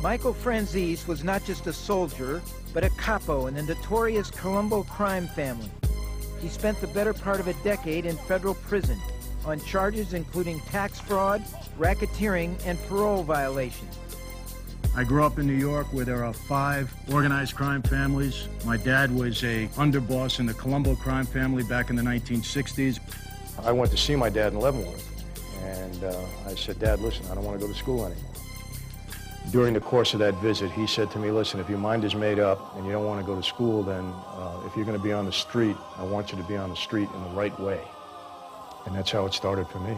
Michael 0.00 0.32
Franzese 0.32 1.08
was 1.08 1.24
not 1.24 1.44
just 1.44 1.66
a 1.66 1.72
soldier, 1.72 2.40
but 2.72 2.84
a 2.84 2.90
capo 2.90 3.46
in 3.46 3.54
the 3.54 3.62
notorious 3.62 4.30
Colombo 4.30 4.84
crime 4.84 5.26
family. 5.26 5.68
He 6.40 6.48
spent 6.48 6.80
the 6.80 6.86
better 6.88 7.12
part 7.12 7.40
of 7.40 7.48
a 7.48 7.54
decade 7.64 8.06
in 8.06 8.16
federal 8.16 8.54
prison 8.54 8.96
on 9.44 9.58
charges 9.60 10.14
including 10.14 10.60
tax 10.60 11.00
fraud, 11.00 11.42
racketeering, 11.78 12.54
and 12.64 12.78
parole 12.86 13.24
violations. 13.24 13.98
I 14.94 15.02
grew 15.02 15.24
up 15.24 15.38
in 15.40 15.48
New 15.48 15.54
York 15.54 15.92
where 15.92 16.04
there 16.04 16.24
are 16.24 16.32
five 16.32 16.94
organized 17.12 17.56
crime 17.56 17.82
families. 17.82 18.46
My 18.64 18.76
dad 18.76 19.12
was 19.12 19.42
a 19.42 19.66
underboss 19.74 20.38
in 20.38 20.46
the 20.46 20.54
Colombo 20.54 20.94
crime 20.94 21.26
family 21.26 21.64
back 21.64 21.90
in 21.90 21.96
the 21.96 22.02
1960s. 22.02 23.00
I 23.64 23.72
went 23.72 23.90
to 23.90 23.96
see 23.96 24.14
my 24.14 24.28
dad 24.28 24.52
in 24.52 24.60
Leavenworth, 24.60 25.04
and 25.64 26.04
uh, 26.04 26.20
I 26.46 26.54
said, 26.54 26.78
Dad, 26.78 27.00
listen, 27.00 27.26
I 27.26 27.34
don't 27.34 27.44
want 27.44 27.58
to 27.58 27.66
go 27.66 27.72
to 27.72 27.76
school 27.76 28.06
anymore. 28.06 28.37
During 29.50 29.72
the 29.72 29.80
course 29.80 30.12
of 30.12 30.20
that 30.20 30.34
visit, 30.34 30.70
he 30.70 30.86
said 30.86 31.10
to 31.12 31.18
me, 31.18 31.30
listen, 31.30 31.58
if 31.58 31.70
your 31.70 31.78
mind 31.78 32.04
is 32.04 32.14
made 32.14 32.38
up 32.38 32.76
and 32.76 32.84
you 32.84 32.92
don't 32.92 33.06
want 33.06 33.18
to 33.18 33.26
go 33.26 33.34
to 33.34 33.42
school, 33.42 33.82
then 33.82 34.12
uh, 34.36 34.60
if 34.66 34.76
you're 34.76 34.84
going 34.84 34.98
to 34.98 35.02
be 35.02 35.12
on 35.12 35.24
the 35.24 35.32
street, 35.32 35.76
I 35.96 36.02
want 36.02 36.30
you 36.30 36.36
to 36.36 36.44
be 36.44 36.56
on 36.56 36.68
the 36.68 36.76
street 36.76 37.08
in 37.14 37.22
the 37.22 37.30
right 37.30 37.58
way. 37.58 37.80
And 38.84 38.94
that's 38.94 39.10
how 39.10 39.24
it 39.24 39.32
started 39.32 39.66
for 39.68 39.80
me. 39.80 39.96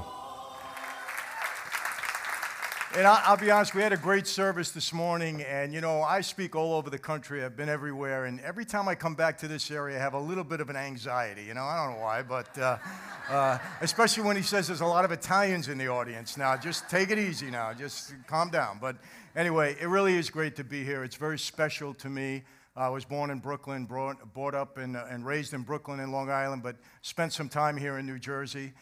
And 2.97 3.07
I'll, 3.07 3.37
be 3.37 3.53
honest, 3.53 3.73
we 3.73 3.83
had 3.83 3.93
a 3.93 3.97
great 3.97 4.27
service 4.27 4.73
this 4.73 4.93
morning, 4.93 5.43
and 5.43 5.73
you 5.73 5.81
know, 5.81 6.03
I 6.03 6.23
speak 6.23 6.57
all 6.57 6.75
over 6.75 6.91
the 6.91 6.99
country. 6.99 7.45
I've 7.45 7.57
been 7.57 7.69
everywhere, 7.69 8.25
and 8.25 8.41
every 8.41 8.65
time 8.65 8.89
I 8.89 8.97
come 8.97 9.15
back 9.15 9.39
to 9.39 9.49
this 9.49 9.71
area, 9.71 9.97
I 9.97 10.01
have 10.01 10.15
a 10.15 10.21
little 10.21 10.43
bit 10.43 10.61
of 10.61 10.71
an 10.71 10.77
anxiety. 10.77 11.45
You 11.45 11.55
know, 11.55 11.63
I 11.63 11.77
don't 11.77 11.95
know 11.95 12.03
why, 12.03 12.23
but 12.23 12.59
uh, 12.59 12.79
uh, 13.31 13.59
especially 13.81 14.25
when 14.25 14.35
he 14.35 14.43
says 14.43 14.67
there's 14.67 14.81
a 14.81 14.87
lot 14.87 15.05
of 15.05 15.13
Italians 15.13 15.69
in 15.69 15.79
the 15.79 15.87
audience. 15.87 16.37
Now, 16.37 16.57
just 16.57 16.91
take 16.91 17.11
it 17.11 17.19
easy 17.19 17.49
now, 17.49 17.73
just 17.73 18.13
calm 18.27 18.51
down. 18.51 18.79
But 18.81 18.97
anyway, 19.37 19.77
it 19.81 19.87
really 19.87 20.17
is 20.17 20.31
great 20.31 20.57
to 20.57 20.65
be 20.65 20.85
here. 20.85 21.05
It's 21.05 21.17
very 21.17 21.39
special 21.39 21.95
to 21.95 22.09
me. 22.09 22.43
I 22.77 22.89
was 22.89 23.05
born 23.05 23.31
in 23.31 23.41
Brooklyn, 23.41 23.85
brought, 23.85 24.33
brought 24.33 24.55
up 24.55 24.79
in, 24.79 24.97
uh, 24.97 25.07
and 25.11 25.27
raised 25.27 25.53
in 25.55 25.63
Brooklyn 25.63 26.01
and 26.01 26.13
Long 26.13 26.31
Island, 26.31 26.63
but 26.63 26.77
spent 27.03 27.33
some 27.33 27.49
time 27.49 27.77
here 27.77 27.99
in 27.99 28.07
New 28.07 28.19
Jersey. 28.19 28.73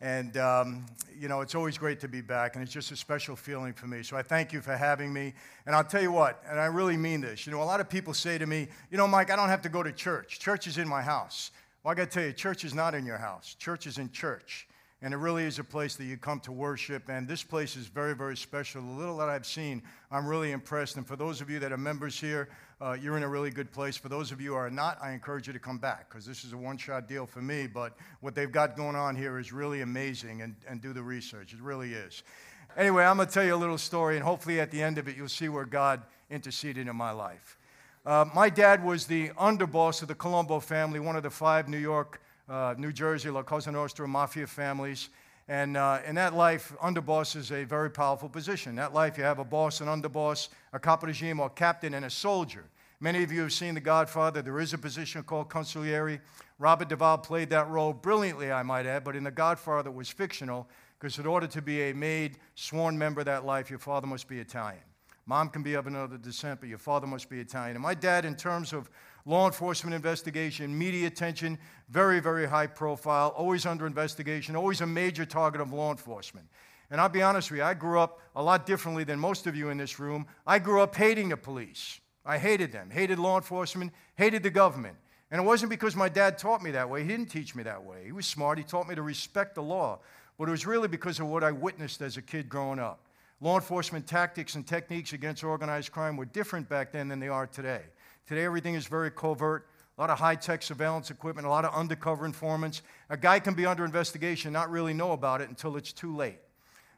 And, 0.00 0.36
um, 0.36 0.86
you 1.18 1.28
know, 1.28 1.40
it's 1.40 1.54
always 1.54 1.76
great 1.76 1.98
to 2.00 2.08
be 2.08 2.20
back, 2.20 2.54
and 2.54 2.62
it's 2.62 2.72
just 2.72 2.92
a 2.92 2.96
special 2.96 3.34
feeling 3.34 3.72
for 3.72 3.88
me. 3.88 4.02
So 4.02 4.16
I 4.16 4.22
thank 4.22 4.52
you 4.52 4.60
for 4.60 4.76
having 4.76 5.12
me. 5.12 5.34
And 5.66 5.74
I'll 5.74 5.82
tell 5.82 6.02
you 6.02 6.12
what, 6.12 6.40
and 6.48 6.60
I 6.60 6.66
really 6.66 6.96
mean 6.96 7.20
this. 7.20 7.46
You 7.46 7.52
know, 7.52 7.62
a 7.62 7.64
lot 7.64 7.80
of 7.80 7.88
people 7.88 8.14
say 8.14 8.38
to 8.38 8.46
me, 8.46 8.68
you 8.92 8.98
know, 8.98 9.08
Mike, 9.08 9.30
I 9.32 9.36
don't 9.36 9.48
have 9.48 9.62
to 9.62 9.68
go 9.68 9.82
to 9.82 9.90
church. 9.90 10.38
Church 10.38 10.68
is 10.68 10.78
in 10.78 10.86
my 10.86 11.02
house. 11.02 11.50
Well, 11.82 11.90
I 11.90 11.94
got 11.96 12.04
to 12.04 12.10
tell 12.10 12.22
you, 12.22 12.32
church 12.32 12.64
is 12.64 12.74
not 12.74 12.94
in 12.94 13.04
your 13.04 13.18
house, 13.18 13.54
church 13.58 13.86
is 13.86 13.98
in 13.98 14.10
church. 14.12 14.67
And 15.00 15.14
it 15.14 15.18
really 15.18 15.44
is 15.44 15.60
a 15.60 15.64
place 15.64 15.94
that 15.94 16.04
you 16.04 16.16
come 16.16 16.40
to 16.40 16.50
worship. 16.50 17.08
And 17.08 17.28
this 17.28 17.44
place 17.44 17.76
is 17.76 17.86
very, 17.86 18.16
very 18.16 18.36
special. 18.36 18.82
The 18.82 18.88
little 18.88 19.16
that 19.18 19.28
I've 19.28 19.46
seen, 19.46 19.80
I'm 20.10 20.26
really 20.26 20.50
impressed. 20.50 20.96
And 20.96 21.06
for 21.06 21.14
those 21.14 21.40
of 21.40 21.48
you 21.48 21.60
that 21.60 21.70
are 21.70 21.76
members 21.76 22.18
here, 22.18 22.48
uh, 22.80 22.96
you're 23.00 23.16
in 23.16 23.22
a 23.22 23.28
really 23.28 23.50
good 23.50 23.70
place. 23.70 23.96
For 23.96 24.08
those 24.08 24.32
of 24.32 24.40
you 24.40 24.50
who 24.50 24.56
are 24.56 24.70
not, 24.70 24.98
I 25.00 25.12
encourage 25.12 25.46
you 25.46 25.52
to 25.52 25.58
come 25.60 25.78
back 25.78 26.08
because 26.08 26.26
this 26.26 26.44
is 26.44 26.52
a 26.52 26.56
one 26.56 26.76
shot 26.76 27.06
deal 27.06 27.26
for 27.26 27.40
me. 27.40 27.68
But 27.68 27.96
what 28.20 28.34
they've 28.34 28.50
got 28.50 28.76
going 28.76 28.96
on 28.96 29.14
here 29.14 29.38
is 29.38 29.52
really 29.52 29.82
amazing. 29.82 30.42
And, 30.42 30.56
and 30.68 30.80
do 30.82 30.92
the 30.92 31.02
research, 31.02 31.52
it 31.52 31.60
really 31.60 31.92
is. 31.92 32.24
Anyway, 32.76 33.04
I'm 33.04 33.16
going 33.16 33.28
to 33.28 33.34
tell 33.34 33.44
you 33.44 33.54
a 33.54 33.56
little 33.56 33.78
story. 33.78 34.16
And 34.16 34.24
hopefully 34.24 34.60
at 34.60 34.72
the 34.72 34.82
end 34.82 34.98
of 34.98 35.06
it, 35.06 35.16
you'll 35.16 35.28
see 35.28 35.48
where 35.48 35.64
God 35.64 36.02
interceded 36.28 36.88
in 36.88 36.96
my 36.96 37.12
life. 37.12 37.56
Uh, 38.04 38.24
my 38.34 38.48
dad 38.48 38.82
was 38.84 39.06
the 39.06 39.28
underboss 39.30 40.02
of 40.02 40.08
the 40.08 40.14
Colombo 40.14 40.58
family, 40.58 40.98
one 40.98 41.14
of 41.14 41.22
the 41.22 41.30
five 41.30 41.68
New 41.68 41.78
York 41.78 42.20
uh, 42.48 42.74
New 42.78 42.92
Jersey, 42.92 43.30
La 43.30 43.42
Cosa 43.42 43.70
Nostra 43.70 44.08
mafia 44.08 44.46
families. 44.46 45.10
And 45.48 45.76
uh, 45.76 46.00
in 46.06 46.14
that 46.16 46.34
life, 46.34 46.74
underboss 46.82 47.34
is 47.36 47.52
a 47.52 47.64
very 47.64 47.90
powerful 47.90 48.28
position. 48.28 48.70
In 48.70 48.76
that 48.76 48.92
life, 48.92 49.16
you 49.16 49.24
have 49.24 49.38
a 49.38 49.44
boss, 49.44 49.80
an 49.80 49.86
underboss, 49.86 50.48
a 50.72 50.78
capo 50.78 51.06
regime, 51.06 51.40
or 51.40 51.48
captain, 51.48 51.94
and 51.94 52.04
a 52.04 52.10
soldier. 52.10 52.64
Many 53.00 53.22
of 53.22 53.32
you 53.32 53.42
have 53.42 53.52
seen 53.52 53.74
The 53.74 53.80
Godfather. 53.80 54.42
There 54.42 54.60
is 54.60 54.74
a 54.74 54.78
position 54.78 55.22
called 55.22 55.48
consigliere. 55.48 56.20
Robert 56.58 56.88
Duvall 56.88 57.18
played 57.18 57.50
that 57.50 57.68
role 57.68 57.92
brilliantly, 57.92 58.50
I 58.50 58.62
might 58.62 58.84
add, 58.84 59.04
but 59.04 59.14
in 59.14 59.24
The 59.24 59.30
Godfather, 59.30 59.90
it 59.90 59.94
was 59.94 60.08
fictional 60.08 60.68
because 60.98 61.18
in 61.18 61.26
order 61.26 61.46
to 61.46 61.62
be 61.62 61.90
a 61.90 61.94
made, 61.94 62.38
sworn 62.56 62.98
member 62.98 63.20
of 63.20 63.26
that 63.26 63.46
life, 63.46 63.70
your 63.70 63.78
father 63.78 64.06
must 64.06 64.26
be 64.26 64.40
Italian. 64.40 64.82
Mom 65.26 65.48
can 65.48 65.62
be 65.62 65.74
of 65.74 65.86
another 65.86 66.16
descent, 66.16 66.58
but 66.58 66.68
your 66.68 66.78
father 66.78 67.06
must 67.06 67.28
be 67.28 67.38
Italian. 67.38 67.76
And 67.76 67.82
my 67.82 67.94
dad, 67.94 68.24
in 68.24 68.34
terms 68.34 68.72
of 68.72 68.90
law 69.24 69.46
enforcement 69.46 69.94
investigation, 69.94 70.76
media 70.76 71.06
attention, 71.06 71.58
very, 71.88 72.20
very 72.20 72.46
high 72.46 72.66
profile, 72.66 73.28
always 73.36 73.66
under 73.66 73.86
investigation, 73.86 74.56
always 74.56 74.80
a 74.80 74.86
major 74.86 75.24
target 75.24 75.60
of 75.60 75.72
law 75.72 75.90
enforcement. 75.90 76.46
And 76.90 77.00
I'll 77.00 77.08
be 77.08 77.22
honest 77.22 77.50
with 77.50 77.58
you, 77.58 77.64
I 77.64 77.74
grew 77.74 78.00
up 78.00 78.20
a 78.34 78.42
lot 78.42 78.64
differently 78.64 79.04
than 79.04 79.18
most 79.18 79.46
of 79.46 79.54
you 79.54 79.68
in 79.68 79.76
this 79.76 79.98
room. 79.98 80.26
I 80.46 80.58
grew 80.58 80.80
up 80.80 80.94
hating 80.94 81.28
the 81.28 81.36
police. 81.36 82.00
I 82.24 82.38
hated 82.38 82.72
them, 82.72 82.90
hated 82.90 83.18
law 83.18 83.36
enforcement, 83.36 83.92
hated 84.16 84.42
the 84.42 84.50
government. 84.50 84.96
And 85.30 85.40
it 85.40 85.44
wasn't 85.44 85.70
because 85.70 85.94
my 85.94 86.08
dad 86.08 86.38
taught 86.38 86.62
me 86.62 86.70
that 86.70 86.88
way. 86.88 87.02
He 87.02 87.08
didn't 87.08 87.30
teach 87.30 87.54
me 87.54 87.62
that 87.64 87.84
way. 87.84 88.04
He 88.04 88.12
was 88.12 88.26
smart. 88.26 88.56
He 88.56 88.64
taught 88.64 88.88
me 88.88 88.94
to 88.94 89.02
respect 89.02 89.54
the 89.54 89.62
law. 89.62 89.98
But 90.38 90.48
it 90.48 90.50
was 90.50 90.66
really 90.66 90.88
because 90.88 91.20
of 91.20 91.26
what 91.26 91.44
I 91.44 91.52
witnessed 91.52 92.00
as 92.00 92.16
a 92.16 92.22
kid 92.22 92.48
growing 92.48 92.78
up. 92.78 93.00
Law 93.40 93.56
enforcement 93.56 94.06
tactics 94.06 94.54
and 94.54 94.66
techniques 94.66 95.12
against 95.12 95.44
organized 95.44 95.92
crime 95.92 96.16
were 96.16 96.24
different 96.24 96.68
back 96.68 96.92
then 96.92 97.08
than 97.08 97.20
they 97.20 97.28
are 97.28 97.46
today. 97.46 97.82
Today, 98.28 98.44
everything 98.44 98.74
is 98.74 98.86
very 98.86 99.10
covert. 99.10 99.66
A 99.96 100.00
lot 100.02 100.10
of 100.10 100.18
high 100.18 100.34
tech 100.34 100.62
surveillance 100.62 101.10
equipment, 101.10 101.46
a 101.46 101.50
lot 101.50 101.64
of 101.64 101.74
undercover 101.74 102.26
informants. 102.26 102.82
A 103.08 103.16
guy 103.16 103.40
can 103.40 103.54
be 103.54 103.64
under 103.64 103.86
investigation, 103.86 104.52
not 104.52 104.70
really 104.70 104.92
know 104.92 105.12
about 105.12 105.40
it 105.40 105.48
until 105.48 105.78
it's 105.78 105.94
too 105.94 106.14
late. 106.14 106.38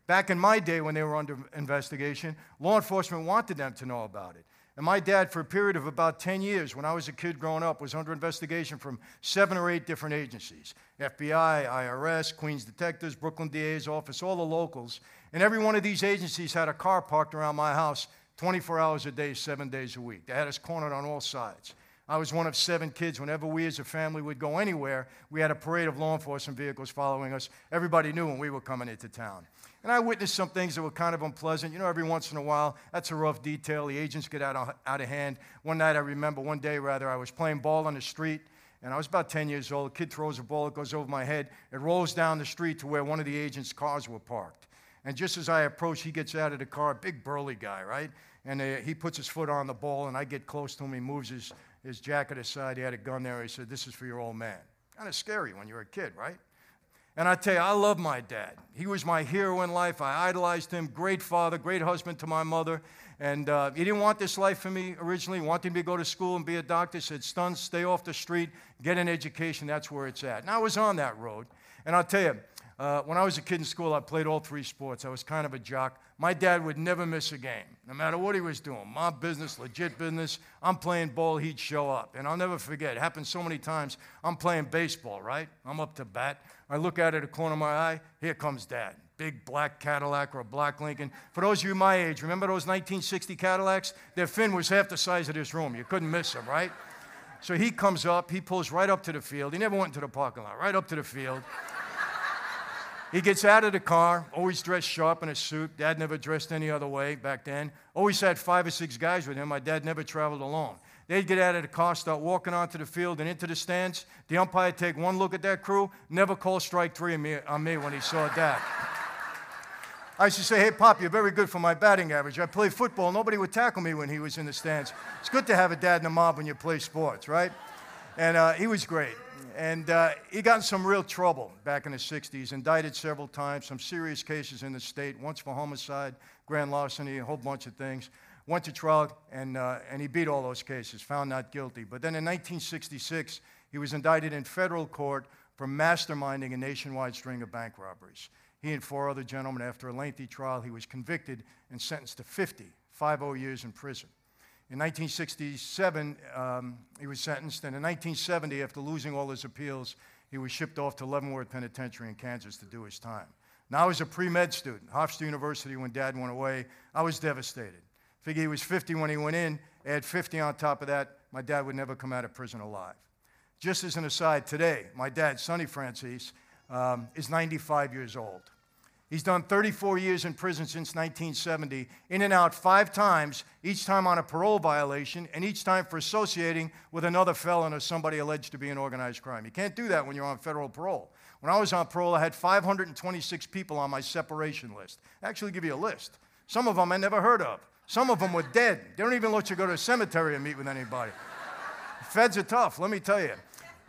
Back 0.09 0.31
in 0.31 0.41
my 0.41 0.59
day, 0.59 0.81
when 0.81 0.97
they 0.97 1.05
were 1.05 1.15
under 1.15 1.39
investigation, 1.57 2.35
law 2.59 2.75
enforcement 2.75 3.27
wanted 3.27 3.59
them 3.59 3.75
to 3.75 3.87
know 3.87 4.03
about 4.03 4.35
it. 4.35 4.45
And 4.77 4.85
my 4.85 4.99
dad, 4.99 5.31
for 5.31 5.39
a 5.39 5.45
period 5.45 5.77
of 5.77 5.87
about 5.87 6.19
10 6.19 6.43
years, 6.43 6.75
when 6.75 6.85
I 6.85 6.93
was 6.93 7.07
a 7.07 7.13
kid 7.13 7.39
growing 7.39 7.63
up, 7.63 7.81
was 7.81 7.95
under 7.95 8.13
investigation 8.13 8.77
from 8.77 8.99
seven 9.21 9.57
or 9.57 9.71
eight 9.71 9.87
different 9.87 10.17
agencies 10.17 10.75
FBI, 10.99 11.69
IRS, 11.69 12.37
Queens 12.37 12.65
Detectives, 12.65 13.15
Brooklyn 13.15 13.51
DA's 13.51 13.87
office, 13.87 14.21
all 14.21 14.35
the 14.35 14.43
locals. 14.43 14.99
And 15.33 15.45
every 15.45 15.59
one 15.59 15.77
of 15.77 15.85
these 15.85 16.03
agencies 16.03 16.53
had 16.53 16.69
a 16.69 16.75
car 16.75 17.01
parked 17.01 17.37
around 17.37 17.55
my 17.55 17.73
house 17.73 18.09
24 18.41 18.81
hours 18.81 19.05
a 19.05 19.13
day, 19.13 19.35
seven 19.35 19.69
days 19.69 19.97
a 19.97 20.01
week. 20.01 20.25
They 20.25 20.33
had 20.33 20.49
us 20.49 20.57
cornered 20.57 20.95
on 20.95 21.05
all 21.05 21.21
sides. 21.21 21.75
I 22.09 22.17
was 22.17 22.33
one 22.33 22.47
of 22.47 22.57
seven 22.57 22.91
kids. 22.91 23.21
Whenever 23.21 23.47
we 23.47 23.67
as 23.67 23.79
a 23.81 23.85
family 23.85 24.23
would 24.23 24.39
go 24.39 24.57
anywhere, 24.57 25.09
we 25.29 25.43
had 25.43 25.51
a 25.51 25.55
parade 25.55 25.89
of 25.89 25.99
law 25.99 26.15
enforcement 26.15 26.57
vehicles 26.57 26.89
following 26.89 27.35
us. 27.35 27.51
Everybody 27.71 28.15
knew 28.15 28.27
when 28.27 28.39
we 28.39 28.49
were 28.49 28.63
coming 28.63 28.89
into 28.89 29.11
town. 29.11 29.47
And 29.83 29.93
I 29.93 30.01
witnessed 30.01 30.35
some 30.35 30.49
things 30.49 30.75
that 30.75 30.81
were 30.81 30.91
kind 30.91 31.15
of 31.15 31.21
unpleasant. 31.21 31.75
You 31.75 31.81
know, 31.81 31.87
every 31.87 32.03
once 32.03 32.33
in 32.33 32.39
a 32.39 32.43
while, 32.43 32.79
that's 32.95 33.11
a 33.11 33.15
rough 33.15 33.43
detail. 33.43 33.89
The 33.89 33.99
agents 33.99 34.27
get 34.27 34.41
out 34.41 34.57
of, 34.57 34.71
out 34.87 35.03
of 35.03 35.09
hand. 35.11 35.37
One 35.63 35.77
night, 35.77 35.97
I 35.97 35.99
remember, 35.99 36.41
one 36.41 36.61
day 36.61 36.79
rather, 36.79 37.11
I 37.11 37.17
was 37.17 37.31
playing 37.31 37.59
ball 37.59 37.87
on 37.87 37.93
the 37.93 38.01
street, 38.01 38.41
and 38.83 38.95
I 38.95 38.97
was 38.97 39.07
about 39.07 39.29
10 39.29 39.51
years 39.51 39.71
old. 39.71 39.91
A 39.91 39.95
kid 39.95 40.11
throws 40.11 40.39
a 40.39 40.43
ball, 40.43 40.67
it 40.67 40.73
goes 40.73 40.95
over 40.95 41.07
my 41.07 41.25
head. 41.25 41.51
It 41.73 41.81
rolls 41.81 42.15
down 42.15 42.39
the 42.39 42.47
street 42.47 42.79
to 42.79 42.87
where 42.87 43.05
one 43.05 43.21
of 43.21 43.27
the 43.27 43.37
agents' 43.37 43.75
cars 43.75 44.09
were 44.09 44.19
parked. 44.19 44.67
And 45.05 45.17
just 45.17 45.39
as 45.39 45.49
I 45.49 45.63
approach, 45.63 46.03
he 46.03 46.13
gets 46.13 46.35
out 46.35 46.53
of 46.53 46.59
the 46.59 46.67
car, 46.67 46.95
big 46.95 47.25
burly 47.25 47.55
guy, 47.55 47.83
right? 47.83 48.11
And 48.45 48.61
uh, 48.61 48.77
he 48.77 48.95
puts 48.95 49.17
his 49.17 49.29
foot 49.29 49.51
on 49.51 49.67
the 49.67 49.75
ball, 49.75 50.09
and 50.09 50.17
I 50.17 50.25
get 50.25 50.47
close 50.47 50.75
to 50.77 50.85
him. 50.85 50.93
He 50.95 51.01
moves 51.01 51.29
his, 51.29 51.53
his 51.85 52.01
jacket 52.01 52.39
aside. 52.39 52.77
He 52.77 52.83
had 52.83 52.95
a 52.95 52.99
gun 52.99 53.23
there. 53.23 53.43
He 53.43 53.49
said, 53.49 53.69
This 53.69 53.87
is 53.87 53.95
for 53.95 54.07
your 54.07 54.19
old 54.19 54.37
man. 54.37 54.59
Kind 54.97 55.09
of 55.09 55.15
scary 55.15 55.53
when 55.53 55.69
you're 55.69 55.81
a 55.81 55.87
kid, 55.87 56.13
right? 56.17 56.37
And 57.17 57.29
I 57.29 57.35
tell 57.35 57.55
you, 57.55 57.61
I 57.61 57.73
love 57.73 57.99
my 57.99 58.21
dad. 58.21 58.53
He 58.75 58.87
was 58.87 59.05
my 59.05 59.23
hero 59.23 59.63
in 59.63 59.73
life. 59.73 60.01
I 60.01 60.29
idolized 60.29 60.71
him. 60.71 60.87
Great 60.87 61.23
father, 61.23 61.59
great 61.59 61.83
husband 61.83 62.19
to 62.21 62.27
my 62.27 62.43
mother. 62.45 62.81
And 63.19 63.51
uh, 63.51 63.73
he 63.73 63.85
didn't 63.85 64.01
want 64.01 64.19
this 64.19 64.39
life 64.39 64.61
for 64.61 64.71
me 64.71 64.95
originally. 64.99 65.41
He 65.41 65.47
wanted 65.47 65.75
me 65.75 65.81
to 65.81 65.85
go 65.85 65.97
to 65.97 66.05
school 66.05 66.37
and 66.37 66.47
be 66.47 66.57
a 66.57 66.63
doctor. 66.63 67.01
Said, 67.01 67.23
son, 67.23 67.57
stay 67.57 67.85
off 67.85 68.05
the 68.05 68.15
street, 68.15 68.49
get 68.81 68.97
an 68.97 69.09
education. 69.09 69.67
That's 69.67 69.91
where 69.91 70.07
it's 70.07 70.25
at. 70.25 70.43
And 70.43 70.51
I 70.51 70.59
was 70.59 70.77
on 70.77 70.97
that 70.97 71.19
road. 71.19 71.47
And 71.85 71.97
I'll 71.97 72.05
tell 72.05 72.23
you, 72.23 72.41
Uh, 72.81 73.03
when 73.03 73.19
I 73.19 73.25
was 73.25 73.37
a 73.37 73.43
kid 73.43 73.57
in 73.57 73.65
school, 73.67 73.93
I 73.93 74.01
played 74.01 74.27
all 74.27 74.41
three 74.41 74.63
sports. 74.63 75.05
I 75.05 75.11
was 75.11 75.23
kind 75.23 75.45
of 75.45 75.53
a 75.53 75.59
jock. 75.59 76.01
My 76.17 76.33
dad 76.33 76.65
would 76.65 76.79
never 76.79 77.05
miss 77.05 77.31
a 77.33 77.37
game, 77.37 77.67
no 77.87 77.93
matter 77.93 78.17
what 78.17 78.35
he 78.35 78.41
was 78.41 78.59
doing. 78.59 78.91
My 78.91 79.11
business, 79.11 79.59
legit 79.59 79.99
business. 79.99 80.39
I'm 80.63 80.77
playing 80.77 81.11
ball, 81.11 81.37
he'd 81.37 81.59
show 81.59 81.91
up. 81.91 82.17
And 82.19 82.27
I'll 82.27 82.39
never 82.39 82.59
forget, 82.59 82.97
it 82.97 83.01
happened 83.01 83.27
so 83.27 83.43
many 83.43 83.59
times. 83.59 83.99
I'm 84.25 84.35
playing 84.35 84.69
baseball, 84.71 85.21
right? 85.21 85.47
I'm 85.67 85.79
up 85.79 85.95
to 85.97 86.07
bat. 86.07 86.43
I 86.71 86.79
look 86.79 86.99
out 86.99 87.15
at 87.15 87.21
the 87.21 87.29
corner 87.29 87.53
of 87.53 87.59
my 87.59 87.67
eye, 87.67 88.01
here 88.19 88.33
comes 88.33 88.65
dad. 88.65 88.97
Big 89.19 89.45
black 89.45 89.79
Cadillac 89.79 90.35
or 90.35 90.41
a 90.41 90.45
black 90.45 90.81
Lincoln. 90.81 91.13
For 91.33 91.43
those 91.43 91.63
of 91.63 91.69
you 91.69 91.75
my 91.75 91.97
age, 91.97 92.23
remember 92.23 92.47
those 92.47 92.67
1960 92.67 93.37
Cadillacs? 93.37 93.93
Their 94.15 94.27
fin 94.27 94.55
was 94.55 94.71
half 94.71 94.89
the 94.89 94.97
size 94.97 95.29
of 95.29 95.35
this 95.35 95.53
room. 95.53 95.77
You 95.77 95.85
couldn't 95.85 96.11
miss 96.11 96.33
them, 96.33 96.49
right? 96.49 96.73
So 97.43 97.57
he 97.57 97.71
comes 97.71 98.07
up, 98.07 98.31
he 98.31 98.41
pulls 98.41 98.73
right 98.73 98.89
up 98.89 99.03
to 99.03 99.13
the 99.13 99.21
field. 99.21 99.53
He 99.53 99.59
never 99.59 99.77
went 99.77 99.89
into 99.89 100.01
the 100.01 100.09
parking 100.09 100.45
lot, 100.45 100.59
right 100.59 100.75
up 100.75 100.89
to 100.89 100.97
the 100.97 101.05
field. 101.05 101.43
He 103.13 103.21
gets 103.21 103.45
out 103.45 103.65
of 103.65 103.73
the 103.73 103.81
car, 103.81 104.27
always 104.33 104.63
dressed 104.63 104.89
sharp 104.89 105.25
in 105.25 105.31
a 105.31 105.35
suit. 105.35 105.77
Dad 105.77 105.99
never 105.99 106.17
dressed 106.17 106.53
any 106.53 106.71
other 106.71 106.87
way 106.87 107.17
back 107.17 107.45
then. 107.45 107.73
Always 107.93 108.21
had 108.21 108.39
five 108.39 108.67
or 108.67 108.71
six 108.71 108.97
guys 108.97 109.27
with 109.27 109.37
him. 109.37 109.49
My 109.49 109.59
dad 109.59 109.85
never 109.85 110.05
traveled 110.05 110.43
alone. 110.43 110.77
They'd 111.09 111.27
get 111.27 111.39
out 111.39 111.57
of 111.57 111.63
the 111.63 111.69
car, 111.69 111.97
start 111.97 112.21
walking 112.21 112.55
onto 112.55 112.79
the 112.79 112.87
field 112.87 113.19
and 113.19 113.29
into 113.29 113.49
the 113.49 113.57
stands. 113.57 114.07
The 114.29 114.39
umpire 114.39 114.71
take 114.71 114.97
one 114.97 115.19
look 115.19 115.35
at 115.35 115.43
that 115.43 115.61
crew, 115.61 115.91
never 116.09 116.37
call 116.37 116.61
strike 116.61 116.95
three 116.95 117.15
on 117.15 117.23
me, 117.23 117.39
on 117.49 117.65
me 117.65 117.77
when 117.79 117.93
he 117.93 117.99
saw 117.99 118.29
dad. 118.29 118.63
I 120.17 120.27
used 120.27 120.37
to 120.37 120.45
say, 120.45 120.61
hey, 120.61 120.71
Pop, 120.71 121.01
you're 121.01 121.11
very 121.11 121.33
good 121.33 121.51
for 121.51 121.59
my 121.59 121.75
batting 121.75 122.13
average. 122.13 122.39
I 122.39 122.47
play 122.47 122.69
football. 122.69 123.11
Nobody 123.11 123.39
would 123.39 123.53
tackle 123.53 123.83
me 123.83 123.95
when 123.95 124.09
he 124.09 124.21
was 124.21 124.39
in 124.39 124.47
the 124.47 124.53
stands. 124.53 124.93
It's 125.19 125.31
good 125.31 125.49
to 125.49 125.57
have 125.57 125.73
a 125.73 125.77
dad 125.77 125.97
in 125.97 126.05
the 126.05 126.11
mob 126.11 126.37
when 126.37 126.47
you 126.47 126.55
play 126.55 126.79
sports, 126.79 127.27
right? 127.27 127.51
And 128.17 128.37
uh, 128.37 128.53
he 128.53 128.69
was 128.69 128.87
great. 128.87 129.17
And 129.57 129.91
uh, 129.91 130.11
he 130.31 130.43
got 130.43 130.57
in 130.57 130.63
some 130.63 130.87
real 130.87 131.03
trouble 131.03 131.53
back 131.65 131.87
in 131.87 131.93
the 131.93 131.99
60s, 131.99 132.53
indicted 132.53 132.95
several 132.95 133.29
times, 133.29 133.67
some 133.67 133.79
serious 133.79 134.23
cases 134.23 134.63
in 134.63 134.73
the 134.73 134.81
state, 134.81 135.19
once 135.21 135.41
for 135.41 135.55
homicide, 135.55 136.15
grand 136.47 136.71
larceny, 136.71 137.19
a 137.19 137.25
whole 137.25 137.37
bunch 137.37 137.67
of 137.67 137.75
things. 137.75 138.11
Went 138.47 138.65
to 138.65 138.73
trial, 138.73 139.17
and, 139.31 139.57
uh, 139.57 139.79
and 139.91 140.01
he 140.01 140.09
beat 140.09 140.29
all 140.29 140.43
those 140.43 140.63
cases, 140.63 141.03
found 141.03 141.31
not 141.31 141.53
guilty. 141.53 141.85
But 141.85 142.03
then 142.03 142.15
in 142.15 142.25
1966, 142.25 143.41
he 143.71 143.79
was 143.79 143.93
indicted 143.93 144.33
in 144.33 144.45
federal 144.45 144.87
court 144.87 145.27
for 145.57 145.67
masterminding 145.67 146.55
a 146.55 146.57
nationwide 146.57 147.15
string 147.15 147.43
of 147.43 147.53
bank 147.53 147.75
robberies. 147.79 148.31
He 148.63 148.73
and 148.73 148.83
four 148.83 149.09
other 149.09 149.23
gentlemen, 149.23 149.63
after 149.63 149.89
a 149.89 149.93
lengthy 149.93 150.27
trial, 150.27 150.61
he 150.61 150.71
was 150.71 150.87
convicted 150.87 151.45
and 151.71 151.81
sentenced 151.81 152.17
to 152.19 152.25
50, 152.25 152.67
50 152.93 153.41
years 153.41 153.65
in 153.65 153.73
prison. 153.73 154.09
In 154.71 154.79
1967, 154.79 156.17
um, 156.37 156.79
he 157.01 157.09
was 157.09 157.19
sentenced, 157.19 157.65
and 157.65 157.75
in 157.75 157.83
1970, 157.83 158.63
after 158.63 158.81
losing 158.81 159.13
all 159.17 159.29
his 159.29 159.45
appeals, 159.45 159.97
he 160.31 160.39
was 160.39 160.53
shipped 160.53 160.79
off 160.79 160.95
to 160.97 161.05
Leavenworth 161.05 161.51
Penitentiary 161.51 162.09
in 162.09 162.15
Kansas 162.15 162.57
to 162.59 162.67
do 162.67 162.85
his 162.85 163.01
time. 163.01 163.27
Now, 163.69 163.83
I 163.83 163.87
was 163.87 164.01
a 164.01 164.07
pre 164.07 164.29
med 164.29 164.55
student, 164.55 164.89
Hofstra 164.93 165.23
University, 165.23 165.75
when 165.75 165.91
dad 165.91 166.17
went 166.17 166.31
away. 166.31 166.67
I 166.95 167.03
was 167.03 167.19
devastated. 167.19 167.83
Figure 168.23 168.43
he 168.43 168.49
was 168.49 168.63
50 168.63 168.95
when 168.95 169.11
he 169.11 169.17
went 169.17 169.35
in, 169.35 169.59
add 169.85 170.05
50 170.05 170.39
on 170.39 170.55
top 170.55 170.83
of 170.83 170.87
that, 170.87 171.19
my 171.33 171.43
dad 171.43 171.67
would 171.67 171.75
never 171.75 171.97
come 171.97 172.13
out 172.13 172.25
of 172.25 172.33
prison 172.33 172.61
alive. 172.61 172.95
Just 173.59 173.83
as 173.83 173.97
an 173.97 174.05
aside, 174.05 174.47
today, 174.47 174.87
my 174.95 175.09
dad, 175.09 175.41
Sonny 175.41 175.67
Franzese, 175.67 176.31
um, 176.69 177.09
is 177.17 177.29
95 177.29 177.93
years 177.93 178.17
old. 178.17 178.43
He's 179.11 179.25
done 179.25 179.43
34 179.43 179.99
years 179.99 180.25
in 180.25 180.35
prison 180.35 180.67
since 180.67 180.95
1970, 180.95 181.89
in 182.11 182.23
and 182.23 182.33
out 182.33 182.55
five 182.55 182.93
times, 182.93 183.43
each 183.65 183.85
time 183.85 184.07
on 184.07 184.19
a 184.19 184.23
parole 184.23 184.61
violation, 184.61 185.29
and 185.35 185.45
each 185.45 185.65
time 185.65 185.85
for 185.85 185.97
associating 185.97 186.71
with 186.93 187.05
another 187.05 187.35
felon 187.35 187.75
or 187.75 187.81
somebody 187.81 188.19
alleged 188.19 188.53
to 188.53 188.59
be 188.59 188.71
an 188.71 188.79
organized 188.79 189.21
crime. 189.21 189.45
You 189.45 189.51
can't 189.51 189.75
do 189.75 189.89
that 189.89 190.07
when 190.07 190.15
you're 190.15 190.25
on 190.25 190.39
federal 190.39 190.69
parole. 190.69 191.11
When 191.41 191.53
I 191.53 191.59
was 191.59 191.73
on 191.73 191.89
parole, 191.89 192.15
I 192.15 192.21
had 192.21 192.37
526 192.37 193.47
people 193.47 193.79
on 193.79 193.91
my 193.91 194.01
separation 194.01 194.77
list. 194.77 195.01
I 195.25 195.29
actually 195.29 195.51
give 195.51 195.65
you 195.65 195.75
a 195.75 195.77
list. 195.77 196.19
Some 196.47 196.69
of 196.69 196.77
them 196.77 196.93
I 196.93 196.97
never 196.97 197.21
heard 197.21 197.43
of. 197.43 197.61
Some 197.87 198.11
of 198.11 198.21
them 198.21 198.33
were 198.33 198.45
dead. 198.45 198.81
They 198.97 199.03
don't 199.03 199.15
even 199.15 199.33
let 199.33 199.51
you 199.51 199.57
go 199.57 199.67
to 199.67 199.73
a 199.73 199.79
cemetery 199.79 200.37
and 200.37 200.45
meet 200.45 200.57
with 200.57 200.69
anybody. 200.69 201.11
Feds 202.11 202.39
are 202.39 202.45
tough, 202.45 202.79
let 202.79 202.91
me 202.91 203.01
tell 203.01 203.21
you. 203.21 203.35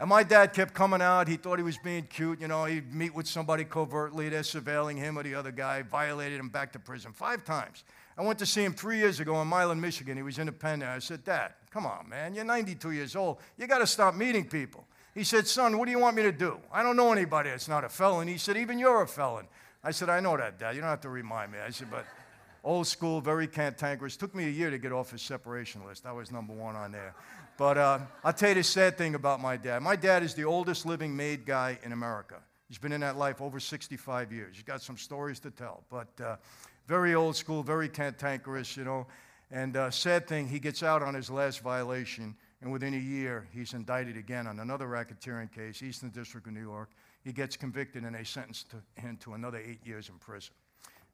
And 0.02 0.10
my 0.10 0.24
dad 0.24 0.54
kept 0.54 0.74
coming 0.74 1.00
out. 1.00 1.28
He 1.28 1.38
thought 1.38 1.60
he 1.60 1.64
was 1.64 1.78
being 1.78 2.08
cute. 2.08 2.42
You 2.42 2.48
know, 2.48 2.66
he'd 2.66 2.92
meet 2.92 3.14
with 3.14 3.28
somebody 3.28 3.64
covertly. 3.64 4.30
They're 4.30 4.42
surveilling 4.42 4.98
him 4.98 5.16
or 5.16 5.22
the 5.22 5.36
other 5.36 5.52
guy, 5.52 5.84
violated 5.84 6.40
him 6.40 6.50
back 6.50 6.74
to 6.74 6.80
prison 6.80 7.14
five 7.14 7.46
times. 7.46 7.84
I 8.18 8.24
went 8.24 8.40
to 8.40 8.48
see 8.48 8.64
him 8.64 8.74
three 8.74 8.98
years 8.98 9.20
ago 9.20 9.40
in 9.44 9.48
Milan, 9.48 9.80
Michigan. 9.80 10.18
He 10.18 10.24
was 10.24 10.40
in 10.40 10.48
a 10.48 10.52
pen 10.52 10.80
there. 10.80 10.90
I 10.90 10.98
said, 10.98 11.24
Dad, 11.24 11.54
come 11.70 11.86
on, 11.86 12.10
man. 12.10 12.34
You're 12.34 12.46
92 12.46 12.90
years 12.90 13.16
old. 13.16 13.38
You 13.60 13.68
got 13.68 13.78
to 13.78 13.86
stop 13.86 14.16
meeting 14.16 14.44
people. 14.44 14.88
He 15.14 15.24
said, 15.24 15.48
Son, 15.48 15.78
what 15.78 15.86
do 15.86 15.92
you 15.92 16.00
want 16.00 16.16
me 16.16 16.24
to 16.24 16.32
do? 16.32 16.58
I 16.74 16.82
don't 16.82 16.98
know 16.98 17.12
anybody 17.12 17.52
that's 17.52 17.68
not 17.68 17.84
a 17.84 17.90
felon. 17.90 18.28
He 18.28 18.40
said, 18.40 18.58
Even 18.58 18.80
you're 18.80 19.04
a 19.04 19.08
felon. 19.08 19.46
I 19.84 19.92
said, 19.92 20.10
I 20.10 20.20
know 20.20 20.36
that, 20.36 20.58
Dad. 20.58 20.74
You 20.74 20.82
don't 20.82 20.90
have 20.90 21.02
to 21.02 21.10
remind 21.10 21.52
me. 21.52 21.60
I 21.64 21.70
said, 21.70 21.92
But 21.92 22.08
old 22.64 22.88
school, 22.88 23.22
very 23.22 23.46
cantankerous. 23.46 24.18
Took 24.18 24.34
me 24.34 24.46
a 24.46 24.50
year 24.50 24.72
to 24.72 24.80
get 24.80 24.94
off 24.94 25.12
his 25.12 25.22
separation 25.22 25.86
list. 25.86 26.08
I 26.08 26.12
was 26.12 26.32
number 26.32 26.54
one 26.54 26.76
on 26.76 26.92
there. 26.92 27.14
But 27.62 27.78
uh, 27.78 28.00
I'll 28.24 28.34
tell 28.34 28.50
you 28.50 28.56
the 28.56 28.64
sad 28.64 28.98
thing 28.98 29.14
about 29.14 29.40
my 29.40 29.56
dad. 29.56 29.84
My 29.84 29.96
dad 29.96 30.24
is 30.24 30.34
the 30.34 30.46
oldest 30.46 30.84
living 30.84 31.16
made 31.16 31.46
guy 31.46 31.78
in 31.84 31.92
America. 31.92 32.38
He's 32.68 32.80
been 32.80 32.92
in 32.92 33.02
that 33.02 33.18
life 33.18 33.40
over 33.40 33.60
65 33.60 34.32
years. 34.32 34.56
He's 34.56 34.64
got 34.64 34.82
some 34.82 34.98
stories 34.98 35.40
to 35.42 35.52
tell, 35.52 35.84
but 35.88 36.08
uh, 36.20 36.38
very 36.88 37.14
old 37.14 37.36
school, 37.36 37.62
very 37.62 37.88
cantankerous, 37.88 38.76
you 38.76 38.84
know. 38.84 39.06
And 39.52 39.78
uh, 39.78 39.92
sad 39.92 40.28
thing, 40.28 40.48
he 40.48 40.58
gets 40.58 40.82
out 40.82 41.04
on 41.04 41.14
his 41.14 41.30
last 41.30 41.60
violation, 41.60 42.36
and 42.64 42.72
within 42.72 42.96
a 42.96 42.98
year, 42.98 43.48
he's 43.54 43.76
indicted 43.76 44.18
again 44.18 44.48
on 44.48 44.60
another 44.60 44.88
racketeering 44.88 45.54
case, 45.54 45.84
Eastern 45.84 46.10
District 46.10 46.48
of 46.48 46.54
New 46.54 46.62
York. 46.62 46.90
He 47.24 47.32
gets 47.32 47.58
convicted, 47.58 48.06
and 48.06 48.16
they 48.16 48.24
sentence 48.24 48.66
to 48.72 48.78
him 49.00 49.18
to 49.18 49.36
another 49.36 49.60
eight 49.60 49.86
years 49.86 50.10
in 50.10 50.16
prison. 50.16 50.56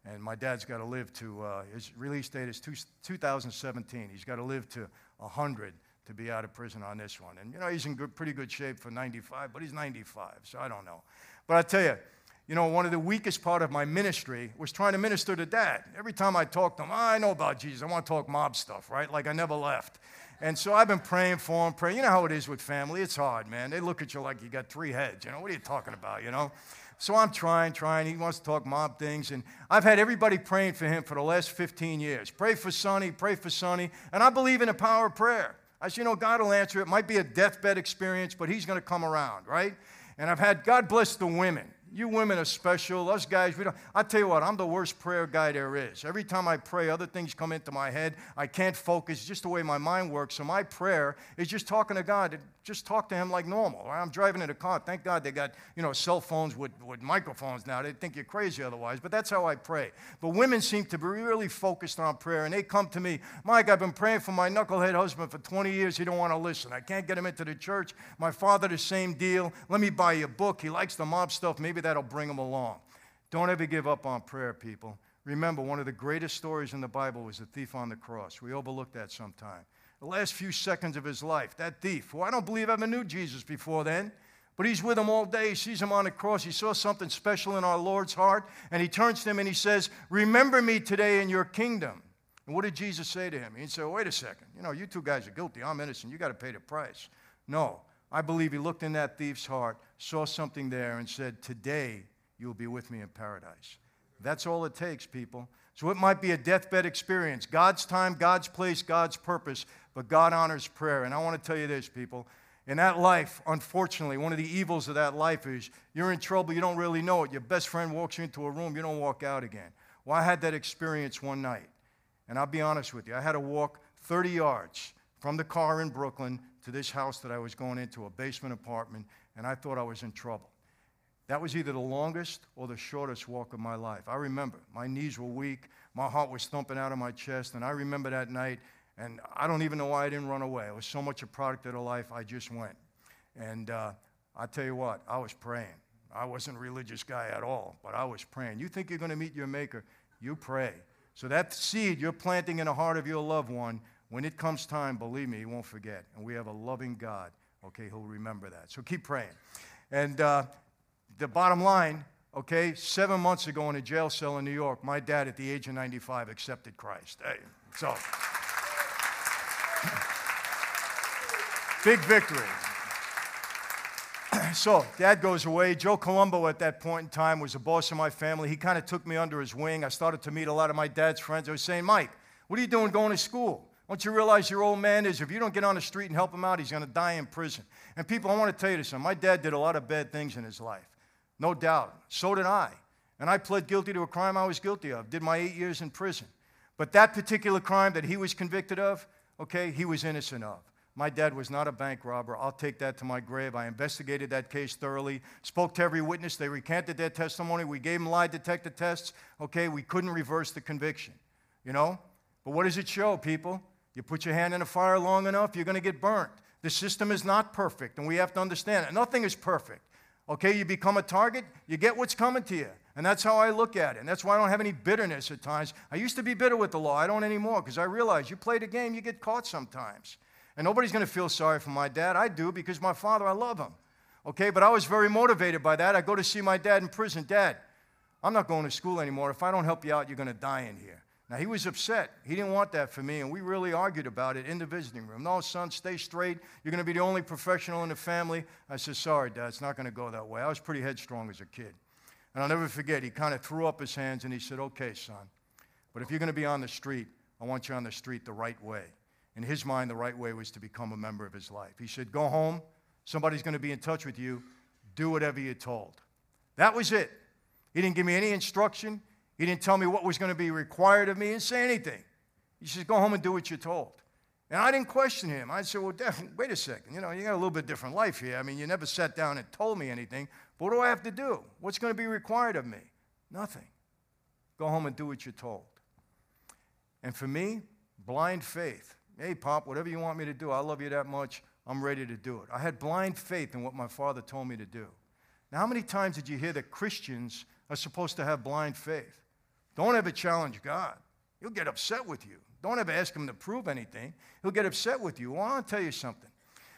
And 0.05 0.23
my 0.23 0.35
dad's 0.35 0.63
got 0.63 0.77
to 0.77 0.85
live 0.85 1.11
to, 1.15 1.41
uh, 1.41 1.63
his 1.73 1.91
release 1.97 2.29
date 2.29 2.47
is 2.47 2.61
two, 2.61 2.75
2017. 3.03 4.07
He's 4.09 4.23
got 4.23 4.38
to 4.38 4.44
live 4.44 4.69
to 4.69 4.88
100 5.17 5.73
to 6.07 6.13
be 6.13 6.31
out 6.31 6.44
of 6.44 6.54
prison 6.54 6.81
on 6.83 6.98
this 6.98 7.21
one. 7.21 7.38
And, 7.38 7.54
you 7.54 7.59
know, 7.59 7.68
he's 7.68 7.86
in 7.86 7.95
good, 7.95 8.15
pretty 8.15 8.33
good 8.33 8.51
shape 8.51 8.80
for 8.80 8.89
95, 8.89 9.54
but 9.54 9.62
he's 9.62 9.74
95, 9.74 10.39
so 10.44 10.59
I 10.59 10.68
don't 10.68 10.86
know. 10.86 11.04
But 11.48 11.57
I 11.57 11.62
tell 11.62 11.81
you, 11.81 11.98
you 12.48 12.56
know, 12.56 12.65
one 12.68 12.86
of 12.86 12.92
the 12.92 13.00
weakest 13.00 13.42
part 13.42 13.62
of 13.62 13.71
my 13.71 13.83
ministry 13.83 14.54
was 14.57 14.71
trying 14.71 14.94
to 14.94 14.98
minister 14.98 15.36
to 15.36 15.45
dad. 15.45 15.83
Every 15.98 16.13
time 16.13 16.38
I 16.38 16.45
talk 16.45 16.77
to 16.77 16.83
him, 16.83 16.89
oh, 16.92 16.95
I 16.95 17.18
know 17.18 17.31
about 17.31 17.59
Jesus. 17.59 17.81
I 17.81 17.88
want 17.88 18.06
to 18.06 18.09
talk 18.09 18.30
mob 18.30 18.56
stuff, 18.56 18.89
right? 18.89 19.12
Like 19.12 19.27
I 19.27 19.33
never 19.33 19.54
left. 19.54 20.00
And 20.39 20.57
so 20.57 20.74
I've 20.74 20.88
been 20.88 21.00
praying 21.00 21.38
for 21.38 21.68
him, 21.68 21.74
praying. 21.74 21.98
You 21.98 22.04
know 22.04 22.09
how 22.09 22.25
it 22.25 22.31
is 22.31 22.48
with 22.48 22.62
family. 22.62 23.01
It's 23.01 23.18
hard, 23.18 23.50
man. 23.50 23.69
They 23.69 23.81
look 23.81 24.01
at 24.01 24.13
you 24.13 24.21
like 24.21 24.42
you 24.42 24.50
got 24.50 24.69
three 24.69 24.94
heads. 24.94 25.25
You 25.25 25.31
know, 25.31 25.42
what 25.42 25.51
are 25.51 25.56
you 25.56 25.59
talking 25.59 25.94
about, 25.94 26.24
you 26.24 26.31
know? 26.31 26.51
So 27.00 27.15
I'm 27.15 27.31
trying, 27.31 27.74
trying. 27.74 28.07
He 28.07 28.15
wants 28.15 28.39
to 28.39 28.45
talk 28.45 28.65
mob 28.65 28.98
things. 28.98 29.31
And 29.31 29.44
I've 29.69 29.83
had 29.83 30.00
everybody 30.00 30.38
praying 30.38 30.74
for 30.74 30.86
him 30.86 31.04
for 31.04 31.15
the 31.15 31.21
last 31.21 31.51
15 31.51 32.00
years. 32.00 32.30
Pray 32.30 32.56
for 32.56 32.71
Sonny, 32.71 33.12
pray 33.12 33.36
for 33.36 33.50
Sonny. 33.50 33.92
And 34.13 34.24
I 34.24 34.30
believe 34.30 34.62
in 34.62 34.68
the 34.68 34.74
power 34.74 35.07
of 35.07 35.15
prayer. 35.15 35.56
I 35.81 35.88
said, 35.88 35.97
you 35.97 36.03
know, 36.03 36.15
God 36.15 36.41
will 36.41 36.53
answer. 36.53 36.81
It 36.81 36.88
might 36.88 37.07
be 37.07 37.18
a 37.18 37.24
deathbed 37.24 37.77
experience, 37.77 38.33
but 38.33 38.50
He's 38.50 38.65
going 38.65 38.77
to 38.77 38.85
come 38.85 39.06
around, 39.06 39.47
right? 39.47 39.75
And 40.18 40.29
I've 40.29 40.39
had, 40.39 40.63
God 40.63 40.88
bless 40.88 41.15
the 41.15 41.27
women. 41.27 41.71
You 41.94 42.09
women 42.09 42.38
are 42.38 42.45
special. 42.45 43.09
Us 43.09 43.25
guys, 43.25 43.57
we 43.57 43.63
don't. 43.63 43.75
I 43.95 44.03
tell 44.03 44.19
you 44.19 44.27
what, 44.27 44.44
I'm 44.44 44.57
the 44.57 44.68
worst 44.68 45.00
prayer 45.00 45.25
guy 45.25 45.51
there 45.51 45.75
is. 45.75 46.03
Every 46.03 46.24
time 46.24 46.47
I 46.47 46.57
pray, 46.57 46.89
other 46.89 47.06
things 47.06 47.33
come 47.33 47.51
into 47.51 47.71
my 47.71 47.92
head. 47.92 48.16
I 48.35 48.45
can't 48.47 48.75
focus. 48.75 49.23
Just 49.25 49.44
the 49.44 49.49
way 49.49 49.63
my 49.63 49.78
mind 49.78 50.11
works. 50.11 50.35
So 50.35 50.44
my 50.44 50.63
prayer 50.63 51.16
is 51.37 51.47
just 51.47 51.68
talking 51.68 51.95
to 51.95 52.04
God 52.04 52.40
just 52.68 52.86
talk 52.86 53.07
to 53.07 53.16
him 53.16 53.31
like 53.31 53.47
normal. 53.47 53.90
I'm 53.90 54.09
driving 54.09 54.42
in 54.42 54.50
a 54.50 54.54
car. 54.54 54.81
Thank 54.86 55.06
God 55.06 55.24
they 55.24 55.31
got, 55.31 55.54
you 55.78 55.81
know, 55.81 55.94
cell 55.94 56.19
phones 56.19 56.57
with, 56.57 56.71
with 56.83 57.02
microphones 57.02 57.66
now. 57.66 57.81
They 57.81 57.94
think 57.94 58.14
you're 58.14 58.26
crazy 58.26 58.62
otherwise, 58.62 59.00
but 59.00 59.09
that's 59.09 59.30
how 59.30 59.45
I 59.45 59.56
pray. 59.56 59.92
But 60.19 60.30
women 60.30 60.59
seem 60.59 60.83
to 60.88 60.97
be 60.97 61.06
really 61.06 61.47
focused 61.47 61.97
on 61.97 62.18
prayer, 62.18 62.44
and 62.44 62.54
they 62.54 62.64
come 62.64 62.90
to 62.90 63.00
me, 63.00 63.19
Mike, 63.45 63.69
I've 63.69 63.80
been 63.80 63.94
praying 63.94 64.19
for 64.19 64.33
my 64.33 64.50
knucklehead 64.50 64.95
husband 64.95 65.31
for 65.31 65.38
20 65.38 65.71
years. 65.71 65.97
He 65.97 66.04
don't 66.04 66.18
want 66.18 66.33
to 66.33 66.38
listen. 66.38 66.74
I 66.74 66.81
can't 66.81 67.07
get 67.07 67.18
him 67.18 67.26
into 67.26 67.45
the 67.45 67.56
church. 67.56 67.94
My 68.19 68.31
father, 68.31 68.68
the 68.68 68.78
same 68.78 69.14
deal. 69.14 69.54
Let 69.69 69.80
me 69.80 69.90
buy 69.90 70.14
you 70.14 70.26
a 70.26 70.28
book. 70.28 70.59
He 70.59 70.69
likes 70.69 70.95
the 70.95 71.06
mob 71.06 71.31
stuff. 71.31 71.59
Maybe 71.59 71.80
that'll 71.80 72.04
bring 72.04 72.30
him 72.30 72.38
along. 72.38 72.80
Don't 73.31 73.50
ever 73.50 73.66
give 73.66 73.88
up 73.88 74.06
on 74.06 74.21
prayer, 74.21 74.54
people. 74.54 75.00
Remember, 75.24 75.62
one 75.62 75.80
of 75.80 75.86
the 75.86 75.94
greatest 75.94 76.36
stories 76.36 76.74
in 76.74 76.81
the 76.81 76.88
Bible 76.90 77.24
was 77.24 77.38
the 77.38 77.45
thief 77.45 77.76
on 77.76 77.88
the 77.88 77.95
cross. 77.95 78.42
We 78.42 78.52
overlook 78.52 78.92
that 78.92 79.09
sometimes 79.09 79.66
the 79.99 80.06
last 80.06 80.33
few 80.33 80.51
seconds 80.51 80.97
of 80.97 81.04
his 81.04 81.23
life. 81.23 81.56
That 81.57 81.81
thief, 81.81 82.09
who 82.11 82.21
I 82.21 82.31
don't 82.31 82.45
believe 82.45 82.69
ever 82.69 82.87
knew 82.87 83.04
Jesus 83.04 83.44
before 83.44 83.83
then, 83.83 84.11
but 84.56 84.66
he's 84.66 84.83
with 84.83 84.97
him 84.97 85.09
all 85.09 85.25
day. 85.25 85.49
He 85.49 85.56
sees 85.56 85.81
him 85.81 85.92
on 85.92 86.06
the 86.06 86.11
cross. 86.11 86.44
He 86.44 86.51
saw 86.51 86.73
something 86.73 87.09
special 87.09 87.57
in 87.57 87.63
our 87.63 87.77
Lord's 87.77 88.13
heart, 88.13 88.49
and 88.71 88.81
he 88.81 88.87
turns 88.87 89.23
to 89.23 89.30
him 89.30 89.39
and 89.39 89.47
he 89.47 89.54
says, 89.54 89.89
Remember 90.09 90.61
me 90.61 90.80
today 90.80 91.21
in 91.21 91.30
your 91.30 91.45
kingdom. 91.45 92.01
And 92.47 92.56
what 92.56 92.63
did 92.63 92.75
Jesus 92.75 93.07
say 93.07 93.30
to 93.30 93.37
him? 93.37 93.54
He 93.57 93.68
said, 93.68 93.85
Wait 93.85 94.07
a 94.07 94.11
second. 94.11 94.47
You 94.56 94.63
know, 94.63 94.71
you 94.71 94.87
two 94.87 95.01
guys 95.01 95.27
are 95.27 95.31
guilty. 95.31 95.63
I'm 95.63 95.80
innocent. 95.80 96.11
You 96.11 96.18
got 96.18 96.30
to 96.30 96.33
pay 96.33 96.51
the 96.51 96.59
price. 96.59 97.09
No. 97.47 97.81
I 98.11 98.21
believe 98.21 98.54
he 98.54 98.57
looked 98.57 98.83
in 98.83 98.94
that 98.94 99.18
thief's 99.18 99.45
heart, 99.45 99.77
saw 99.97 100.25
something 100.25 100.69
there, 100.69 100.97
and 100.97 101.09
said, 101.09 101.42
Today 101.42 102.04
you'll 102.39 102.54
be 102.54 102.68
with 102.68 102.89
me 102.89 103.01
in 103.01 103.09
paradise. 103.09 103.77
That's 104.21 104.47
all 104.47 104.66
it 104.66 104.75
takes, 104.75 105.06
people. 105.06 105.49
So 105.75 105.92
it 105.92 105.97
might 105.97 106.21
be 106.21 106.31
a 106.31 106.37
deathbed 106.37 106.87
experience. 106.87 107.45
God's 107.45 107.85
time, 107.85 108.16
God's 108.16 108.47
place, 108.47 108.81
God's 108.81 109.16
purpose, 109.16 109.66
but 109.97 110.07
God 110.07 110.31
honors 110.31 110.68
prayer. 110.68 111.06
And 111.06 111.13
I 111.13 111.18
want 111.18 111.42
to 111.42 111.47
tell 111.47 111.57
you 111.57 111.66
this, 111.66 111.89
people. 111.89 112.27
In 112.68 112.77
that 112.77 112.99
life, 112.99 113.42
unfortunately, 113.47 114.18
one 114.18 114.31
of 114.31 114.37
the 114.37 114.47
evils 114.47 114.87
of 114.87 114.94
that 114.94 115.16
life 115.16 115.47
is 115.47 115.71
you're 115.95 116.11
in 116.11 116.19
trouble, 116.19 116.54
you 116.54 116.61
don't 116.61 116.77
really 116.77 117.01
know 117.01 117.23
it. 117.23 117.31
Your 117.31 117.42
best 117.42 117.68
friend 117.68 117.92
walks 117.95 118.19
you 118.19 118.25
into 118.25 118.45
a 118.45 118.51
room, 118.51 118.75
you 118.75 118.83
don't 118.83 118.99
walk 118.99 119.23
out 119.23 119.44
again. 119.44 119.71
Well, 120.06 120.16
I 120.16 120.21
had 120.21 120.39
that 120.42 120.54
experience 120.54 121.23
one 121.23 121.42
night. 121.42 121.68
And 122.30 122.37
I'll 122.37 122.45
be 122.45 122.61
honest 122.61 122.94
with 122.94 123.07
you, 123.07 123.16
I 123.16 123.21
had 123.21 123.31
to 123.31 123.39
walk 123.39 123.80
30 124.04 124.30
yards 124.30 124.94
from 125.18 125.35
the 125.35 125.44
car 125.44 125.81
in 125.81 125.89
Brooklyn 125.89 126.39
to 126.66 126.69
this 126.69 126.92
house 126.92 127.18
that 127.21 127.31
I 127.31 127.39
was 127.39 127.56
going 127.56 127.80
into, 127.80 128.06
a 128.06 128.09
basement 128.11 128.54
apartment, 128.54 129.07
and 129.35 129.47
I 129.47 129.56
thought 129.56 129.80
I 129.80 129.83
was 129.83 130.04
in 130.04 130.11
trouble. 130.11 130.51
That 131.25 131.42
was 131.42 131.57
either 131.57 131.71
the 131.71 131.80
longest 131.80 132.45
or 132.56 132.68
the 132.68 132.77
shortest 132.77 133.27
walk 133.27 133.54
of 133.54 133.59
my 133.59 133.73
life. 133.73 134.04
I 134.07 134.16
remember 134.18 134.59
my 134.75 134.85
knees 134.85 135.18
were 135.18 135.25
weak, 135.25 135.69
my 135.95 136.07
heart 136.07 136.30
was 136.30 136.45
thumping 136.45 136.77
out 136.77 136.92
of 136.92 136.99
my 136.99 137.11
chest, 137.11 137.56
and 137.56 137.66
I 137.66 137.71
remember 137.71 138.11
that 138.11 138.30
night 138.30 138.59
and 138.97 139.19
I 139.35 139.47
don't 139.47 139.61
even 139.61 139.77
know 139.77 139.87
why 139.87 140.06
I 140.06 140.09
didn't 140.09 140.27
run 140.27 140.42
away. 140.42 140.68
It 140.68 140.75
was 140.75 140.85
so 140.85 141.01
much 141.01 141.21
a 141.21 141.27
product 141.27 141.66
of 141.68 141.73
the 141.73 141.80
life, 141.80 142.11
I 142.11 142.23
just 142.23 142.51
went. 142.51 142.75
And 143.39 143.69
uh, 143.69 143.92
I 144.35 144.45
tell 144.47 144.66
you 144.66 144.75
what, 144.75 145.01
I 145.07 145.18
was 145.18 145.33
praying. 145.33 145.75
I 146.13 146.25
wasn't 146.25 146.57
a 146.57 146.59
religious 146.59 147.04
guy 147.04 147.30
at 147.35 147.44
all, 147.44 147.77
but 147.83 147.94
I 147.94 148.04
was 148.06 148.23
praying. 148.23 148.59
You 148.59 148.69
think 148.69 148.89
you're 148.89 148.99
going 148.99 149.11
to 149.11 149.18
meet 149.18 149.35
your 149.35 149.45
Maker, 149.47 149.83
you 150.19 150.35
pray. 150.35 150.73
So 151.13 151.27
that 151.27 151.54
seed 151.54 151.99
you're 151.99 152.11
planting 152.11 152.59
in 152.59 152.66
the 152.66 152.73
heart 152.73 152.97
of 152.97 153.06
your 153.06 153.21
loved 153.21 153.49
one, 153.49 153.81
when 154.09 154.23
it 154.23 154.37
comes 154.37 154.66
time, 154.66 154.97
believe 154.97 155.30
me, 155.30 155.39
he 155.39 155.45
won't 155.45 155.66
forget. 155.66 156.06
And 156.16 156.25
we 156.25 156.33
have 156.33 156.47
a 156.47 156.51
loving 156.51 156.95
God, 156.95 157.31
okay, 157.66 157.89
who'll 157.89 158.01
remember 158.01 158.49
that. 158.49 158.71
So 158.71 158.81
keep 158.81 159.04
praying. 159.04 159.27
And 159.92 160.21
uh, 160.21 160.44
the 161.18 161.27
bottom 161.27 161.61
line, 161.61 162.06
okay, 162.35 162.73
seven 162.73 163.19
months 163.19 163.47
ago 163.47 163.69
in 163.69 163.75
a 163.75 163.81
jail 163.81 164.09
cell 164.09 164.37
in 164.37 164.45
New 164.45 164.51
York, 164.51 164.83
my 164.83 164.99
dad 164.99 165.27
at 165.27 165.35
the 165.35 165.49
age 165.49 165.68
of 165.68 165.73
95 165.73 166.30
accepted 166.30 166.77
Christ. 166.77 167.19
Hey, 167.23 167.37
so. 167.75 167.95
Big 171.83 171.99
victory. 171.99 172.45
so, 174.53 174.85
dad 174.97 175.21
goes 175.21 175.45
away. 175.45 175.73
Joe 175.75 175.95
Colombo 175.95 176.47
at 176.47 176.59
that 176.59 176.81
point 176.81 177.03
in 177.05 177.09
time 177.09 177.39
was 177.39 177.53
the 177.53 177.59
boss 177.59 177.91
of 177.91 177.97
my 177.97 178.09
family. 178.09 178.49
He 178.49 178.57
kind 178.57 178.77
of 178.77 178.85
took 178.85 179.07
me 179.07 179.15
under 179.15 179.39
his 179.39 179.55
wing. 179.55 179.83
I 179.83 179.89
started 179.89 180.21
to 180.23 180.31
meet 180.31 180.47
a 180.47 180.53
lot 180.53 180.69
of 180.69 180.75
my 180.75 180.87
dad's 180.87 181.21
friends. 181.21 181.47
I 181.47 181.53
was 181.53 181.61
saying, 181.61 181.85
Mike, 181.85 182.11
what 182.47 182.59
are 182.59 182.61
you 182.61 182.67
doing 182.67 182.91
going 182.91 183.11
to 183.11 183.17
school? 183.17 183.67
Don't 183.87 184.03
you 184.03 184.11
realize 184.11 184.49
your 184.49 184.63
old 184.63 184.79
man 184.79 185.05
is, 185.05 185.21
if 185.21 185.31
you 185.31 185.39
don't 185.39 185.53
get 185.53 185.63
on 185.63 185.75
the 185.75 185.81
street 185.81 186.07
and 186.07 186.15
help 186.15 186.33
him 186.33 186.43
out, 186.43 186.59
he's 186.59 186.71
going 186.71 186.83
to 186.83 186.89
die 186.89 187.13
in 187.13 187.25
prison. 187.25 187.63
And 187.95 188.05
people, 188.05 188.29
I 188.29 188.35
want 188.35 188.57
to 188.57 188.65
tell 188.65 188.75
you 188.75 188.83
something. 188.83 189.03
My 189.03 189.13
dad 189.13 189.41
did 189.41 189.53
a 189.53 189.57
lot 189.57 189.77
of 189.77 189.87
bad 189.87 190.11
things 190.11 190.35
in 190.35 190.43
his 190.43 190.59
life. 190.59 190.87
No 191.39 191.53
doubt. 191.53 191.95
So 192.09 192.35
did 192.35 192.45
I. 192.45 192.71
And 193.19 193.29
I 193.29 193.37
pled 193.37 193.65
guilty 193.65 193.93
to 193.93 194.01
a 194.01 194.07
crime 194.07 194.35
I 194.35 194.45
was 194.45 194.59
guilty 194.59 194.91
of, 194.91 195.09
did 195.09 195.21
my 195.21 195.37
eight 195.37 195.55
years 195.55 195.81
in 195.81 195.89
prison. 195.89 196.27
But 196.75 196.91
that 196.91 197.13
particular 197.13 197.59
crime 197.59 197.93
that 197.93 198.03
he 198.03 198.17
was 198.17 198.33
convicted 198.33 198.77
of, 198.77 199.07
okay, 199.39 199.71
he 199.71 199.85
was 199.85 200.03
innocent 200.03 200.44
of. 200.44 200.59
My 200.95 201.11
dad 201.11 201.35
was 201.35 201.51
not 201.51 201.67
a 201.67 201.71
bank 201.71 202.03
robber. 202.06 202.35
I'll 202.35 202.51
take 202.51 202.79
that 202.79 202.97
to 202.97 203.06
my 203.06 203.19
grave. 203.19 203.53
I 203.53 203.67
investigated 203.67 204.31
that 204.31 204.49
case 204.49 204.75
thoroughly, 204.75 205.21
spoke 205.44 205.75
to 205.75 205.83
every 205.83 206.01
witness. 206.01 206.37
They 206.37 206.49
recanted 206.49 206.97
their 206.97 207.11
testimony. 207.11 207.63
We 207.65 207.77
gave 207.77 207.99
them 207.99 208.09
lie 208.09 208.25
detector 208.25 208.71
tests. 208.71 209.13
Okay, 209.39 209.67
we 209.67 209.83
couldn't 209.83 210.09
reverse 210.09 210.51
the 210.51 210.61
conviction. 210.61 211.13
You 211.63 211.73
know? 211.73 211.99
But 212.44 212.51
what 212.51 212.63
does 212.63 212.79
it 212.79 212.87
show, 212.87 213.15
people? 213.15 213.61
You 213.94 214.01
put 214.01 214.25
your 214.25 214.33
hand 214.33 214.53
in 214.53 214.61
the 214.61 214.65
fire 214.65 214.97
long 214.97 215.27
enough, 215.27 215.56
you're 215.56 215.65
going 215.65 215.75
to 215.75 215.81
get 215.81 216.01
burnt. 216.01 216.31
The 216.61 216.69
system 216.69 217.11
is 217.11 217.23
not 217.23 217.53
perfect, 217.53 217.97
and 217.97 218.07
we 218.07 218.15
have 218.15 218.33
to 218.33 218.39
understand 218.39 218.87
it. 218.87 218.94
Nothing 218.94 219.23
is 219.23 219.35
perfect. 219.35 219.81
Okay, 220.29 220.57
you 220.57 220.65
become 220.65 220.97
a 220.97 221.01
target, 221.01 221.45
you 221.67 221.77
get 221.77 221.95
what's 221.95 222.15
coming 222.15 222.44
to 222.44 222.56
you. 222.56 222.69
And 222.97 223.06
that's 223.06 223.21
how 223.21 223.37
I 223.37 223.51
look 223.51 223.75
at 223.75 223.95
it. 223.95 223.99
And 223.99 224.09
that's 224.09 224.25
why 224.25 224.35
I 224.35 224.39
don't 224.39 224.49
have 224.49 224.59
any 224.59 224.71
bitterness 224.71 225.30
at 225.30 225.44
times. 225.44 225.75
I 225.92 225.97
used 225.97 226.16
to 226.16 226.23
be 226.23 226.33
bitter 226.33 226.57
with 226.57 226.71
the 226.71 226.80
law. 226.80 226.95
I 226.95 227.06
don't 227.06 227.23
anymore 227.23 227.61
because 227.61 227.77
I 227.77 227.83
realize 227.83 228.31
you 228.31 228.35
play 228.35 228.57
the 228.57 228.66
game, 228.66 228.95
you 228.95 229.01
get 229.01 229.21
caught 229.21 229.45
sometimes. 229.45 230.18
And 230.57 230.66
nobody's 230.66 230.92
going 230.92 231.06
to 231.06 231.11
feel 231.11 231.30
sorry 231.30 231.59
for 231.59 231.69
my 231.69 231.89
dad. 231.89 232.16
I 232.16 232.27
do 232.27 232.51
because 232.51 232.81
my 232.81 232.94
father, 232.94 233.27
I 233.27 233.33
love 233.33 233.59
him. 233.59 233.73
Okay, 234.25 234.49
but 234.49 234.63
I 234.63 234.69
was 234.69 234.85
very 234.85 235.09
motivated 235.09 235.61
by 235.61 235.75
that. 235.75 235.95
I 235.95 236.01
go 236.01 236.16
to 236.16 236.23
see 236.23 236.42
my 236.42 236.57
dad 236.57 236.81
in 236.81 236.89
prison. 236.89 237.23
Dad, 237.27 237.57
I'm 238.23 238.33
not 238.33 238.47
going 238.47 238.66
to 238.66 238.71
school 238.71 238.99
anymore. 238.99 239.30
If 239.30 239.44
I 239.44 239.51
don't 239.51 239.63
help 239.63 239.85
you 239.85 239.94
out, 239.94 240.09
you're 240.09 240.18
going 240.18 240.27
to 240.27 240.33
die 240.33 240.61
in 240.61 240.75
here. 240.75 241.04
Now, 241.30 241.37
he 241.37 241.45
was 241.45 241.68
upset. 241.68 242.13
He 242.25 242.33
didn't 242.33 242.51
want 242.51 242.71
that 242.71 242.92
for 242.92 243.04
me, 243.04 243.19
and 243.19 243.30
we 243.30 243.42
really 243.42 243.73
argued 243.73 244.07
about 244.07 244.37
it 244.37 244.47
in 244.47 244.57
the 244.57 244.66
visiting 244.66 245.06
room. 245.06 245.23
No, 245.23 245.39
son, 245.42 245.69
stay 245.69 245.97
straight. 245.97 246.39
You're 246.63 246.71
going 246.71 246.80
to 246.80 246.85
be 246.85 246.94
the 246.94 247.01
only 247.01 247.21
professional 247.21 247.83
in 247.83 247.89
the 247.89 247.95
family. 247.95 248.44
I 248.69 248.77
said, 248.77 248.95
Sorry, 248.95 249.30
Dad, 249.30 249.49
it's 249.49 249.61
not 249.61 249.75
going 249.75 249.85
to 249.85 249.92
go 249.92 250.09
that 250.09 250.25
way. 250.25 250.42
I 250.42 250.47
was 250.47 250.57
pretty 250.57 250.81
headstrong 250.81 251.30
as 251.30 251.42
a 251.42 251.45
kid. 251.45 251.75
And 252.37 252.44
I'll 252.44 252.49
never 252.49 252.67
forget, 252.67 253.01
he 253.01 253.09
kind 253.09 253.33
of 253.33 253.41
threw 253.41 253.65
up 253.65 253.79
his 253.79 253.95
hands 253.95 254.23
and 254.23 254.31
he 254.31 254.37
said, 254.37 254.59
Okay, 254.59 254.94
son, 254.94 255.27
but 255.91 256.03
if 256.03 256.11
you're 256.11 256.19
going 256.19 256.27
to 256.27 256.33
be 256.33 256.45
on 256.45 256.61
the 256.61 256.67
street, 256.67 257.07
I 257.41 257.45
want 257.45 257.67
you 257.67 257.73
on 257.73 257.83
the 257.83 257.91
street 257.91 258.25
the 258.25 258.31
right 258.31 258.63
way. 258.63 258.83
In 259.35 259.41
his 259.41 259.65
mind, 259.65 259.89
the 259.89 259.95
right 259.95 260.15
way 260.15 260.33
was 260.33 260.51
to 260.51 260.59
become 260.59 260.91
a 260.91 260.97
member 260.97 261.25
of 261.25 261.33
his 261.33 261.49
life. 261.49 261.73
He 261.79 261.87
said, 261.87 262.11
Go 262.11 262.27
home. 262.27 262.61
Somebody's 263.06 263.41
going 263.41 263.53
to 263.53 263.59
be 263.59 263.71
in 263.71 263.79
touch 263.79 264.06
with 264.06 264.19
you. 264.19 264.44
Do 264.95 265.09
whatever 265.09 265.39
you're 265.39 265.56
told. 265.56 265.95
That 266.57 266.75
was 266.75 266.91
it. 266.91 267.09
He 267.73 267.81
didn't 267.81 267.95
give 267.95 268.06
me 268.06 268.13
any 268.13 268.29
instruction. 268.29 269.01
He 269.39 269.47
didn't 269.47 269.63
tell 269.63 269.79
me 269.79 269.87
what 269.87 270.03
was 270.03 270.19
going 270.19 270.31
to 270.31 270.37
be 270.37 270.51
required 270.51 271.09
of 271.09 271.17
me. 271.17 271.31
and 271.31 271.41
say 271.41 271.63
anything. 271.63 272.03
He 272.59 272.67
said, 272.67 272.85
Go 272.85 272.99
home 272.99 273.15
and 273.15 273.23
do 273.23 273.31
what 273.31 273.49
you're 273.49 273.57
told. 273.57 273.94
And 274.49 274.59
I 274.59 274.71
didn't 274.71 274.87
question 274.87 275.30
him. 275.30 275.51
I 275.51 275.61
said, 275.61 275.81
Well, 275.81 275.94
wait 276.37 276.51
a 276.51 276.56
second. 276.56 276.94
You 276.94 277.01
know, 277.01 277.11
you 277.11 277.23
got 277.23 277.33
a 277.33 277.35
little 277.35 277.49
bit 277.49 277.66
different 277.66 277.95
life 277.95 278.19
here. 278.19 278.37
I 278.37 278.44
mean, 278.44 278.57
you 278.57 278.66
never 278.68 278.85
sat 278.85 279.16
down 279.16 279.37
and 279.37 279.51
told 279.51 279.77
me 279.77 279.89
anything. 279.89 280.27
But 280.57 280.66
what 280.66 280.71
do 280.71 280.81
I 280.81 280.89
have 280.89 281.04
to 281.04 281.11
do? 281.11 281.44
What's 281.59 281.80
going 281.80 281.92
to 281.92 281.97
be 281.97 282.07
required 282.07 282.56
of 282.56 282.66
me? 282.66 282.80
Nothing. 283.30 283.68
Go 284.57 284.68
home 284.68 284.85
and 284.85 284.95
do 284.95 285.06
what 285.06 285.25
you're 285.25 285.33
told. 285.33 285.63
And 287.04 287.16
for 287.16 287.27
me, 287.27 287.61
blind 288.06 288.44
faith 288.44 288.97
Hey, 289.19 289.33
Pop, 289.33 289.66
whatever 289.66 289.89
you 289.89 289.99
want 289.99 290.19
me 290.19 290.25
to 290.25 290.33
do, 290.33 290.51
I 290.51 290.59
love 290.59 290.80
you 290.80 290.89
that 290.89 291.07
much. 291.07 291.42
I'm 291.66 291.83
ready 291.83 292.06
to 292.06 292.16
do 292.16 292.37
it. 292.44 292.49
I 292.54 292.59
had 292.59 292.77
blind 292.77 293.18
faith 293.18 293.56
in 293.56 293.63
what 293.63 293.73
my 293.73 293.87
father 293.87 294.21
told 294.21 294.47
me 294.47 294.56
to 294.57 294.66
do. 294.66 294.85
Now, 295.51 295.59
how 295.59 295.68
many 295.68 295.81
times 295.81 296.16
did 296.16 296.30
you 296.30 296.37
hear 296.37 296.54
that 296.54 296.69
Christians 296.69 297.45
are 297.69 297.75
supposed 297.75 298.16
to 298.18 298.25
have 298.25 298.44
blind 298.44 298.77
faith? 298.77 299.23
Don't 299.75 299.95
ever 299.95 300.11
challenge 300.11 300.61
God. 300.61 300.95
He'll 301.42 301.49
get 301.49 301.68
upset 301.68 302.06
with 302.06 302.27
you. 302.27 302.37
Don't 302.61 302.80
ever 302.80 302.92
ask 302.92 303.16
him 303.16 303.28
to 303.28 303.33
prove 303.33 303.68
anything. 303.68 304.14
He'll 304.42 304.52
get 304.52 304.66
upset 304.66 304.99
with 304.99 305.19
you. 305.19 305.33
Well, 305.33 305.44
I'll 305.44 305.64
tell 305.64 305.81
you 305.81 305.92
something. 305.92 306.30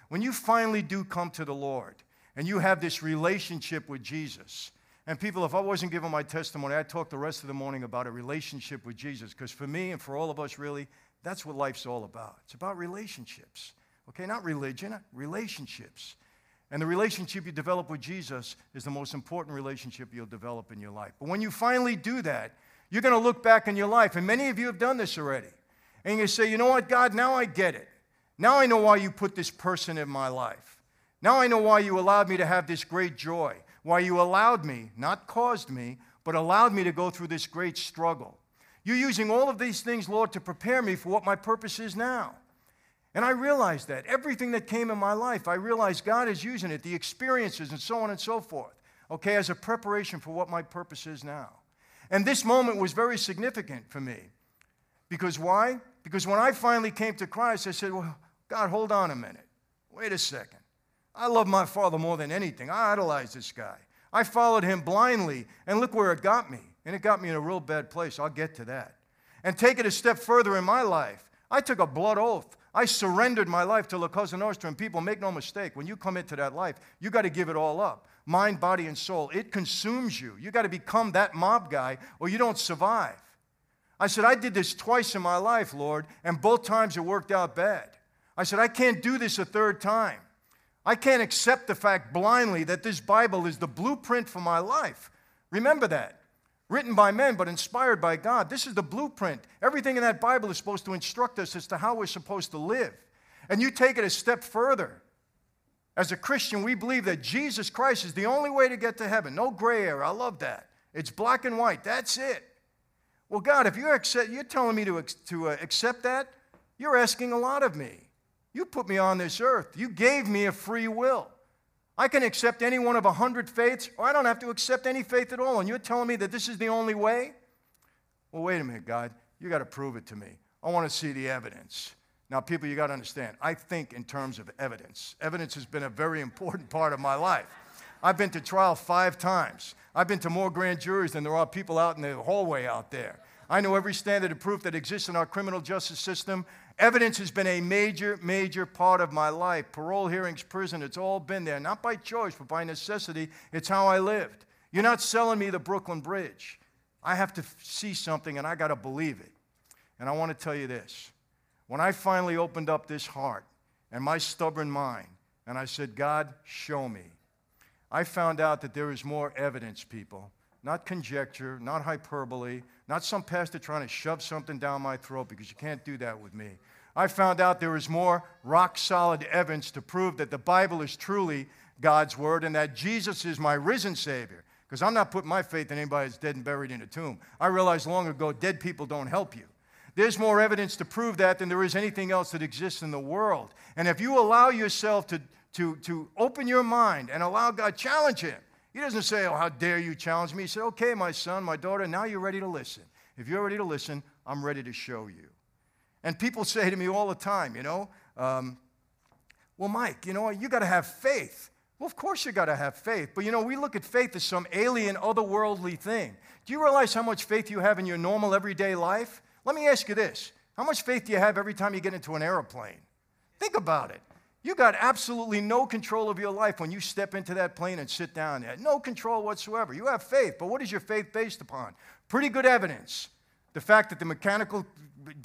When 0.10 0.22
you 0.22 0.32
finally 0.32 0.82
do 0.82 1.04
come 1.04 1.30
to 1.32 1.46
the 1.46 1.54
Lord 1.54 1.96
and 2.36 2.48
you 2.48 2.60
have 2.60 2.82
this 2.82 3.02
relationship 3.02 3.88
with 3.88 4.02
Jesus, 4.02 4.72
and 5.08 5.20
people, 5.20 5.44
if 5.46 5.56
I 5.56 5.60
wasn't 5.60 5.92
giving 5.92 6.12
my 6.12 6.22
testimony, 6.22 6.76
I'd 6.76 6.90
talk 6.90 7.10
the 7.10 7.18
rest 7.18 7.42
of 7.42 7.48
the 7.48 7.54
morning 7.54 7.84
about 7.84 8.06
a 8.06 8.12
relationship 8.12 8.86
with 8.86 8.96
Jesus. 8.96 9.32
Because 9.32 9.52
for 9.52 9.66
me 9.66 9.92
and 9.92 10.00
for 10.00 10.16
all 10.16 10.30
of 10.30 10.40
us, 10.40 10.60
really, 10.60 10.88
that's 11.24 11.46
what 11.46 11.56
life's 11.56 11.86
all 11.86 12.04
about. 12.04 12.38
It's 12.46 12.54
about 12.54 12.78
relationships. 12.78 13.74
Okay, 14.10 14.26
not 14.26 14.44
religion, 14.44 15.00
relationships. 15.14 16.16
And 16.72 16.82
the 16.82 16.86
relationship 16.86 17.46
you 17.46 17.52
develop 17.52 17.90
with 17.90 18.02
Jesus 18.02 18.56
is 18.76 18.84
the 18.84 18.92
most 18.92 19.14
important 19.14 19.56
relationship 19.56 20.10
you'll 20.14 20.28
develop 20.28 20.72
in 20.72 20.80
your 20.80 20.92
life. 20.92 21.14
But 21.20 21.30
when 21.30 21.42
you 21.42 21.50
finally 21.50 21.96
do 21.96 22.22
that, 22.22 22.56
you're 22.92 23.02
going 23.02 23.14
to 23.14 23.20
look 23.20 23.42
back 23.42 23.68
in 23.68 23.76
your 23.76 23.88
life, 23.88 24.16
and 24.16 24.26
many 24.26 24.50
of 24.50 24.60
you 24.60 24.68
have 24.68 24.78
done 24.78 24.98
this 24.98 25.18
already. 25.18 25.48
And 26.06 26.20
you 26.20 26.28
say, 26.28 26.50
you 26.50 26.58
know 26.58 26.68
what, 26.68 26.90
God, 26.90 27.14
now 27.14 27.34
I 27.34 27.46
get 27.46 27.76
it. 27.76 27.88
Now 28.38 28.58
I 28.58 28.66
know 28.66 28.78
why 28.78 28.98
you 28.98 29.12
put 29.12 29.36
this 29.36 29.52
person 29.52 29.98
in 29.98 30.08
my 30.08 30.30
life. 30.30 30.82
Now 31.22 31.40
I 31.40 31.48
know 31.48 31.58
why 31.58 31.80
you 31.80 32.00
allowed 32.00 32.30
me 32.30 32.38
to 32.38 32.46
have 32.46 32.68
this 32.68 32.84
great 32.84 33.18
joy, 33.18 33.56
why 33.84 34.00
you 34.00 34.22
allowed 34.22 34.64
me, 34.64 34.92
not 34.96 35.28
caused 35.28 35.70
me, 35.70 35.98
but 36.24 36.36
allowed 36.36 36.74
me 36.74 36.84
to 36.86 36.92
go 36.92 37.10
through 37.10 37.28
this 37.28 37.48
great 37.48 37.78
struggle. 37.78 38.38
You're 38.84 38.96
using 38.96 39.30
all 39.30 39.50
of 39.50 39.58
these 39.58 39.82
things, 39.82 40.08
Lord, 40.08 40.32
to 40.34 40.40
prepare 40.40 40.82
me 40.82 40.96
for 40.96 41.10
what 41.10 41.26
my 41.26 41.36
purpose 41.36 41.80
is 41.80 41.96
now. 41.96 42.36
And 43.14 43.26
I 43.26 43.32
realized 43.32 43.88
that. 43.90 44.06
Everything 44.06 44.52
that 44.52 44.68
came 44.68 44.92
in 44.92 44.98
my 44.98 45.14
life, 45.14 45.48
I 45.48 45.56
realized 45.56 46.06
God 46.06 46.30
is 46.30 46.44
using 46.44 46.72
it, 46.72 46.84
the 46.84 46.96
experiences 46.96 47.72
and 47.72 47.80
so 47.80 48.00
on 48.00 48.10
and 48.10 48.20
so 48.20 48.40
forth, 48.40 48.76
okay, 49.12 49.36
as 49.36 49.50
a 49.50 49.56
preparation 49.56 50.20
for 50.20 50.32
what 50.32 50.50
my 50.50 50.62
purpose 50.62 51.08
is 51.08 51.24
now. 51.24 51.50
And 52.12 52.26
this 52.26 52.46
moment 52.46 52.78
was 52.78 52.94
very 52.94 53.18
significant 53.18 53.90
for 53.90 54.00
me. 54.00 54.18
Because 55.10 55.38
why? 55.38 55.80
Because 56.10 56.26
when 56.26 56.40
I 56.40 56.54
finally 56.54 56.90
came 56.90 57.14
to 57.16 57.28
Christ, 57.28 57.68
I 57.68 57.72
said, 57.72 57.94
Well, 57.94 58.18
God, 58.48 58.72
hold 58.72 58.92
on 58.92 59.12
a 59.12 59.16
minute. 59.16 59.46
Wait 59.92 60.12
a 60.12 60.18
second. 60.18 60.58
I 61.14 61.28
love 61.28 61.48
my 61.48 61.66
father 61.66 62.00
more 62.00 62.18
than 62.18 62.32
anything. 62.32 62.72
I 62.72 62.94
idolize 62.94 63.34
this 63.34 63.52
guy. 63.52 63.78
I 64.12 64.24
followed 64.24 64.64
him 64.64 64.82
blindly, 64.82 65.46
and 65.68 65.80
look 65.80 65.94
where 65.94 66.12
it 66.12 66.24
got 66.24 66.50
me. 66.50 66.62
And 66.84 66.96
it 66.96 67.04
got 67.04 67.22
me 67.22 67.30
in 67.30 67.36
a 67.36 67.40
real 67.40 67.60
bad 67.60 67.92
place. 67.92 68.18
I'll 68.18 68.28
get 68.28 68.56
to 68.56 68.66
that. 68.66 68.96
And 69.44 69.56
take 69.56 69.78
it 69.78 69.86
a 69.86 69.92
step 69.92 70.18
further 70.18 70.58
in 70.58 70.64
my 70.64 70.82
life. 70.82 71.30
I 71.52 71.62
took 71.62 71.78
a 71.78 71.86
blood 71.86 72.18
oath. 72.18 72.58
I 72.74 72.86
surrendered 72.86 73.48
my 73.48 73.62
life 73.62 73.88
to 73.90 73.98
La 74.00 74.08
Cosa 74.08 74.38
Nostra. 74.38 74.68
And 74.68 74.78
people, 74.78 75.02
make 75.02 75.22
no 75.22 75.32
mistake, 75.32 75.76
when 75.76 75.86
you 75.86 75.96
come 75.96 76.18
into 76.18 76.36
that 76.38 76.56
life, 76.56 76.78
you 77.00 77.12
got 77.12 77.22
to 77.22 77.30
give 77.30 77.50
it 77.50 77.56
all 77.56 77.80
up 77.80 78.08
mind, 78.26 78.60
body, 78.60 78.86
and 78.86 78.98
soul. 78.98 79.30
It 79.34 79.52
consumes 79.52 80.20
you. 80.20 80.36
You 80.40 80.52
got 80.52 80.62
to 80.62 80.70
become 80.70 81.12
that 81.14 81.34
mob 81.34 81.72
guy, 81.72 81.98
or 82.20 82.30
you 82.30 82.38
don't 82.38 82.58
survive. 82.58 83.22
I 84.00 84.08
said, 84.08 84.26
I 84.26 84.36
did 84.36 84.54
this 84.54 84.74
twice 84.74 85.16
in 85.16 85.22
my 85.22 85.38
life, 85.38 85.74
Lord, 85.74 86.06
and 86.24 86.40
both 86.40 86.64
times 86.64 86.96
it 86.96 87.02
worked 87.02 87.32
out 87.32 87.56
bad. 87.56 87.90
I 88.38 88.44
said, 88.44 88.60
I 88.60 88.70
can't 88.70 89.02
do 89.02 89.18
this 89.18 89.40
a 89.40 89.46
third 89.46 89.82
time. 89.82 90.20
I 90.86 90.96
can't 90.96 91.22
accept 91.22 91.68
the 91.68 91.76
fact 91.76 92.14
blindly 92.14 92.64
that 92.64 92.84
this 92.84 93.00
Bible 93.00 93.46
is 93.46 93.58
the 93.58 93.68
blueprint 93.68 94.30
for 94.30 94.40
my 94.40 94.60
life. 94.60 95.12
Remember 95.52 95.88
that 95.88 96.20
written 96.70 96.94
by 96.94 97.12
men 97.12 97.36
but 97.36 97.48
inspired 97.48 98.00
by 98.00 98.16
God. 98.16 98.50
This 98.50 98.68
is 98.68 98.76
the 98.76 98.84
blueprint. 98.84 99.42
Everything 99.62 99.98
in 99.98 100.04
that 100.04 100.22
Bible 100.22 100.50
is 100.52 100.58
supposed 100.58 100.86
to 100.86 100.94
instruct 100.94 101.40
us 101.40 101.56
as 101.56 101.68
to 101.68 101.78
how 101.78 101.96
we're 101.96 102.06
supposed 102.06 102.52
to 102.52 102.58
live. 102.58 102.94
And 103.50 103.62
you 103.62 103.72
take 103.72 103.98
it 103.98 104.04
a 104.04 104.10
step 104.10 104.44
further. 104.44 105.02
As 105.98 106.12
a 106.12 106.18
Christian, 106.18 106.64
we 106.64 106.76
believe 106.76 107.06
that 107.06 107.22
Jesus 107.22 107.70
Christ 107.70 108.06
is 108.06 108.14
the 108.14 108.28
only 108.28 108.50
way 108.50 108.70
to 108.70 108.78
get 108.78 108.98
to 109.00 109.08
heaven. 109.08 109.36
No 109.36 109.52
gray 109.52 109.88
area. 109.88 110.06
I 110.06 110.12
love 110.12 110.40
that. 110.40 110.70
It's 110.94 111.10
black 111.10 111.44
and 111.44 111.58
white. 111.58 111.84
That's 111.84 112.18
it. 112.18 112.44
Well, 113.30 113.42
God, 113.42 113.68
if 113.68 113.78
you're, 113.78 113.94
accept, 113.94 114.30
you're 114.30 114.44
telling 114.44 114.76
me 114.76 114.86
to, 114.86 115.02
to 115.02 115.50
uh, 115.50 115.58
accept 115.62 116.04
that, 116.04 116.30
you're 116.78 116.98
asking 116.98 117.32
a 117.32 117.38
lot 117.38 117.62
of 117.62 117.76
me. 117.76 118.10
You 118.54 118.66
put 118.66 118.90
me 118.90 118.98
on 118.98 119.18
this 119.18 119.40
earth. 119.40 119.76
You 119.78 119.90
gave 119.90 120.28
me 120.28 120.46
a 120.46 120.52
free 120.52 120.88
will. 120.88 121.28
I 121.98 122.08
can 122.08 122.24
accept 122.24 122.62
any 122.62 122.80
one 122.80 122.96
of 122.96 123.06
a 123.06 123.12
hundred 123.12 123.50
faiths, 123.50 123.90
or 123.98 124.06
I 124.06 124.14
don't 124.14 124.26
have 124.26 124.40
to 124.40 124.50
accept 124.50 124.88
any 124.88 125.04
faith 125.04 125.32
at 125.34 125.40
all. 125.40 125.60
And 125.60 125.70
you're 125.70 125.78
telling 125.78 126.08
me 126.08 126.16
that 126.16 126.32
this 126.32 126.48
is 126.48 126.58
the 126.58 126.70
only 126.70 126.96
way? 126.96 127.34
Well, 128.32 128.44
wait 128.44 128.62
a 128.62 128.64
minute, 128.64 128.86
God. 128.86 129.12
You 129.40 129.50
got 129.50 129.60
to 129.60 129.66
prove 129.66 129.96
it 129.96 130.06
to 130.08 130.16
me. 130.16 130.28
I 130.64 130.72
want 130.72 130.90
to 130.90 130.96
see 130.96 131.12
the 131.12 131.30
evidence. 131.30 131.94
Now, 132.30 132.40
people, 132.40 132.68
you 132.68 132.76
got 132.76 132.88
to 132.88 132.94
understand, 132.94 133.38
I 133.42 133.54
think 133.54 133.94
in 133.94 134.04
terms 134.04 134.40
of 134.40 134.52
evidence. 134.60 135.16
Evidence 135.20 135.56
has 135.56 135.66
been 135.66 135.84
a 135.84 135.90
very 135.90 136.22
important 136.22 136.70
part 136.70 136.94
of 136.94 137.00
my 137.00 137.16
life. 137.16 137.48
I've 138.02 138.18
been 138.18 138.30
to 138.32 138.42
trial 138.42 138.76
five 138.76 139.18
times. 139.18 139.76
I've 139.94 140.08
been 140.08 140.20
to 140.20 140.30
more 140.30 140.50
grand 140.50 140.80
juries 140.80 141.14
than 141.14 141.24
there 141.24 141.36
are 141.36 141.46
people 141.46 141.78
out 141.78 141.96
in 141.96 142.02
the 142.02 142.16
hallway 142.16 142.66
out 142.66 142.92
there. 142.92 143.20
I 143.50 143.62
know 143.62 143.76
every 143.76 143.94
standard 143.94 144.32
of 144.32 144.40
proof 144.40 144.62
that 144.64 144.76
exists 144.76 145.10
in 145.10 145.16
our 145.16 145.26
criminal 145.26 145.60
justice 145.60 146.00
system. 146.00 146.46
Evidence 146.78 147.18
has 147.18 147.32
been 147.32 147.48
a 147.48 147.62
major, 147.62 148.20
major 148.22 148.66
part 148.66 149.02
of 149.02 149.12
my 149.12 149.30
life. 149.30 149.66
Parole 149.72 150.08
hearings, 150.08 150.44
prison, 150.44 150.84
it's 150.84 150.98
all 150.98 151.20
been 151.20 151.44
there. 151.44 151.60
Not 151.60 151.82
by 151.82 151.96
choice, 151.96 152.36
but 152.36 152.48
by 152.48 152.64
necessity. 152.64 153.30
It's 153.52 153.68
how 153.68 153.88
I 153.88 154.00
lived. 154.00 154.46
You're 154.72 154.84
not 154.84 155.02
selling 155.02 155.40
me 155.40 155.50
the 155.50 155.60
Brooklyn 155.60 156.00
Bridge. 156.00 156.60
I 157.04 157.16
have 157.16 157.34
to 157.34 157.44
see 157.62 157.94
something 157.94 158.38
and 158.38 158.46
I 158.46 158.56
got 158.56 158.68
to 158.68 158.76
believe 158.76 159.20
it. 159.20 159.32
And 160.00 160.08
I 160.08 160.12
want 160.12 160.30
to 160.30 160.44
tell 160.44 160.56
you 160.56 160.68
this 160.68 161.12
when 161.68 161.82
I 161.82 161.92
finally 161.92 162.38
opened 162.38 162.70
up 162.70 162.88
this 162.88 163.08
heart 163.08 163.46
and 163.92 164.04
my 164.04 164.18
stubborn 164.18 164.70
mind, 164.70 165.08
and 165.48 165.58
I 165.58 165.66
said, 165.66 165.96
God, 165.96 166.34
show 166.44 166.88
me, 166.88 167.02
I 167.92 168.04
found 168.04 168.40
out 168.40 168.62
that 168.62 168.74
there 168.74 168.92
is 168.92 169.04
more 169.04 169.34
evidence, 169.36 169.84
people. 169.84 170.32
Not 170.64 170.86
conjecture, 170.86 171.58
not 171.62 171.84
hyperbole, 171.84 172.64
not 172.88 173.04
some 173.04 173.24
pastor 173.24 173.60
trying 173.60 173.82
to 173.82 173.88
shove 173.88 174.22
something 174.22 174.60
down 174.60 174.82
my 174.82 174.98
throat 174.98 175.30
because 175.30 175.50
you 175.50 175.56
can't 175.56 175.84
do 175.86 175.98
that 175.98 176.20
with 176.20 176.34
me. 176.34 176.50
I 176.96 177.08
found 177.08 177.40
out 177.40 177.60
there 177.60 177.78
is 177.78 177.88
more 177.88 178.24
rock 178.44 178.78
solid 178.78 179.24
evidence 179.32 179.72
to 179.72 179.82
prove 179.82 180.18
that 180.18 180.32
the 180.32 180.38
Bible 180.38 180.82
is 180.82 180.98
truly 180.98 181.48
God's 181.80 182.18
Word 182.18 182.44
and 182.44 182.56
that 182.56 182.76
Jesus 182.76 183.24
is 183.26 183.40
my 183.40 183.54
risen 183.54 183.96
Savior. 183.96 184.44
Because 184.68 184.82
I'm 184.82 184.94
not 184.94 185.10
putting 185.10 185.30
my 185.30 185.42
faith 185.42 185.72
in 185.72 185.78
anybody 185.78 186.10
that's 186.10 186.20
dead 186.20 186.36
and 186.36 186.44
buried 186.44 186.72
in 186.72 186.82
a 186.82 186.86
tomb. 186.86 187.20
I 187.40 187.48
realized 187.48 187.88
long 187.88 188.08
ago 188.08 188.32
dead 188.32 188.60
people 188.60 188.86
don't 188.86 189.08
help 189.08 189.36
you. 189.36 189.46
There's 189.96 190.20
more 190.20 190.40
evidence 190.40 190.76
to 190.78 190.86
prove 190.86 191.18
that 191.18 191.40
than 191.40 191.50
there 191.50 191.64
is 191.64 191.76
anything 191.76 192.12
else 192.12 192.32
that 192.32 192.44
exists 192.44 192.84
in 192.84 192.92
the 192.92 193.00
world. 193.00 193.54
And 193.76 193.88
if 193.88 194.00
you 194.00 194.20
allow 194.20 194.50
yourself 194.50 195.08
to, 195.08 195.22
to, 195.54 195.76
to 195.78 196.10
open 196.18 196.48
your 196.48 196.64
mind 196.64 197.10
and 197.12 197.24
allow 197.24 197.52
God, 197.52 197.76
challenge 197.76 198.22
Him. 198.22 198.38
He 198.74 198.80
doesn't 198.80 199.04
say, 199.04 199.26
Oh, 199.26 199.36
how 199.36 199.50
dare 199.50 199.80
you 199.80 199.96
challenge 199.96 200.34
me? 200.34 200.44
He 200.44 200.48
said, 200.48 200.64
Okay, 200.64 200.94
my 200.94 201.12
son, 201.12 201.44
my 201.44 201.58
daughter, 201.58 201.88
now 201.88 202.04
you're 202.06 202.20
ready 202.20 202.40
to 202.40 202.48
listen. 202.48 202.84
If 203.18 203.28
you're 203.28 203.44
ready 203.44 203.58
to 203.58 203.64
listen, 203.64 204.04
I'm 204.26 204.46
ready 204.46 204.64
to 204.64 204.72
show 204.72 205.08
you. 205.08 205.28
And 206.04 206.18
people 206.18 206.46
say 206.46 206.70
to 206.70 206.76
me 206.76 206.88
all 206.88 207.08
the 207.10 207.16
time, 207.16 207.56
you 207.56 207.64
know, 207.64 207.90
um, 208.16 208.58
well, 209.58 209.70
Mike, 209.70 210.06
you 210.06 210.14
know, 210.14 210.30
you 210.30 210.48
got 210.48 210.60
to 210.60 210.66
have 210.66 210.88
faith. 210.88 211.50
Well, 211.78 211.88
of 211.88 211.96
course 211.96 212.26
you 212.26 212.32
got 212.32 212.46
to 212.46 212.56
have 212.56 212.76
faith. 212.76 213.10
But 213.14 213.26
you 213.26 213.32
know, 213.32 213.42
we 213.42 213.58
look 213.58 213.76
at 213.76 213.84
faith 213.84 214.16
as 214.16 214.24
some 214.24 214.48
alien, 214.54 214.96
otherworldly 214.96 215.78
thing. 215.78 216.16
Do 216.46 216.54
you 216.54 216.64
realize 216.64 216.94
how 216.94 217.04
much 217.04 217.26
faith 217.26 217.52
you 217.52 217.60
have 217.60 217.80
in 217.80 217.86
your 217.86 217.98
normal, 217.98 218.34
everyday 218.34 218.76
life? 218.76 219.22
Let 219.46 219.56
me 219.56 219.68
ask 219.68 219.90
you 219.90 219.96
this 219.96 220.32
How 220.56 220.64
much 220.64 220.84
faith 220.84 221.06
do 221.06 221.12
you 221.12 221.20
have 221.20 221.38
every 221.38 221.54
time 221.54 221.74
you 221.74 221.82
get 221.82 221.94
into 221.94 222.16
an 222.16 222.22
aeroplane? 222.22 222.80
Think 223.40 223.58
about 223.58 223.92
it. 223.92 224.02
You 224.42 224.56
got 224.56 224.76
absolutely 224.80 225.42
no 225.42 225.66
control 225.66 226.10
of 226.10 226.18
your 226.18 226.32
life 226.32 226.60
when 226.60 226.72
you 226.72 226.80
step 226.80 227.14
into 227.14 227.34
that 227.34 227.56
plane 227.56 227.80
and 227.80 227.90
sit 227.90 228.14
down 228.14 228.42
there. 228.42 228.56
No 228.58 228.80
control 228.80 229.24
whatsoever. 229.24 229.74
You 229.74 229.88
have 229.88 230.02
faith, 230.02 230.36
but 230.40 230.48
what 230.48 230.62
is 230.62 230.72
your 230.72 230.80
faith 230.80 231.12
based 231.12 231.42
upon? 231.42 231.76
Pretty 232.08 232.30
good 232.30 232.46
evidence. 232.46 233.10
The 233.54 233.62
fact 233.62 233.90
that 233.90 234.00
the 234.00 234.06
mechanical 234.06 234.66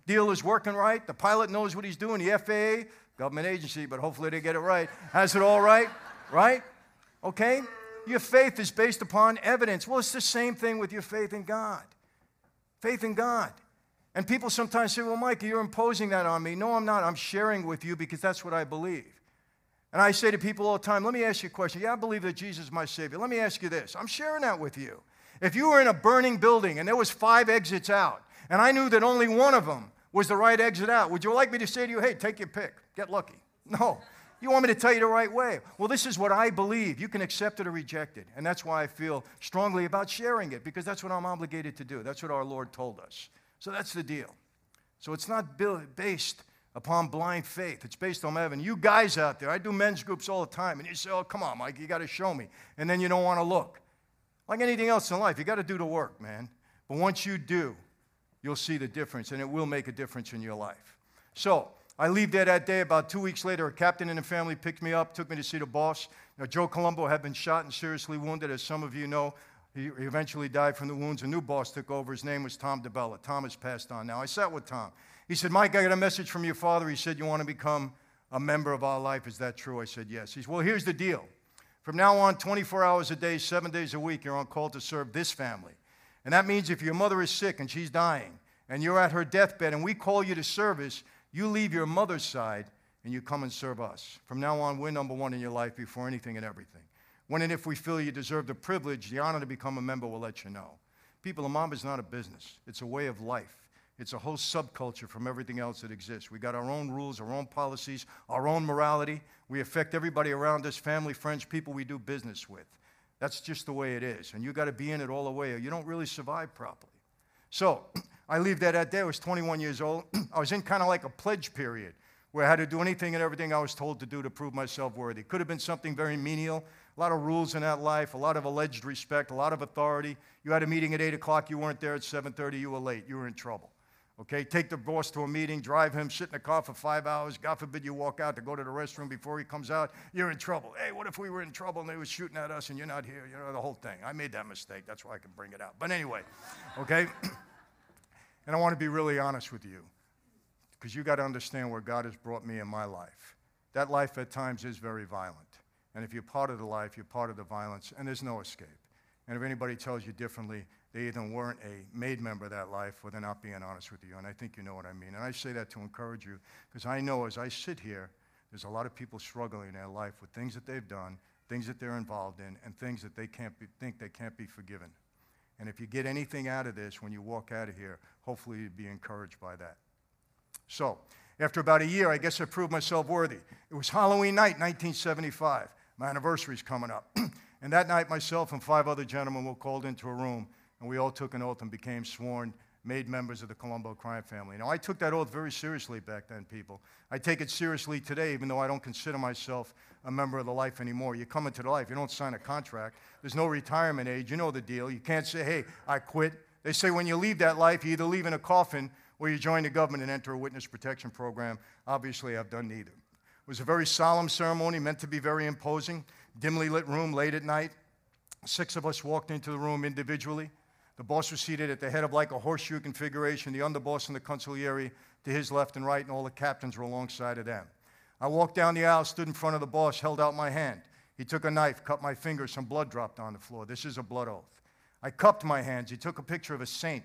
deal 0.07 0.31
is 0.31 0.43
working 0.43 0.75
right, 0.75 1.07
the 1.07 1.15
pilot 1.15 1.51
knows 1.51 1.77
what 1.77 1.85
he's 1.85 1.97
doing, 1.97 2.25
the 2.25 2.39
FAA, 2.39 2.89
government 3.17 3.47
agency, 3.47 3.87
but 3.87 4.01
hopefully 4.01 4.31
they 4.31 4.41
get 4.41 4.57
it 4.57 4.61
right, 4.61 4.89
has 5.13 5.37
it 5.37 5.43
all 5.43 5.61
right, 5.61 5.89
right? 6.33 6.63
Okay? 7.23 7.61
Your 8.07 8.19
faith 8.19 8.59
is 8.59 8.71
based 8.71 9.03
upon 9.03 9.39
evidence. 9.43 9.87
Well, 9.87 9.99
it's 10.01 10.13
the 10.13 10.21
same 10.21 10.55
thing 10.55 10.79
with 10.79 10.93
your 10.93 11.03
faith 11.03 11.33
in 11.33 11.45
God. 11.45 11.83
Faith 12.81 13.05
in 13.05 13.15
God. 13.15 13.53
And 14.15 14.27
people 14.27 14.49
sometimes 14.49 14.93
say, 14.93 15.03
Well, 15.03 15.17
Mike, 15.17 15.43
you're 15.43 15.61
imposing 15.61 16.11
that 16.11 16.27
on 16.27 16.43
me. 16.43 16.55
No, 16.55 16.75
I'm 16.75 16.85
not. 16.85 17.03
I'm 17.03 17.15
sharing 17.15 17.67
with 17.67 17.85
you 17.85 17.97
because 17.97 18.21
that's 18.21 18.45
what 18.45 18.55
I 18.55 18.65
believe. 18.65 19.07
And 19.93 20.01
I 20.03 20.11
say 20.11 20.31
to 20.31 20.39
people 20.39 20.67
all 20.67 20.79
the 20.79 20.85
time, 20.85 21.05
Let 21.05 21.15
me 21.15 21.25
ask 21.25 21.43
you 21.43 21.49
a 21.49 21.51
question. 21.51 21.81
Yeah, 21.83 21.95
I 21.95 21.97
believe 21.97 22.23
that 22.23 22.35
Jesus 22.35 22.67
is 22.67 22.73
my 22.73 22.85
Savior. 22.85 23.19
Let 23.19 23.31
me 23.31 23.39
ask 23.39 23.63
you 23.63 23.69
this. 23.69 23.97
I'm 23.99 24.07
sharing 24.07 24.43
that 24.43 24.59
with 24.59 24.79
you. 24.79 25.01
If 25.41 25.57
you 25.57 25.71
were 25.71 25.81
in 25.81 25.89
a 25.89 25.95
burning 25.95 26.37
building 26.37 26.79
and 26.79 26.87
there 26.87 26.97
was 26.97 27.11
five 27.11 27.49
exits 27.49 27.91
out, 27.91 28.23
and 28.51 28.63
I 28.63 28.71
knew 28.73 28.89
that 28.91 29.03
only 29.03 29.27
one 29.27 29.55
of 29.55 29.67
them 29.67 29.91
was 30.13 30.29
the 30.29 30.37
right 30.37 30.61
exit 30.61 30.89
out, 30.89 31.11
would 31.11 31.25
you 31.25 31.35
like 31.35 31.51
me 31.51 31.59
to 31.59 31.67
say 31.67 31.87
to 31.87 31.91
you, 31.91 32.01
Hey, 32.01 32.15
take 32.15 32.39
your 32.39 32.49
pick, 32.49 32.75
get 32.97 33.11
lucky? 33.11 33.35
No. 33.67 33.99
You 34.41 34.51
want 34.51 34.65
me 34.65 34.75
to 34.75 34.79
tell 34.79 34.93
you 34.93 35.01
the 35.01 35.07
right 35.07 35.33
way? 35.33 35.61
Well, 35.79 35.89
this 35.89 36.05
is 36.05 36.19
what 36.19 36.31
I 36.31 36.51
believe. 36.51 37.01
You 37.01 37.09
can 37.09 37.23
accept 37.23 37.61
it 37.61 37.67
or 37.67 37.71
reject 37.71 38.19
it. 38.19 38.27
And 38.37 38.45
that's 38.45 38.63
why 38.63 38.83
I 38.83 38.87
feel 38.87 39.25
strongly 39.41 39.87
about 39.87 40.11
sharing 40.11 40.53
it, 40.53 40.63
because 40.63 40.85
that's 40.85 41.03
what 41.03 41.13
I'm 41.13 41.25
obligated 41.25 41.79
to 41.79 41.85
do. 41.85 42.03
That's 42.03 42.23
what 42.23 42.31
our 42.31 42.45
Lord 42.45 42.71
told 42.71 43.01
us. 43.01 43.31
So 43.59 43.71
that's 43.71 43.93
the 43.93 44.03
deal. 44.03 44.35
So 44.99 45.13
it's 45.13 45.29
not 45.29 45.59
based 45.97 46.43
upon 46.75 47.09
blind 47.09 47.47
faith. 47.47 47.85
It's 47.85 47.97
based 47.97 48.25
on 48.25 48.35
heaven. 48.35 48.61
You 48.61 48.77
guys 48.77 49.17
out 49.17 49.39
there, 49.39 49.51
I 49.51 49.59
do 49.59 49.73
men's 49.73 50.03
groups 50.03 50.29
all 50.29 50.45
the 50.45 50.51
time, 50.51 50.81
and 50.81 50.89
you 50.89 50.95
say, 50.95 51.11
oh, 51.11 51.25
come 51.25 51.43
on, 51.43 51.59
Mike, 51.59 51.79
you 51.79 51.87
got 51.87 51.99
to 51.99 52.07
show 52.07 52.35
me. 52.35 52.49
And 52.79 52.89
then 52.89 53.01
you 53.01 53.09
don't 53.09 53.23
want 53.23 53.39
to 53.39 53.45
look. 53.45 53.81
Like 54.49 54.61
anything 54.61 54.89
else 54.89 55.11
in 55.11 55.19
life, 55.19 55.39
you 55.39 55.45
got 55.45 55.55
to 55.55 55.63
do 55.63 55.79
the 55.79 55.85
work, 55.85 56.21
man. 56.21 56.49
But 56.89 56.99
once 56.99 57.25
you 57.25 57.39
do, 57.39 57.77
you'll 58.43 58.57
see 58.57 58.77
the 58.77 58.89
difference, 58.89 59.33
and 59.33 59.41
it 59.41 59.49
will 59.49 59.67
make 59.67 59.89
a 59.89 59.93
difference 59.93 60.33
in 60.33 60.43
your 60.43 60.55
life. 60.55 60.99
So 61.35 61.69
I 61.99 62.09
leave 62.09 62.31
there 62.31 62.45
that 62.45 62.67
day. 62.67 62.81
About 62.81 63.09
two 63.09 63.21
weeks 63.21 63.45
later, 63.45 63.67
a 63.69 63.73
captain 63.73 64.11
in 64.11 64.17
the 64.17 64.23
family 64.23 64.55
picked 64.55 64.83
me 64.83 64.93
up, 64.93 65.15
took 65.15 65.31
me 65.31 65.37
to 65.37 65.43
see 65.43 65.59
the 65.59 65.67
boss. 65.67 66.09
Now, 66.39 66.47
Joe 66.47 66.67
Colombo 66.67 67.07
had 67.07 67.23
been 67.23 67.33
shot 67.33 67.65
and 67.65 67.73
seriously 67.73 68.19
wounded, 68.19 68.51
as 68.51 68.63
some 68.63 68.83
of 68.83 68.95
you 68.95 69.07
know. 69.07 69.35
He 69.75 69.87
eventually 69.99 70.49
died 70.49 70.77
from 70.77 70.89
the 70.89 70.95
wounds. 70.95 71.23
A 71.23 71.27
new 71.27 71.41
boss 71.41 71.73
took 71.73 71.91
over. 71.91 72.13
His 72.13 72.25
name 72.25 72.45
was 72.45 72.57
Tom 72.57 72.81
DiBella. 72.81 73.21
Tom 73.23 73.43
has 73.43 73.57
passed 73.57 73.91
on 73.91 74.07
now. 74.07 74.21
I 74.21 74.27
sat 74.27 74.51
with 74.51 74.67
Tom. 74.67 74.93
He 75.27 75.35
said, 75.35 75.51
Mike, 75.51 75.75
I 75.75 75.83
got 75.83 75.91
a 75.91 75.97
message 75.97 76.31
from 76.31 76.45
your 76.45 76.55
father. 76.55 76.89
He 76.89 76.97
said, 76.97 77.19
You 77.19 77.25
want 77.25 77.41
to 77.41 77.47
become 77.47 77.93
a 78.31 78.39
member 78.39 78.73
of 78.73 78.85
our 78.85 79.01
life. 79.01 79.27
Is 79.27 79.39
that 79.39 79.57
true? 79.57 79.81
I 79.81 79.85
said, 79.85 80.07
Yes. 80.09 80.33
He 80.33 80.43
said, 80.43 80.49
Well, 80.49 80.61
here's 80.61 80.85
the 80.85 80.93
deal. 80.93 81.25
From 81.83 81.97
now 81.97 82.17
on, 82.17 82.37
24 82.37 82.85
hours 82.85 83.11
a 83.11 83.17
day, 83.17 83.37
seven 83.37 83.71
days 83.71 83.95
a 83.95 84.01
week, 84.01 84.25
you're 84.25 84.37
on 84.37 84.47
call 84.47 84.71
to 84.71 84.81
serve 84.81 85.13
this 85.13 85.33
family. 85.33 85.73
And 86.25 86.33
that 86.33 86.47
means 86.47 86.71
if 86.71 86.81
your 86.81 86.95
mother 86.95 87.21
is 87.21 87.31
sick 87.31 87.61
and 87.61 87.71
she's 87.71 87.91
dying, 87.91 88.39
and 88.69 88.83
you're 88.83 88.99
at 88.99 89.13
her 89.13 89.25
deathbed, 89.25 89.75
and 89.75 89.85
we 89.85 89.93
call 89.93 90.23
you 90.23 90.35
to 90.35 90.45
service, 90.45 91.03
you 91.33 91.49
leave 91.49 91.75
your 91.75 91.85
mother's 91.85 92.23
side 92.23 92.67
and 93.05 93.13
you 93.13 93.21
come 93.21 93.43
and 93.43 93.53
serve 93.53 93.81
us. 93.81 94.19
From 94.25 94.41
now 94.41 94.59
on, 94.61 94.79
we're 94.79 94.91
number 94.91 95.15
one 95.15 95.35
in 95.35 95.41
your 95.41 95.51
life 95.51 95.77
before 95.77 96.09
anything 96.09 96.37
and 96.37 96.47
everything. 96.47 96.81
When 97.29 97.43
and 97.43 97.53
if 97.53 97.67
we 97.67 97.75
feel 97.75 98.01
you 98.01 98.13
deserve 98.13 98.47
the 98.47 98.55
privilege, 98.55 99.11
the 99.11 99.19
honor 99.19 99.41
to 99.41 99.47
become 99.47 99.79
a 99.79 99.83
member, 99.83 100.07
we'll 100.07 100.21
let 100.21 100.45
you 100.45 100.51
know. 100.51 100.73
People, 101.23 101.47
Imam 101.47 101.73
is 101.73 101.85
not 101.85 101.99
a 101.99 102.03
business, 102.03 102.59
it's 102.67 102.83
a 102.83 102.87
way 102.87 103.07
of 103.07 103.21
life. 103.21 103.57
It's 103.99 104.13
a 104.13 104.19
whole 104.19 104.37
subculture 104.37 105.09
from 105.09 105.29
everything 105.29 105.61
else 105.61 105.81
that 105.83 105.93
exists. 105.93 106.29
We 106.29 106.41
got 106.41 106.57
our 106.57 106.69
own 106.69 106.91
rules, 106.91 107.21
our 107.21 107.33
own 107.33 107.47
policies, 107.47 108.07
our 108.29 108.49
own 108.49 108.67
morality. 108.67 109.21
We 109.49 109.61
affect 109.61 109.95
everybody 109.95 110.33
around 110.33 110.67
us 110.67 110.77
family, 110.77 111.15
friends, 111.15 111.45
people 111.45 111.73
we 111.73 111.85
do 111.85 111.99
business 111.99 112.49
with. 112.49 112.67
That's 113.21 113.41
just 113.41 113.67
the 113.67 113.73
way 113.73 113.95
it 113.95 114.03
is. 114.03 114.33
And 114.35 114.43
you 114.43 114.53
got 114.53 114.65
to 114.65 114.73
be 114.73 114.91
in 114.91 115.01
it 115.01 115.11
all 115.11 115.25
the 115.25 115.31
way, 115.31 115.53
or 115.53 115.59
you 115.59 115.71
don't 115.71 115.87
really 115.87 116.07
survive 116.07 116.53
properly. 116.55 116.93
So, 117.51 117.85
I 118.29 118.39
leave 118.39 118.59
that 118.61 118.73
that 118.73 118.91
day. 118.91 119.01
I 119.01 119.05
was 119.05 119.19
21 119.21 119.61
years 119.61 119.81
old. 119.81 120.05
I 120.33 120.41
was 120.41 120.51
in 120.51 120.63
kind 120.63 120.83
of 120.83 120.89
like 120.89 121.05
a 121.05 121.11
pledge 121.11 121.55
period 121.55 121.95
where 122.33 122.45
I 122.45 122.51
had 122.51 122.57
to 122.57 122.67
do 122.67 122.81
anything 122.81 123.15
and 123.15 123.23
everything 123.23 123.53
I 123.53 123.61
was 123.61 123.77
told 123.77 124.01
to 124.01 124.07
do 124.07 124.21
to 124.21 124.29
prove 124.29 124.55
myself 124.55 124.97
worthy. 124.97 125.23
Could 125.23 125.41
have 125.41 125.47
been 125.47 125.61
something 125.61 125.95
very 125.95 126.17
menial, 126.17 126.65
a 126.97 127.01
lot 127.01 127.13
of 127.13 127.23
rules 127.23 127.55
in 127.55 127.63
that 127.63 127.81
life, 127.81 128.15
a 128.15 128.19
lot 128.19 128.37
of 128.37 128.45
alleged 128.45 128.85
respect, 128.85 129.31
a 129.31 129.35
lot 129.35 129.53
of 129.53 129.63
authority. 129.63 130.17
You 130.45 130.53
had 130.53 130.63
a 130.63 130.67
meeting 130.67 130.95
at 130.95 131.01
8 131.01 131.15
o'clock, 131.15 131.51
you 131.51 131.59
weren't 131.59 131.81
there 131.81 131.95
at 131.95 132.03
7.30, 132.03 132.61
you 132.61 132.71
were 132.71 132.79
late, 132.79 133.05
you 133.09 133.17
were 133.17 133.27
in 133.27 133.35
trouble. 133.35 133.71
Okay, 134.21 134.45
take 134.45 134.69
the 134.69 134.77
boss 134.77 135.11
to 135.11 135.23
a 135.23 135.29
meeting, 135.29 135.61
drive 135.61 135.93
him, 135.93 136.09
sit 136.09 136.29
in 136.29 136.33
the 136.33 136.39
car 136.39 136.63
for 136.63 136.73
five 136.73 137.05
hours. 137.05 137.37
God 137.37 137.57
forbid 137.57 137.85
you 137.85 137.93
walk 137.93 138.21
out 138.21 138.37
to 138.37 138.43
go 138.43 138.55
to 138.55 138.63
the 138.63 138.71
restroom 138.71 139.09
before 139.09 139.41
he 139.41 139.45
comes 139.45 139.73
out. 139.73 139.93
You're 140.13 140.31
in 140.31 140.39
trouble. 140.39 140.73
Hey, 140.81 140.93
what 140.93 141.09
if 141.09 141.19
we 141.19 141.31
were 141.31 141.43
in 141.43 141.51
trouble 141.51 141.81
and 141.81 141.91
they 141.91 141.97
were 141.97 142.05
shooting 142.05 142.37
at 142.37 142.53
us 142.53 142.69
and 142.69 142.79
you're 142.79 142.87
not 142.87 143.05
here? 143.05 143.29
You 143.29 143.37
know, 143.37 143.53
the 143.53 143.61
whole 143.61 143.75
thing. 143.75 143.97
I 144.05 144.13
made 144.13 144.31
that 144.31 144.47
mistake. 144.47 144.85
That's 144.87 145.05
why 145.05 145.17
I 145.17 145.19
can 145.19 145.33
bring 145.35 145.53
it 145.53 145.61
out. 145.61 145.75
But 145.81 145.91
anyway, 145.91 146.21
okay? 146.79 147.09
and 148.47 148.55
I 148.55 148.59
want 148.61 148.73
to 148.73 148.79
be 148.79 148.87
really 148.87 149.19
honest 149.19 149.53
with 149.53 149.65
you 149.65 149.81
because 150.79 150.95
you 150.95 151.03
got 151.03 151.17
to 151.17 151.25
understand 151.25 151.69
where 151.69 151.81
God 151.81 152.05
has 152.05 152.15
brought 152.15 152.47
me 152.47 152.61
in 152.61 152.69
my 152.69 152.85
life. 152.85 153.35
That 153.73 153.91
life 153.91 154.17
at 154.17 154.31
times 154.31 154.65
is 154.65 154.77
very 154.77 155.07
violent. 155.07 155.44
And 155.95 156.05
if 156.05 156.13
you're 156.13 156.23
part 156.23 156.51
of 156.51 156.59
the 156.59 156.65
life, 156.65 156.97
you're 156.97 157.05
part 157.05 157.31
of 157.31 157.37
the 157.37 157.45
violence, 157.45 157.93
and 157.99 158.07
there's 158.07 158.23
no 158.23 158.41
escape. 158.41 158.69
And 159.27 159.37
if 159.37 159.43
anybody 159.43 159.77
tells 159.77 160.05
you 160.07 160.13
differently, 160.13 160.65
they 160.93 161.09
either 161.09 161.23
weren't 161.23 161.59
a 161.65 161.97
made 161.97 162.21
member 162.21 162.45
of 162.45 162.51
that 162.51 162.71
life 162.71 162.95
or 163.03 163.11
they're 163.11 163.21
not 163.21 163.43
being 163.43 163.63
honest 163.63 163.91
with 163.91 164.05
you. 164.05 164.19
And 164.19 164.27
I 164.27 164.33
think 164.33 164.57
you 164.57 164.63
know 164.63 164.75
what 164.75 164.87
I 164.87 164.93
mean. 164.93 165.15
And 165.15 165.25
I 165.25 165.31
say 165.31 165.53
that 165.53 165.71
to 165.71 165.81
encourage 165.81 166.27
you 166.27 166.39
because 166.69 166.85
I 166.87 167.01
know 167.01 167.25
as 167.25 167.39
I 167.39 167.49
sit 167.49 167.81
here, 167.81 168.11
There's 168.55 168.63
a 168.63 168.69
lot 168.69 168.87
of 168.87 168.95
people 168.95 169.19
struggling 169.19 169.67
in 169.67 169.75
their 169.75 169.89
life 169.89 170.21
with 170.21 170.31
things 170.31 170.55
that 170.55 170.65
they've 170.65 170.87
done, 170.87 171.19
things 171.49 171.67
that 171.67 171.81
they're 171.81 171.99
involved 171.99 172.39
in, 172.39 172.57
and 172.65 172.79
things 172.79 173.03
that 173.03 173.17
they 173.17 173.27
can't 173.27 173.59
be, 173.59 173.67
think 173.81 173.99
they 173.99 174.09
can't 174.09 174.37
be 174.37 174.47
forgiven. 174.47 174.91
And 175.59 175.69
if 175.69 175.81
you 175.81 175.89
get 175.89 176.07
anything 176.07 176.47
out 176.47 176.69
of 176.69 176.77
this 176.77 177.03
when 177.03 177.11
you 177.11 177.21
walk 177.21 177.51
out 177.51 177.69
of 177.69 177.77
here, 177.77 177.99
hopefully 178.21 178.59
you'd 178.61 178.77
be 178.77 178.87
encouraged 178.87 179.41
by 179.41 179.57
that. 179.57 179.77
So, 180.69 180.99
after 181.41 181.59
about 181.59 181.83
a 181.83 181.87
year, 181.87 182.13
I 182.13 182.17
guess 182.17 182.41
I 182.41 182.45
proved 182.45 182.71
myself 182.71 183.09
worthy. 183.09 183.39
It 183.73 183.75
was 183.75 183.89
Halloween 183.89 184.37
night, 184.37 184.61
1975. 184.61 185.69
My 185.99 186.09
anniversary's 186.09 186.63
coming 186.63 186.91
up. 186.91 187.11
and 187.63 187.73
that 187.73 187.89
night, 187.89 188.11
myself 188.11 188.53
and 188.53 188.63
five 188.63 188.89
other 188.89 189.05
gentlemen 189.05 189.45
were 189.45 189.55
called 189.55 189.85
into 189.85 190.09
a 190.09 190.13
room, 190.13 190.49
and 190.81 190.89
we 190.89 190.99
all 190.99 191.11
took 191.11 191.35
an 191.35 191.43
oath 191.43 191.63
and 191.63 191.71
became 191.71 192.05
sworn 192.05 192.53
made 192.85 193.09
members 193.09 193.43
of 193.43 193.49
the 193.49 193.55
Colombo 193.55 193.95
crime 193.95 194.23
family. 194.23 194.59
Now, 194.59 194.69
I 194.69 194.77
took 194.77 194.99
that 194.99 195.15
oath 195.15 195.33
very 195.33 195.51
seriously 195.51 196.01
back 196.01 196.29
then, 196.29 196.45
people. 196.45 196.83
I 197.11 197.19
take 197.19 197.41
it 197.41 197.51
seriously 197.51 197.99
today, 197.99 198.35
even 198.35 198.47
though 198.47 198.59
I 198.59 198.67
don't 198.67 198.83
consider 198.83 199.17
myself 199.17 199.75
a 200.05 200.11
member 200.11 200.39
of 200.39 200.47
the 200.47 200.53
life 200.53 200.81
anymore. 200.81 201.15
You 201.15 201.25
come 201.25 201.47
into 201.47 201.63
the 201.63 201.71
life, 201.71 201.89
you 201.89 201.97
don't 201.97 202.11
sign 202.11 202.35
a 202.35 202.39
contract. 202.39 202.97
There's 203.23 203.35
no 203.35 203.47
retirement 203.47 204.09
age. 204.09 204.31
You 204.31 204.37
know 204.37 204.51
the 204.51 204.61
deal. 204.61 204.91
You 204.91 205.01
can't 205.01 205.27
say, 205.27 205.45
hey, 205.45 205.65
I 205.89 205.99
quit. 205.99 206.35
They 206.63 206.73
say 206.73 206.91
when 206.91 207.07
you 207.07 207.17
leave 207.17 207.39
that 207.39 207.57
life, 207.57 207.85
you 207.85 207.93
either 207.93 208.05
leave 208.05 208.27
in 208.27 208.35
a 208.35 208.39
coffin 208.39 208.91
or 209.19 209.31
you 209.31 209.39
join 209.39 209.63
the 209.63 209.71
government 209.71 210.03
and 210.03 210.13
enter 210.13 210.33
a 210.33 210.39
witness 210.39 210.67
protection 210.67 211.11
program. 211.11 211.59
Obviously, 211.87 212.37
I've 212.37 212.51
done 212.51 212.69
neither. 212.69 212.93
It 213.47 213.51
was 213.51 213.61
a 213.61 213.65
very 213.65 213.87
solemn 213.87 214.31
ceremony, 214.31 214.79
meant 214.79 214.99
to 215.01 215.07
be 215.07 215.19
very 215.19 215.47
imposing. 215.47 216.05
Dimly 216.39 216.71
lit 216.71 216.89
room 216.89 217.13
late 217.13 217.35
at 217.35 217.45
night. 217.45 217.73
Six 218.47 218.75
of 218.77 218.87
us 218.87 219.05
walked 219.05 219.31
into 219.31 219.51
the 219.51 219.59
room 219.59 219.85
individually. 219.85 220.51
The 220.97 221.05
boss 221.05 221.31
was 221.31 221.43
seated 221.43 221.69
at 221.69 221.79
the 221.79 221.91
head 221.91 222.05
of 222.05 222.13
like 222.15 222.33
a 222.33 222.39
horseshoe 222.39 222.81
configuration, 222.81 223.53
the 223.53 223.59
underboss 223.59 224.07
and 224.07 224.17
the 224.17 224.21
consigliere 224.21 224.91
to 225.25 225.31
his 225.31 225.53
left 225.53 225.77
and 225.77 225.85
right, 225.85 226.03
and 226.03 226.11
all 226.11 226.25
the 226.25 226.31
captains 226.31 226.79
were 226.79 226.85
alongside 226.85 227.37
of 227.37 227.45
them. 227.45 227.67
I 228.19 228.29
walked 228.29 228.55
down 228.55 228.75
the 228.75 228.87
aisle, 228.87 229.05
stood 229.05 229.29
in 229.29 229.35
front 229.35 229.55
of 229.55 229.61
the 229.61 229.67
boss, 229.67 230.01
held 230.01 230.21
out 230.21 230.35
my 230.35 230.49
hand. 230.49 230.81
He 231.19 231.25
took 231.25 231.45
a 231.45 231.51
knife, 231.51 231.85
cut 231.85 232.01
my 232.01 232.15
finger, 232.15 232.47
some 232.47 232.65
blood 232.65 232.91
dropped 232.91 233.21
on 233.21 233.35
the 233.35 233.39
floor. 233.39 233.67
This 233.67 233.85
is 233.85 233.99
a 233.99 234.03
blood 234.03 234.29
oath. 234.29 234.63
I 235.03 235.11
cupped 235.11 235.45
my 235.45 235.61
hands. 235.61 235.91
He 235.91 235.99
took 235.99 236.19
a 236.19 236.23
picture 236.23 236.55
of 236.55 236.63
a 236.63 236.67
saint, 236.67 237.05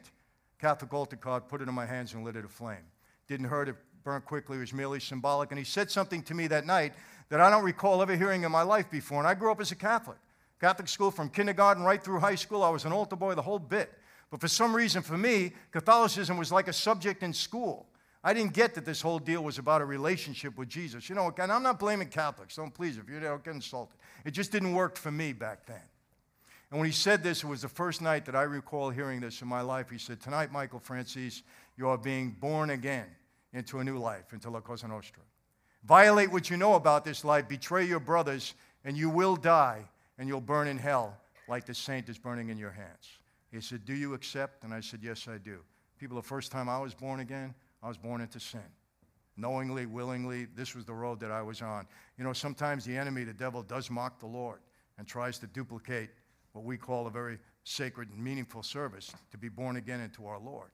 Catholic 0.59 0.93
altar 0.93 1.17
card, 1.17 1.49
put 1.49 1.61
it 1.61 1.67
in 1.67 1.73
my 1.73 1.85
hands, 1.85 2.13
and 2.13 2.23
lit 2.23 2.37
it 2.37 2.45
aflame. 2.45 2.85
Didn't 3.27 3.47
hurt, 3.47 3.69
it 3.69 3.75
burned 4.09 4.25
quickly, 4.25 4.57
was 4.57 4.73
merely 4.73 4.99
symbolic. 4.99 5.51
And 5.51 5.59
he 5.59 5.63
said 5.63 5.91
something 5.91 6.23
to 6.23 6.33
me 6.33 6.47
that 6.47 6.65
night 6.65 6.93
that 7.29 7.39
I 7.39 7.51
don't 7.51 7.63
recall 7.63 8.01
ever 8.01 8.15
hearing 8.15 8.43
in 8.43 8.51
my 8.51 8.63
life 8.63 8.89
before. 8.89 9.19
And 9.19 9.27
I 9.27 9.35
grew 9.35 9.51
up 9.51 9.61
as 9.61 9.71
a 9.71 9.75
Catholic. 9.75 10.17
Catholic 10.59 10.87
school 10.87 11.11
from 11.11 11.29
kindergarten 11.29 11.83
right 11.83 12.03
through 12.03 12.19
high 12.19 12.33
school. 12.33 12.63
I 12.63 12.69
was 12.69 12.85
an 12.85 12.91
altar 12.91 13.15
boy 13.15 13.35
the 13.35 13.43
whole 13.43 13.59
bit. 13.59 13.93
But 14.31 14.41
for 14.41 14.47
some 14.47 14.75
reason, 14.75 15.03
for 15.03 15.15
me, 15.15 15.51
Catholicism 15.71 16.37
was 16.37 16.51
like 16.51 16.67
a 16.67 16.73
subject 16.73 17.21
in 17.21 17.33
school. 17.33 17.85
I 18.23 18.33
didn't 18.33 18.53
get 18.53 18.73
that 18.73 18.83
this 18.83 18.99
whole 18.99 19.19
deal 19.19 19.43
was 19.43 19.59
about 19.59 19.79
a 19.81 19.85
relationship 19.85 20.57
with 20.57 20.69
Jesus. 20.69 21.07
You 21.07 21.13
know, 21.13 21.31
and 21.37 21.51
I'm 21.51 21.61
not 21.61 21.77
blaming 21.77 22.07
Catholics. 22.07 22.55
Don't 22.55 22.73
please, 22.73 22.97
if 22.97 23.07
you 23.07 23.19
don't 23.19 23.43
get 23.43 23.53
insulted. 23.53 23.95
It 24.25 24.31
just 24.31 24.51
didn't 24.51 24.73
work 24.73 24.97
for 24.97 25.11
me 25.11 25.33
back 25.33 25.67
then. 25.67 25.85
And 26.71 26.79
when 26.79 26.87
he 26.87 26.93
said 26.93 27.21
this, 27.21 27.43
it 27.43 27.47
was 27.47 27.61
the 27.61 27.69
first 27.69 28.01
night 28.01 28.25
that 28.25 28.35
I 28.35 28.41
recall 28.41 28.89
hearing 28.89 29.19
this 29.19 29.43
in 29.43 29.47
my 29.47 29.61
life. 29.61 29.91
He 29.91 29.99
said, 29.99 30.19
Tonight, 30.19 30.51
Michael 30.51 30.79
Franzese, 30.79 31.43
you 31.77 31.87
are 31.87 31.97
being 31.97 32.31
born 32.31 32.71
again 32.71 33.05
into 33.53 33.79
a 33.79 33.83
new 33.83 33.97
life, 33.97 34.33
into 34.33 34.49
La 34.49 34.61
Cosa 34.61 34.87
Nostra. 34.87 35.23
Violate 35.83 36.31
what 36.31 36.49
you 36.49 36.57
know 36.57 36.75
about 36.75 37.05
this 37.05 37.23
life, 37.23 37.47
betray 37.47 37.85
your 37.85 37.99
brothers, 37.99 38.53
and 38.83 38.97
you 38.97 39.09
will 39.09 39.35
die 39.35 39.83
and 40.17 40.27
you'll 40.27 40.41
burn 40.41 40.67
in 40.67 40.77
hell 40.77 41.17
like 41.47 41.65
the 41.65 41.73
saint 41.73 42.09
is 42.09 42.17
burning 42.17 42.49
in 42.49 42.57
your 42.57 42.71
hands. 42.71 43.09
He 43.51 43.61
said, 43.61 43.85
Do 43.85 43.93
you 43.93 44.13
accept? 44.13 44.63
And 44.63 44.73
I 44.73 44.81
said, 44.81 44.99
Yes, 45.01 45.27
I 45.27 45.37
do. 45.37 45.59
People, 45.97 46.17
the 46.17 46.23
first 46.23 46.51
time 46.51 46.69
I 46.69 46.79
was 46.79 46.93
born 46.93 47.19
again, 47.19 47.53
I 47.81 47.87
was 47.87 47.97
born 47.97 48.21
into 48.21 48.39
sin. 48.39 48.61
Knowingly, 49.35 49.85
willingly, 49.85 50.47
this 50.55 50.75
was 50.75 50.85
the 50.85 50.93
road 50.93 51.19
that 51.21 51.31
I 51.31 51.41
was 51.41 51.61
on. 51.61 51.87
You 52.17 52.23
know, 52.23 52.33
sometimes 52.33 52.83
the 52.85 52.95
enemy, 52.95 53.23
the 53.23 53.33
devil, 53.33 53.63
does 53.63 53.89
mock 53.89 54.19
the 54.19 54.27
Lord 54.27 54.59
and 54.97 55.07
tries 55.07 55.39
to 55.39 55.47
duplicate 55.47 56.09
what 56.51 56.65
we 56.65 56.77
call 56.77 57.07
a 57.07 57.09
very 57.09 57.39
sacred 57.63 58.09
and 58.09 58.21
meaningful 58.21 58.63
service 58.63 59.13
to 59.31 59.37
be 59.37 59.47
born 59.47 59.77
again 59.77 60.01
into 60.01 60.25
our 60.25 60.39
Lord. 60.39 60.71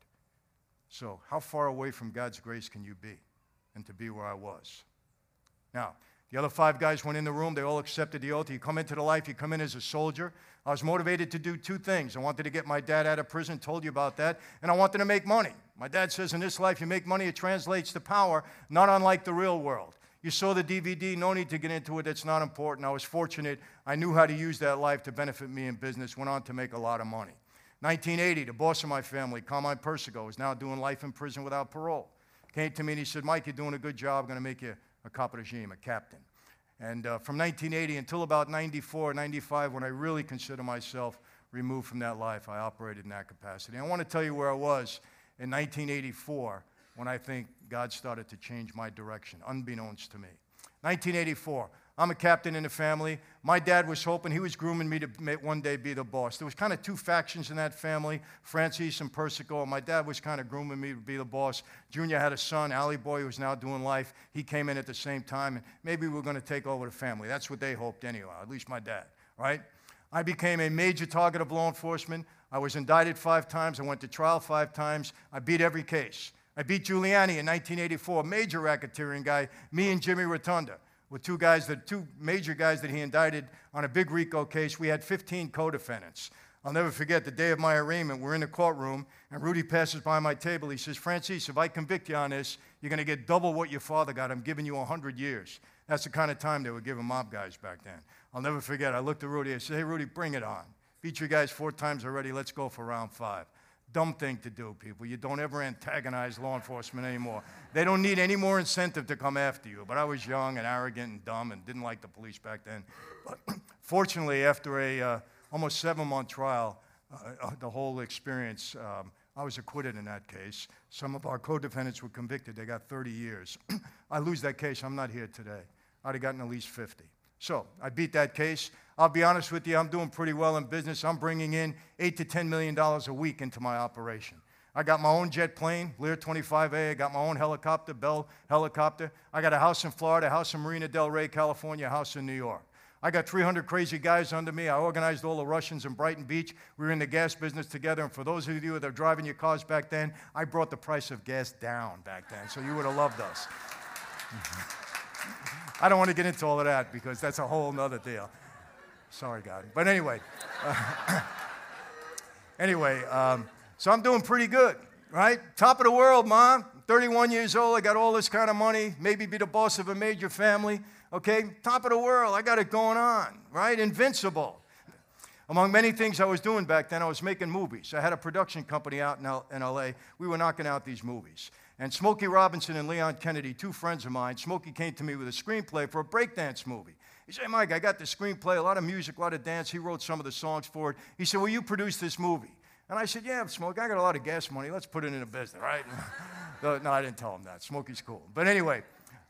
So, 0.90 1.20
how 1.30 1.40
far 1.40 1.68
away 1.68 1.92
from 1.92 2.12
God's 2.12 2.40
grace 2.40 2.70
can 2.70 2.84
you 2.84 2.96
be 2.96 3.18
and 3.76 3.86
to 3.86 3.94
be 3.94 4.10
where 4.10 4.26
I 4.26 4.34
was? 4.34 4.84
Now, 5.74 5.94
the 6.32 6.40
other 6.40 6.50
five 6.50 6.80
guys 6.80 7.06
went 7.06 7.18
in 7.18 7.24
the 7.24 7.32
room. 7.32 7.54
They 7.54 7.62
all 7.62 7.80
accepted 7.80 8.22
the 8.22 8.32
oath. 8.32 8.50
You 8.50 8.60
come 8.60 8.78
into 8.78 8.96
the 8.96 9.02
life, 9.02 9.28
you 9.28 9.34
come 9.34 9.54
in 9.54 9.62
as 9.62 9.76
a 9.76 9.82
soldier. 9.82 10.34
I 10.66 10.72
was 10.72 10.84
motivated 10.84 11.30
to 11.32 11.40
do 11.40 11.58
two 11.58 11.78
things. 11.78 12.16
I 12.16 12.20
wanted 12.20 12.44
to 12.44 12.50
get 12.50 12.66
my 12.66 12.82
dad 12.82 13.06
out 13.06 13.20
of 13.20 13.30
prison, 13.30 13.60
told 13.60 13.84
you 13.84 13.90
about 13.90 14.18
that, 14.18 14.40
and 14.62 14.72
I 14.72 14.74
wanted 14.74 14.98
to 14.98 15.06
make 15.06 15.26
money. 15.26 15.54
My 15.78 15.88
dad 15.88 16.12
says 16.12 16.34
in 16.34 16.40
this 16.40 16.60
life, 16.60 16.82
you 16.82 16.88
make 16.88 17.06
money, 17.06 17.26
it 17.26 17.36
translates 17.36 17.94
to 17.94 18.00
power, 18.00 18.44
not 18.70 18.90
unlike 18.90 19.24
the 19.24 19.34
real 19.34 19.60
world. 19.60 19.98
You 20.24 20.32
saw 20.32 20.54
the 20.54 20.64
DVD, 20.64 21.16
no 21.16 21.34
need 21.34 21.50
to 21.50 21.60
get 21.60 21.70
into 21.70 22.00
it, 22.00 22.08
it's 22.08 22.26
not 22.26 22.42
important. 22.42 22.86
I 22.86 22.90
was 22.90 23.04
fortunate. 23.04 23.60
I 23.86 23.96
knew 23.96 24.12
how 24.12 24.26
to 24.26 24.34
use 24.34 24.58
that 24.60 24.80
life 24.80 25.04
to 25.04 25.12
benefit 25.12 25.52
me 25.52 25.68
in 25.68 25.76
business, 25.76 26.18
went 26.18 26.30
on 26.30 26.42
to 26.44 26.54
make 26.54 26.74
a 26.74 26.80
lot 26.80 27.00
of 27.00 27.06
money. 27.06 27.34
1980, 27.86 28.46
the 28.46 28.52
boss 28.52 28.82
of 28.82 28.90
my 28.90 29.04
family, 29.04 29.42
Carmine 29.42 29.78
Persico, 29.78 30.28
is 30.28 30.40
now 30.40 30.56
doing 30.56 30.80
life 30.80 31.04
in 31.04 31.12
prison 31.12 31.44
without 31.44 31.70
parole. 31.70 32.10
Came 32.52 32.72
to 32.72 32.82
me 32.82 32.94
and 32.94 32.98
he 33.00 33.06
said, 33.06 33.24
Mike, 33.24 33.46
you're 33.46 33.54
doing 33.54 33.76
a 33.76 33.78
good 33.78 33.96
job. 33.96 34.24
I'm 34.24 34.28
going 34.28 34.38
to 34.38 34.44
make 34.44 34.64
you 34.64 34.76
a 35.06 35.10
capo 35.12 35.38
regime, 35.38 35.72
a 35.72 35.76
captain. 35.76 36.18
And 36.80 37.06
uh, 37.06 37.20
from 37.20 37.38
1980 37.38 37.98
until 37.98 38.24
about 38.24 38.50
94, 38.50 39.14
95, 39.14 39.72
when 39.72 39.84
I 39.84 39.90
really 39.90 40.24
consider 40.24 40.64
myself 40.64 41.20
removed 41.52 41.86
from 41.88 42.00
that 42.00 42.18
life, 42.18 42.50
I 42.50 42.58
operated 42.58 43.04
in 43.04 43.12
that 43.12 43.28
capacity. 43.28 43.78
I 43.78 43.84
want 43.84 44.00
to 44.00 44.08
tell 44.08 44.24
you 44.24 44.34
where 44.34 44.50
I 44.50 44.56
was 44.56 45.00
in 45.38 45.52
1984 45.52 46.66
when 46.96 47.08
I 47.08 47.20
think 47.20 47.46
God 47.70 47.94
started 47.94 48.28
to 48.30 48.38
change 48.38 48.74
my 48.74 48.90
direction, 48.90 49.42
unbeknownst 49.48 50.10
to 50.14 50.18
me. 50.18 50.30
1984, 50.82 51.70
I'm 51.98 52.12
a 52.12 52.16
captain 52.16 52.58
in 52.58 52.64
the 52.64 52.70
family. 52.70 53.20
My 53.42 53.58
dad 53.58 53.88
was 53.88 54.04
hoping 54.04 54.34
he 54.34 54.42
was 54.42 54.58
grooming 54.58 54.90
me 54.90 55.00
to 55.00 55.08
one 55.42 55.62
day 55.62 55.78
be 55.78 55.94
the 55.94 56.04
boss. 56.04 56.36
There 56.36 56.46
was 56.46 56.54
kind 56.54 56.74
of 56.74 56.82
two 56.82 56.98
factions 56.98 57.52
in 57.52 57.56
that 57.56 57.74
family, 57.74 58.22
Franzese 58.46 59.00
and 59.00 59.12
Persico. 59.12 59.66
My 59.66 59.80
dad 59.80 60.06
was 60.06 60.20
kind 60.20 60.42
of 60.42 60.50
grooming 60.50 60.82
me 60.82 60.90
to 60.90 60.96
be 60.98 61.16
the 61.16 61.24
boss. 61.24 61.64
Junior 61.90 62.20
had 62.20 62.34
a 62.34 62.38
son, 62.38 62.74
Allie 62.74 62.98
Boy, 62.98 63.22
who 63.22 63.28
was 63.28 63.40
now 63.40 63.56
doing 63.56 63.82
life. 63.82 64.14
He 64.34 64.44
came 64.44 64.68
in 64.68 64.78
at 64.78 64.86
the 64.86 64.94
same 64.94 65.22
time, 65.22 65.56
and 65.56 65.66
maybe 65.86 66.06
we 66.08 66.14
were 66.14 66.22
going 66.22 66.36
to 66.36 66.42
take 66.42 66.68
over 66.68 66.86
the 66.86 66.92
family. 66.92 67.30
That's 67.30 67.50
what 67.50 67.62
they 67.62 67.74
hoped 67.74 68.04
anyway, 68.04 68.34
at 68.42 68.50
least 68.50 68.68
my 68.68 68.82
dad, 68.82 69.06
right? 69.38 69.62
I 70.12 70.22
became 70.22 70.60
a 70.60 70.70
major 70.70 71.06
target 71.06 71.42
of 71.42 71.54
law 71.54 71.70
enforcement. 71.70 72.26
I 72.52 72.60
was 72.60 72.76
indicted 72.76 73.18
five 73.18 73.48
times. 73.48 73.80
I 73.80 73.84
went 73.84 74.02
to 74.02 74.08
trial 74.10 74.42
five 74.42 74.74
times. 74.74 75.14
I 75.32 75.40
beat 75.40 75.62
every 75.62 75.84
case. 75.84 76.34
I 76.58 76.64
beat 76.64 76.86
Giuliani 76.86 77.38
in 77.38 77.46
1984, 77.46 78.24
major 78.24 78.60
racketeering 78.60 79.24
guy, 79.24 79.48
me 79.72 79.92
and 79.92 80.02
Jimmy 80.02 80.24
Rotunda 80.24 80.78
with 81.10 81.22
two 81.22 81.38
guys, 81.38 81.68
the 81.68 81.76
two 81.76 82.08
major 82.20 82.54
guys 82.54 82.82
that 82.82 82.90
he 82.90 83.02
indicted 83.02 83.48
on 83.74 83.86
a 83.86 83.88
big 83.88 84.12
RICO 84.12 84.46
case. 84.46 84.80
We 84.80 84.88
had 84.88 85.04
15 85.04 85.50
co-defendants. 85.50 86.32
I'll 86.64 86.74
never 86.74 86.90
forget 86.90 87.24
the 87.24 87.32
day 87.32 87.52
of 87.52 87.60
my 87.60 87.76
arraignment. 87.76 88.22
We're 88.22 88.34
in 88.34 88.42
the 88.42 88.48
courtroom, 88.48 89.06
and 89.30 89.44
Rudy 89.44 89.62
passes 89.62 90.02
by 90.02 90.18
my 90.20 90.34
table. 90.34 90.70
He 90.70 90.78
says, 90.78 90.98
Franzese, 90.98 91.48
if 91.48 91.58
I 91.60 91.68
convict 91.68 92.10
you 92.10 92.16
on 92.16 92.32
this, 92.32 92.58
you're 92.82 92.90
going 92.90 92.98
to 92.98 93.04
get 93.04 93.28
double 93.28 93.54
what 93.54 93.70
your 93.70 93.80
father 93.80 94.14
got. 94.14 94.32
I'm 94.32 94.42
giving 94.42 94.66
you 94.66 94.76
100 94.76 95.20
years. 95.20 95.60
That's 95.88 96.06
the 96.06 96.10
kind 96.10 96.32
of 96.32 96.40
time 96.40 96.64
they 96.64 96.72
were 96.72 96.82
giving 96.82 97.06
mob 97.06 97.32
guys 97.32 97.56
back 97.56 97.84
then. 97.84 98.00
I'll 98.34 98.42
never 98.42 98.62
forget. 98.62 98.96
I 98.96 99.00
looked 99.00 99.24
at 99.24 99.30
Rudy. 99.30 99.54
I 99.54 99.60
said, 99.60 99.78
Hey, 99.78 99.84
Rudy, 99.84 100.06
bring 100.06 100.34
it 100.34 100.42
on. 100.42 100.64
Beat 101.02 101.20
you 101.20 101.28
guys 101.28 101.52
four 101.52 101.72
times 101.72 102.04
already. 102.04 102.32
Let's 102.32 102.52
go 102.52 102.68
for 102.68 102.84
round 102.84 103.12
five 103.12 103.46
dumb 103.96 104.14
thing 104.14 104.36
to 104.44 104.50
do, 104.50 104.76
people. 104.78 105.06
You 105.06 105.16
don't 105.16 105.40
ever 105.40 105.64
antagonize 105.64 106.38
law 106.38 106.56
enforcement 106.56 107.08
anymore. 107.08 107.42
They 107.74 107.86
don't 107.86 108.02
need 108.02 108.20
any 108.20 108.36
more 108.36 108.60
incentive 108.60 109.08
to 109.08 109.16
come 109.16 109.38
after 109.38 109.70
you. 109.70 109.86
But 109.88 109.98
I 109.98 110.04
was 110.04 110.28
young 110.28 110.58
and 110.58 110.68
arrogant 110.68 111.12
and 111.14 111.24
dumb 111.24 111.54
and 111.54 111.66
didn't 111.66 111.82
like 111.82 112.02
the 112.02 112.10
police 112.10 112.38
back 112.38 112.66
then. 112.66 112.84
But 113.26 113.40
fortunately, 113.80 114.44
after 114.44 114.82
a 114.82 115.02
uh, 115.02 115.20
almost 115.50 115.80
seven 115.80 116.10
month 116.10 116.28
trial, 116.28 116.82
uh, 117.10 117.18
uh, 117.42 117.52
the 117.62 117.70
whole 117.70 118.02
experience, 118.02 118.76
um, 118.76 119.14
I 119.38 119.46
was 119.46 119.58
acquitted 119.58 119.96
in 119.96 120.04
that 120.06 120.28
case. 120.28 120.68
Some 120.90 121.16
of 121.16 121.26
our 121.26 121.40
co 121.40 121.58
defendants 121.58 122.04
were 122.04 122.10
convicted. 122.10 122.58
They 122.58 122.66
got 122.66 122.90
30 122.90 123.12
years. 123.12 123.58
I 124.12 124.20
lose 124.20 124.42
that 124.42 124.58
case, 124.58 124.84
I'm 124.84 124.98
not 124.98 125.10
here 125.10 125.28
today. 125.28 125.62
I'd 126.04 126.16
have 126.16 126.22
gotten 126.22 126.42
at 126.42 126.50
least 126.50 126.68
50. 126.68 127.06
So 127.40 127.66
I 127.82 127.88
beat 127.88 128.12
that 128.12 128.36
case. 128.36 128.72
I'll 128.98 129.10
be 129.10 129.24
honest 129.24 129.52
with 129.52 129.68
you, 129.68 129.78
I'm 129.78 129.90
doing 129.90 130.10
pretty 130.10 130.32
well 130.32 130.56
in 130.56 130.64
business. 130.66 131.04
I'm 131.04 131.18
bringing 131.18 131.54
in 131.54 131.76
eight 132.00 132.16
to 132.18 132.26
$10 132.26 132.48
million 132.48 132.78
a 132.78 133.14
week 133.14 133.42
into 133.42 133.60
my 133.60 133.76
operation. 133.76 134.38
I 134.74 134.84
got 134.84 135.02
my 135.02 135.10
own 135.10 135.30
jet 135.30 135.56
plane, 135.56 135.94
Lear 136.00 136.16
25A. 136.18 136.92
I 136.92 136.94
got 136.94 137.14
my 137.14 137.20
own 137.20 137.36
helicopter, 137.36 137.94
Bell 137.94 138.28
helicopter. 138.50 139.12
I 139.34 139.42
got 139.42 139.54
a 139.54 139.60
house 139.60 139.84
in 139.86 139.92
Florida, 139.92 140.28
a 140.28 140.30
house 140.30 140.54
in 140.54 140.62
Marina 140.62 140.88
Del 140.88 141.12
Rey, 141.12 141.28
California, 141.28 141.88
a 141.88 141.90
house 141.90 142.16
in 142.16 142.26
New 142.26 142.34
York. 142.34 142.64
I 143.04 143.12
got 143.12 143.28
300 143.28 143.68
crazy 143.68 144.00
guys 144.00 144.34
under 144.34 144.52
me. 144.52 144.68
I 144.68 144.78
organized 144.78 145.24
all 145.24 145.38
the 145.38 145.46
Russians 145.46 145.86
in 145.86 145.94
Brighton 145.94 146.24
Beach. 146.24 146.56
We 146.78 146.86
were 146.86 146.92
in 146.92 147.00
the 147.00 147.08
gas 147.08 147.36
business 147.36 147.68
together. 147.68 148.02
And 148.04 148.12
for 148.12 148.24
those 148.24 148.48
of 148.48 148.64
you 148.64 148.80
that 148.80 148.88
are 148.88 148.92
driving 148.92 149.26
your 149.26 149.36
cars 149.36 149.64
back 149.64 149.90
then, 149.90 150.14
I 150.34 150.44
brought 150.44 150.72
the 150.72 150.78
price 150.78 151.12
of 151.12 151.24
gas 151.24 151.52
down 151.52 152.02
back 152.02 152.30
then. 152.30 152.50
So 152.50 152.62
you 152.62 152.76
would 152.76 152.86
have 152.86 152.96
loved 152.96 153.22
us. 153.22 153.48
I 155.82 155.88
don't 155.88 156.00
want 156.00 156.10
to 156.10 156.16
get 156.16 156.26
into 156.26 156.46
all 156.46 156.60
of 156.60 156.66
that 156.66 156.92
because 156.92 157.22
that's 157.22 157.40
a 157.40 157.46
whole 157.46 157.78
other 157.80 158.00
deal. 158.00 158.30
Sorry, 159.16 159.42
God. 159.42 159.64
But 159.74 159.88
anyway, 159.88 160.20
uh, 160.62 161.22
anyway, 162.60 163.02
um, 163.06 163.48
so 163.78 163.90
I'm 163.90 164.02
doing 164.02 164.20
pretty 164.20 164.48
good, 164.48 164.76
right? 165.10 165.40
Top 165.56 165.80
of 165.80 165.86
the 165.86 165.92
world, 165.92 166.28
Mom. 166.28 166.66
31 166.86 167.32
years 167.32 167.56
old. 167.56 167.78
I 167.78 167.82
got 167.82 167.96
all 167.96 168.12
this 168.12 168.28
kind 168.28 168.50
of 168.50 168.58
money, 168.58 168.94
maybe 169.00 169.26
be 169.26 169.38
the 169.38 169.46
boss 169.46 169.80
of 169.80 169.88
a 169.88 169.96
major 169.96 170.30
family. 170.30 170.82
Okay, 171.14 171.46
top 171.64 171.86
of 171.86 171.92
the 171.92 171.98
world. 171.98 172.36
I 172.36 172.42
got 172.42 172.60
it 172.60 172.70
going 172.70 172.98
on, 172.98 173.40
right? 173.54 173.80
Invincible. 173.80 174.60
Among 175.48 175.72
many 175.72 175.94
things 175.94 176.20
I 176.20 176.26
was 176.26 176.42
doing 176.42 176.66
back 176.66 176.90
then, 176.90 177.02
I 177.02 177.06
was 177.06 177.24
making 177.24 177.50
movies. 177.50 177.94
I 177.96 178.02
had 178.02 178.12
a 178.12 178.18
production 178.18 178.66
company 178.66 179.00
out 179.00 179.20
in, 179.20 179.26
L- 179.26 179.46
in 179.50 179.62
LA. 179.62 179.92
We 180.20 180.28
were 180.28 180.38
knocking 180.38 180.68
out 180.68 180.84
these 180.84 181.06
movies. 181.06 181.52
And 181.80 181.94
Smokey 181.94 182.28
Robinson 182.28 182.76
and 182.76 182.90
Leon 182.90 183.16
Kennedy, 183.22 183.54
two 183.54 183.72
friends 183.72 184.06
of 184.06 184.12
mine, 184.12 184.36
Smokey 184.36 184.74
came 184.74 184.94
to 184.96 185.06
me 185.06 185.16
with 185.16 185.30
a 185.30 185.32
screenplay 185.32 185.90
for 185.90 186.02
a 186.02 186.04
breakdance 186.04 186.68
movie. 186.68 186.96
He 187.26 187.32
said, 187.32 187.48
Mike, 187.50 187.72
I 187.72 187.80
got 187.80 187.98
the 187.98 188.06
screenplay, 188.06 188.58
a 188.58 188.62
lot 188.62 188.78
of 188.78 188.84
music, 188.84 189.18
a 189.18 189.22
lot 189.22 189.34
of 189.34 189.44
dance. 189.44 189.72
He 189.72 189.80
wrote 189.80 190.02
some 190.02 190.20
of 190.20 190.26
the 190.26 190.32
songs 190.32 190.68
for 190.68 190.92
it. 190.92 190.98
He 191.18 191.26
said, 191.26 191.42
Will 191.42 191.50
you 191.50 191.62
produce 191.62 191.98
this 191.98 192.20
movie? 192.20 192.56
And 192.88 193.00
I 193.00 193.06
said, 193.06 193.24
Yeah, 193.26 193.46
Smokey, 193.48 193.82
I 193.82 193.88
got 193.88 193.98
a 193.98 194.02
lot 194.02 194.16
of 194.16 194.24
gas 194.24 194.52
money. 194.52 194.70
Let's 194.70 194.86
put 194.86 195.04
it 195.04 195.08
in 195.08 195.22
a 195.22 195.26
business, 195.26 195.62
right? 195.62 195.84
no, 196.64 196.92
I 196.92 197.02
didn't 197.02 197.18
tell 197.18 197.36
him 197.36 197.44
that. 197.44 197.64
Smokey's 197.64 198.00
cool. 198.00 198.22
But 198.36 198.46
anyway, 198.46 198.84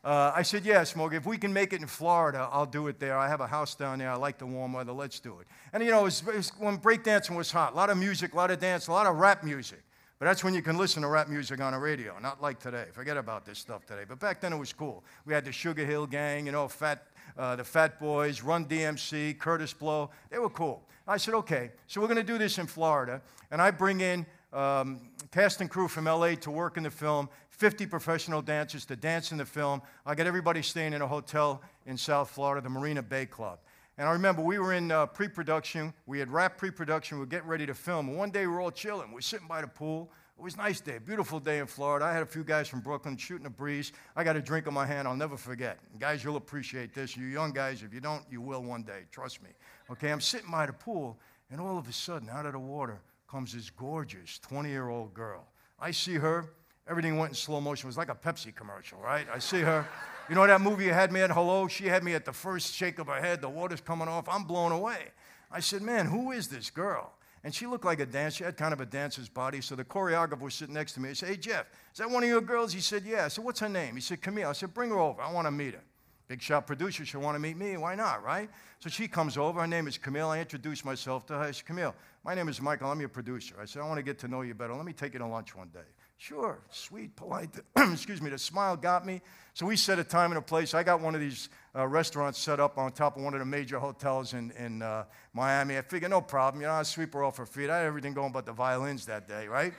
uh, 0.04 0.30
I 0.34 0.42
said, 0.42 0.66
Yeah, 0.66 0.84
Smokey, 0.84 1.16
if 1.16 1.24
we 1.24 1.38
can 1.38 1.54
make 1.54 1.72
it 1.72 1.80
in 1.80 1.86
Florida, 1.86 2.48
I'll 2.52 2.66
do 2.66 2.88
it 2.88 3.00
there. 3.00 3.16
I 3.16 3.28
have 3.28 3.40
a 3.40 3.46
house 3.46 3.74
down 3.74 3.98
there. 3.98 4.10
I 4.10 4.16
like 4.16 4.36
the 4.36 4.46
warm 4.46 4.74
weather. 4.74 4.92
Let's 4.92 5.18
do 5.18 5.38
it. 5.40 5.46
And 5.72 5.82
you 5.82 5.90
know, 5.90 6.00
it 6.00 6.04
was, 6.04 6.20
it 6.20 6.36
was 6.36 6.52
when 6.58 6.76
breakdancing 6.76 7.34
was 7.34 7.50
hot, 7.50 7.72
a 7.72 7.76
lot 7.76 7.88
of 7.88 7.96
music, 7.96 8.34
a 8.34 8.36
lot 8.36 8.50
of 8.50 8.60
dance, 8.60 8.88
a 8.88 8.92
lot 8.92 9.06
of 9.06 9.16
rap 9.16 9.42
music. 9.42 9.82
But 10.18 10.26
that's 10.26 10.42
when 10.42 10.54
you 10.54 10.62
can 10.62 10.78
listen 10.78 11.02
to 11.02 11.08
rap 11.08 11.28
music 11.28 11.60
on 11.60 11.72
the 11.72 11.78
radio, 11.78 12.18
not 12.20 12.40
like 12.40 12.58
today. 12.58 12.86
Forget 12.92 13.16
about 13.16 13.44
this 13.44 13.58
stuff 13.58 13.84
today. 13.84 14.04
But 14.08 14.18
back 14.18 14.40
then 14.40 14.52
it 14.52 14.58
was 14.58 14.72
cool. 14.72 15.04
We 15.26 15.34
had 15.34 15.44
the 15.44 15.52
Sugar 15.52 15.84
Hill 15.84 16.06
Gang, 16.06 16.46
you 16.46 16.52
know, 16.52 16.68
Fat, 16.68 17.06
uh, 17.38 17.56
the 17.56 17.64
Fat 17.64 17.98
Boys, 17.98 18.42
Run 18.42 18.66
DMC, 18.66 19.38
Kurtis 19.38 19.76
Blow. 19.76 20.10
They 20.30 20.38
were 20.38 20.50
cool. 20.50 20.82
I 21.08 21.16
said, 21.18 21.34
okay, 21.34 21.70
so 21.86 22.00
we're 22.00 22.08
going 22.08 22.16
to 22.16 22.24
do 22.24 22.38
this 22.38 22.58
in 22.58 22.66
Florida. 22.66 23.22
And 23.50 23.62
I 23.62 23.70
bring 23.70 24.00
in 24.00 24.26
um, 24.52 25.00
cast 25.30 25.60
and 25.60 25.70
crew 25.70 25.88
from 25.88 26.06
LA 26.06 26.34
to 26.36 26.50
work 26.50 26.76
in 26.76 26.82
the 26.82 26.90
film, 26.90 27.28
50 27.50 27.86
professional 27.86 28.42
dancers 28.42 28.84
to 28.86 28.96
dance 28.96 29.32
in 29.32 29.38
the 29.38 29.44
film. 29.44 29.82
I 30.04 30.14
got 30.14 30.26
everybody 30.26 30.62
staying 30.62 30.92
in 30.92 31.02
a 31.02 31.06
hotel 31.06 31.62
in 31.86 31.96
South 31.96 32.30
Florida, 32.30 32.60
the 32.60 32.70
Marina 32.70 33.02
Bay 33.02 33.26
Club. 33.26 33.58
And 33.98 34.08
I 34.08 34.12
remember 34.12 34.42
we 34.42 34.58
were 34.58 34.74
in 34.74 34.90
uh, 34.90 35.06
pre 35.06 35.28
production. 35.28 35.94
We 36.06 36.18
had 36.18 36.30
wrapped 36.30 36.58
pre 36.58 36.70
production. 36.70 37.16
We 37.16 37.20
were 37.20 37.26
getting 37.26 37.48
ready 37.48 37.66
to 37.66 37.74
film. 37.74 38.14
One 38.14 38.30
day 38.30 38.46
we 38.46 38.52
were 38.52 38.60
all 38.60 38.70
chilling. 38.70 39.10
we're 39.10 39.20
sitting 39.22 39.48
by 39.48 39.62
the 39.62 39.68
pool. 39.68 40.10
It 40.38 40.42
was 40.42 40.54
a 40.54 40.58
nice 40.58 40.80
day, 40.80 40.98
beautiful 40.98 41.40
day 41.40 41.60
in 41.60 41.66
Florida. 41.66 42.04
I 42.04 42.12
had 42.12 42.22
a 42.22 42.26
few 42.26 42.44
guys 42.44 42.68
from 42.68 42.80
Brooklyn 42.80 43.16
shooting 43.16 43.46
a 43.46 43.50
breeze. 43.50 43.92
I 44.14 44.22
got 44.22 44.36
a 44.36 44.42
drink 44.42 44.66
in 44.66 44.74
my 44.74 44.84
hand, 44.84 45.08
I'll 45.08 45.16
never 45.16 45.38
forget. 45.38 45.78
Guys, 45.98 46.22
you'll 46.22 46.36
appreciate 46.36 46.92
this. 46.92 47.16
You 47.16 47.24
young 47.24 47.52
guys, 47.52 47.82
if 47.82 47.94
you 47.94 48.00
don't, 48.00 48.22
you 48.30 48.42
will 48.42 48.62
one 48.62 48.82
day. 48.82 49.04
Trust 49.10 49.42
me. 49.42 49.48
Okay, 49.90 50.12
I'm 50.12 50.20
sitting 50.20 50.50
by 50.50 50.66
the 50.66 50.74
pool, 50.74 51.16
and 51.50 51.58
all 51.58 51.78
of 51.78 51.88
a 51.88 51.92
sudden, 51.92 52.28
out 52.28 52.44
of 52.44 52.52
the 52.52 52.58
water 52.58 53.00
comes 53.30 53.54
this 53.54 53.70
gorgeous 53.70 54.38
20 54.40 54.68
year 54.68 54.90
old 54.90 55.14
girl. 55.14 55.46
I 55.80 55.90
see 55.90 56.14
her, 56.16 56.50
everything 56.86 57.16
went 57.16 57.30
in 57.30 57.34
slow 57.34 57.62
motion. 57.62 57.86
It 57.86 57.88
was 57.88 57.96
like 57.96 58.10
a 58.10 58.14
Pepsi 58.14 58.54
commercial, 58.54 58.98
right? 58.98 59.26
I 59.32 59.38
see 59.38 59.60
her. 59.60 59.88
You 60.28 60.34
know 60.34 60.46
that 60.46 60.60
movie 60.60 60.84
you 60.84 60.92
had 60.92 61.12
me 61.12 61.20
at 61.20 61.30
Hello? 61.30 61.66
She 61.66 61.86
had 61.86 62.04
me 62.04 62.14
at 62.14 62.26
the 62.26 62.32
first 62.32 62.74
shake 62.74 62.98
of 62.98 63.06
her 63.06 63.22
head, 63.22 63.40
the 63.40 63.48
water's 63.48 63.80
coming 63.80 64.06
off. 64.08 64.28
I'm 64.28 64.44
blown 64.44 64.72
away. 64.72 65.12
I 65.50 65.60
said, 65.60 65.80
Man, 65.80 66.04
who 66.06 66.32
is 66.32 66.48
this 66.48 66.68
girl? 66.68 67.12
And 67.46 67.54
she 67.54 67.68
looked 67.68 67.84
like 67.84 68.00
a 68.00 68.06
dancer. 68.06 68.38
She 68.38 68.42
had 68.42 68.56
kind 68.56 68.72
of 68.72 68.80
a 68.80 68.86
dancer's 68.86 69.28
body. 69.28 69.60
So 69.60 69.76
the 69.76 69.84
choreographer 69.84 70.40
was 70.40 70.54
sitting 70.54 70.74
next 70.74 70.94
to 70.94 71.00
me. 71.00 71.10
He 71.10 71.14
said, 71.14 71.28
Hey, 71.28 71.36
Jeff, 71.36 71.66
is 71.92 71.98
that 71.98 72.10
one 72.10 72.24
of 72.24 72.28
your 72.28 72.40
girls? 72.40 72.72
He 72.72 72.80
said, 72.80 73.04
Yeah. 73.06 73.26
I 73.26 73.28
said, 73.28 73.44
What's 73.44 73.60
her 73.60 73.68
name? 73.68 73.94
He 73.94 74.00
said, 74.00 74.20
Camille. 74.20 74.48
I 74.48 74.52
said, 74.52 74.74
Bring 74.74 74.90
her 74.90 74.98
over. 74.98 75.22
I 75.22 75.30
want 75.30 75.46
to 75.46 75.52
meet 75.52 75.74
her. 75.74 75.80
Big 76.26 76.42
shot 76.42 76.66
producer, 76.66 77.06
she'll 77.06 77.20
want 77.20 77.36
to 77.36 77.38
meet 77.38 77.56
me. 77.56 77.76
Why 77.76 77.94
not, 77.94 78.24
right? 78.24 78.50
So 78.80 78.90
she 78.90 79.06
comes 79.06 79.38
over. 79.38 79.60
Her 79.60 79.66
name 79.68 79.86
is 79.86 79.96
Camille. 79.96 80.28
I 80.28 80.40
introduce 80.40 80.84
myself 80.84 81.24
to 81.26 81.34
her. 81.34 81.42
I 81.42 81.52
said, 81.52 81.66
Camille, 81.66 81.94
my 82.24 82.34
name 82.34 82.48
is 82.48 82.60
Michael. 82.60 82.90
I'm 82.90 82.98
your 82.98 83.10
producer. 83.10 83.54
I 83.62 83.64
said, 83.64 83.82
I 83.82 83.86
want 83.86 83.98
to 83.98 84.02
get 84.02 84.18
to 84.18 84.28
know 84.28 84.40
you 84.40 84.52
better. 84.52 84.74
Let 84.74 84.84
me 84.84 84.92
take 84.92 85.12
you 85.12 85.20
to 85.20 85.26
lunch 85.26 85.54
one 85.54 85.68
day. 85.68 85.86
Sure, 86.18 86.58
sweet, 86.70 87.14
polite. 87.14 87.50
Excuse 87.76 88.22
me, 88.22 88.30
the 88.30 88.38
smile 88.38 88.76
got 88.76 89.04
me. 89.04 89.20
So 89.52 89.66
we 89.66 89.76
set 89.76 89.98
a 89.98 90.04
time 90.04 90.30
and 90.30 90.38
a 90.38 90.42
place. 90.42 90.72
I 90.72 90.82
got 90.82 91.00
one 91.00 91.14
of 91.14 91.20
these 91.20 91.50
uh, 91.74 91.86
restaurants 91.86 92.38
set 92.38 92.58
up 92.58 92.78
on 92.78 92.92
top 92.92 93.16
of 93.16 93.22
one 93.22 93.34
of 93.34 93.40
the 93.40 93.46
major 93.46 93.78
hotels 93.78 94.32
in, 94.32 94.50
in 94.52 94.80
uh, 94.82 95.04
Miami. 95.34 95.76
I 95.76 95.82
figured, 95.82 96.10
no 96.10 96.22
problem. 96.22 96.62
You 96.62 96.68
know, 96.68 96.74
I 96.74 96.82
sweep 96.84 97.12
her 97.12 97.22
off 97.22 97.36
her 97.36 97.46
feet. 97.46 97.68
I 97.68 97.78
had 97.78 97.86
everything 97.86 98.14
going 98.14 98.32
but 98.32 98.46
the 98.46 98.52
violins 98.52 99.04
that 99.06 99.28
day, 99.28 99.46
right? 99.46 99.74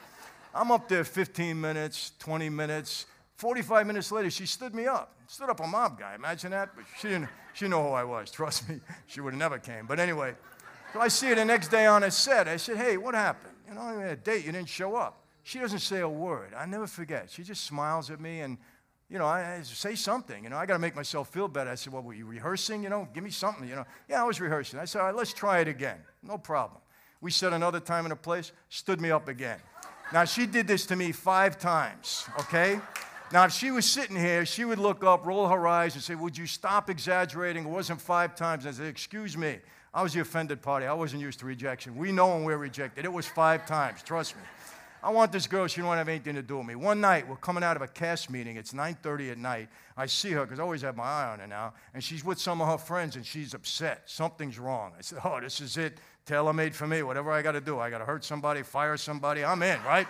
I'm 0.53 0.71
up 0.71 0.87
there 0.87 1.03
15 1.03 1.59
minutes, 1.59 2.11
20 2.19 2.49
minutes. 2.49 3.07
45 3.35 3.87
minutes 3.87 4.11
later, 4.11 4.29
she 4.29 4.45
stood 4.45 4.73
me 4.73 4.85
up. 4.85 5.13
Stood 5.27 5.49
up 5.49 5.59
a 5.59 5.67
mob 5.67 5.99
guy. 5.99 6.15
Imagine 6.15 6.51
that. 6.51 6.69
But 6.75 6.85
she 6.99 7.09
didn't, 7.09 7.29
she 7.53 7.67
know 7.67 7.83
who 7.83 7.89
I 7.89 8.03
was. 8.03 8.31
Trust 8.31 8.69
me, 8.69 8.79
she 9.07 9.21
would 9.21 9.33
have 9.33 9.39
never 9.39 9.57
came. 9.59 9.85
But 9.87 9.99
anyway, 9.99 10.35
so 10.93 11.01
I 11.01 11.07
see 11.07 11.27
her 11.27 11.35
the 11.35 11.45
next 11.45 11.69
day 11.69 11.87
on 11.87 12.03
a 12.03 12.11
set. 12.11 12.47
I 12.47 12.57
said, 12.57 12.77
hey, 12.77 12.97
what 12.97 13.15
happened? 13.15 13.53
You 13.67 13.75
know, 13.75 13.95
we 13.95 14.01
had 14.01 14.11
a 14.11 14.15
date. 14.15 14.45
You 14.45 14.51
didn't 14.51 14.69
show 14.69 14.95
up. 14.95 15.23
She 15.47 15.59
doesn't 15.59 15.79
say 15.79 16.01
a 16.01 16.09
word. 16.09 16.53
I 16.57 16.65
never 16.65 16.87
forget. 16.87 17.29
She 17.29 17.41
just 17.41 17.63
smiles 17.63 18.11
at 18.11 18.19
me 18.19 18.41
and, 18.41 18.57
you 19.09 19.17
know, 19.17 19.25
I, 19.25 19.59
I 19.59 19.61
say 19.61 19.95
something. 19.95 20.43
You 20.43 20.49
know, 20.49 20.57
I 20.57 20.65
got 20.65 20.73
to 20.73 20.79
make 20.79 20.93
myself 20.93 21.29
feel 21.29 21.47
better. 21.47 21.69
I 21.69 21.75
said, 21.75 21.93
well, 21.93 22.03
were 22.03 22.13
you 22.13 22.25
rehearsing? 22.25 22.83
You 22.83 22.89
know, 22.89 23.07
give 23.13 23.23
me 23.23 23.29
something. 23.29 23.65
You 23.65 23.75
know, 23.75 23.85
yeah, 24.09 24.21
I 24.21 24.25
was 24.25 24.41
rehearsing. 24.41 24.77
I 24.77 24.83
said, 24.83 24.99
all 24.99 25.05
right, 25.05 25.15
let's 25.15 25.31
try 25.31 25.59
it 25.59 25.69
again. 25.69 25.99
No 26.21 26.37
problem. 26.37 26.81
We 27.21 27.31
set 27.31 27.53
another 27.53 27.79
time 27.79 28.05
and 28.05 28.11
a 28.11 28.17
place, 28.17 28.51
stood 28.67 28.99
me 28.99 29.09
up 29.09 29.29
again. 29.29 29.59
Now, 30.11 30.25
she 30.25 30.47
did 30.47 30.67
this 30.67 30.85
to 30.87 30.97
me 30.97 31.13
five 31.13 31.57
times, 31.57 32.25
okay? 32.41 32.81
Now, 33.31 33.45
if 33.45 33.53
she 33.53 33.71
was 33.71 33.85
sitting 33.85 34.17
here, 34.17 34.45
she 34.45 34.65
would 34.65 34.79
look 34.79 35.01
up, 35.05 35.25
roll 35.25 35.47
her 35.47 35.65
eyes, 35.65 35.95
and 35.95 36.03
say, 36.03 36.15
Would 36.15 36.37
you 36.37 36.45
stop 36.45 36.89
exaggerating? 36.89 37.63
It 37.63 37.69
wasn't 37.69 38.01
five 38.01 38.35
times. 38.35 38.65
I 38.65 38.71
said, 38.71 38.87
Excuse 38.87 39.37
me. 39.37 39.59
I 39.93 40.03
was 40.03 40.13
the 40.13 40.19
offended 40.19 40.61
party. 40.61 40.85
I 40.85 40.93
wasn't 40.93 41.21
used 41.21 41.39
to 41.39 41.45
rejection. 41.45 41.95
We 41.95 42.11
know 42.11 42.27
when 42.35 42.43
we're 42.43 42.57
rejected. 42.57 43.05
It 43.05 43.11
was 43.11 43.25
five 43.25 43.65
times, 43.65 44.03
trust 44.03 44.35
me. 44.35 44.41
I 45.07 45.09
want 45.09 45.31
this 45.31 45.47
girl. 45.47 45.67
She 45.67 45.79
don't 45.79 45.87
want 45.87 45.95
to 45.95 45.99
have 45.99 46.09
anything 46.09 46.35
to 46.35 46.41
do 46.41 46.57
with 46.57 46.67
me. 46.67 46.75
One 46.75 46.99
night, 46.99 47.25
we're 47.29 47.37
coming 47.37 47.63
out 47.63 47.77
of 47.77 47.81
a 47.81 47.87
cast 47.87 48.29
meeting. 48.29 48.57
It's 48.57 48.73
9:30 48.73 49.31
at 49.31 49.37
night. 49.37 49.69
I 49.95 50.05
see 50.05 50.31
her 50.31 50.43
because 50.43 50.59
I 50.59 50.63
always 50.63 50.81
have 50.81 50.97
my 50.97 51.05
eye 51.05 51.31
on 51.31 51.39
her 51.39 51.47
now, 51.47 51.75
and 51.93 52.03
she's 52.03 52.25
with 52.25 52.37
some 52.37 52.61
of 52.61 52.67
her 52.67 52.77
friends, 52.77 53.15
and 53.15 53.25
she's 53.25 53.53
upset. 53.53 54.01
Something's 54.05 54.59
wrong. 54.59 54.91
I 54.97 55.01
said, 55.01 55.19
"Oh, 55.23 55.39
this 55.39 55.61
is 55.61 55.77
it. 55.77 55.99
Tailor 56.25 56.51
made 56.51 56.75
for 56.75 56.87
me. 56.87 57.03
Whatever 57.03 57.31
I 57.31 57.41
got 57.41 57.53
to 57.53 57.61
do. 57.61 57.79
I 57.79 57.89
got 57.89 57.99
to 57.99 58.05
hurt 58.05 58.25
somebody, 58.25 58.63
fire 58.63 58.97
somebody. 58.97 59.45
I'm 59.45 59.63
in, 59.63 59.81
right?" 59.83 60.09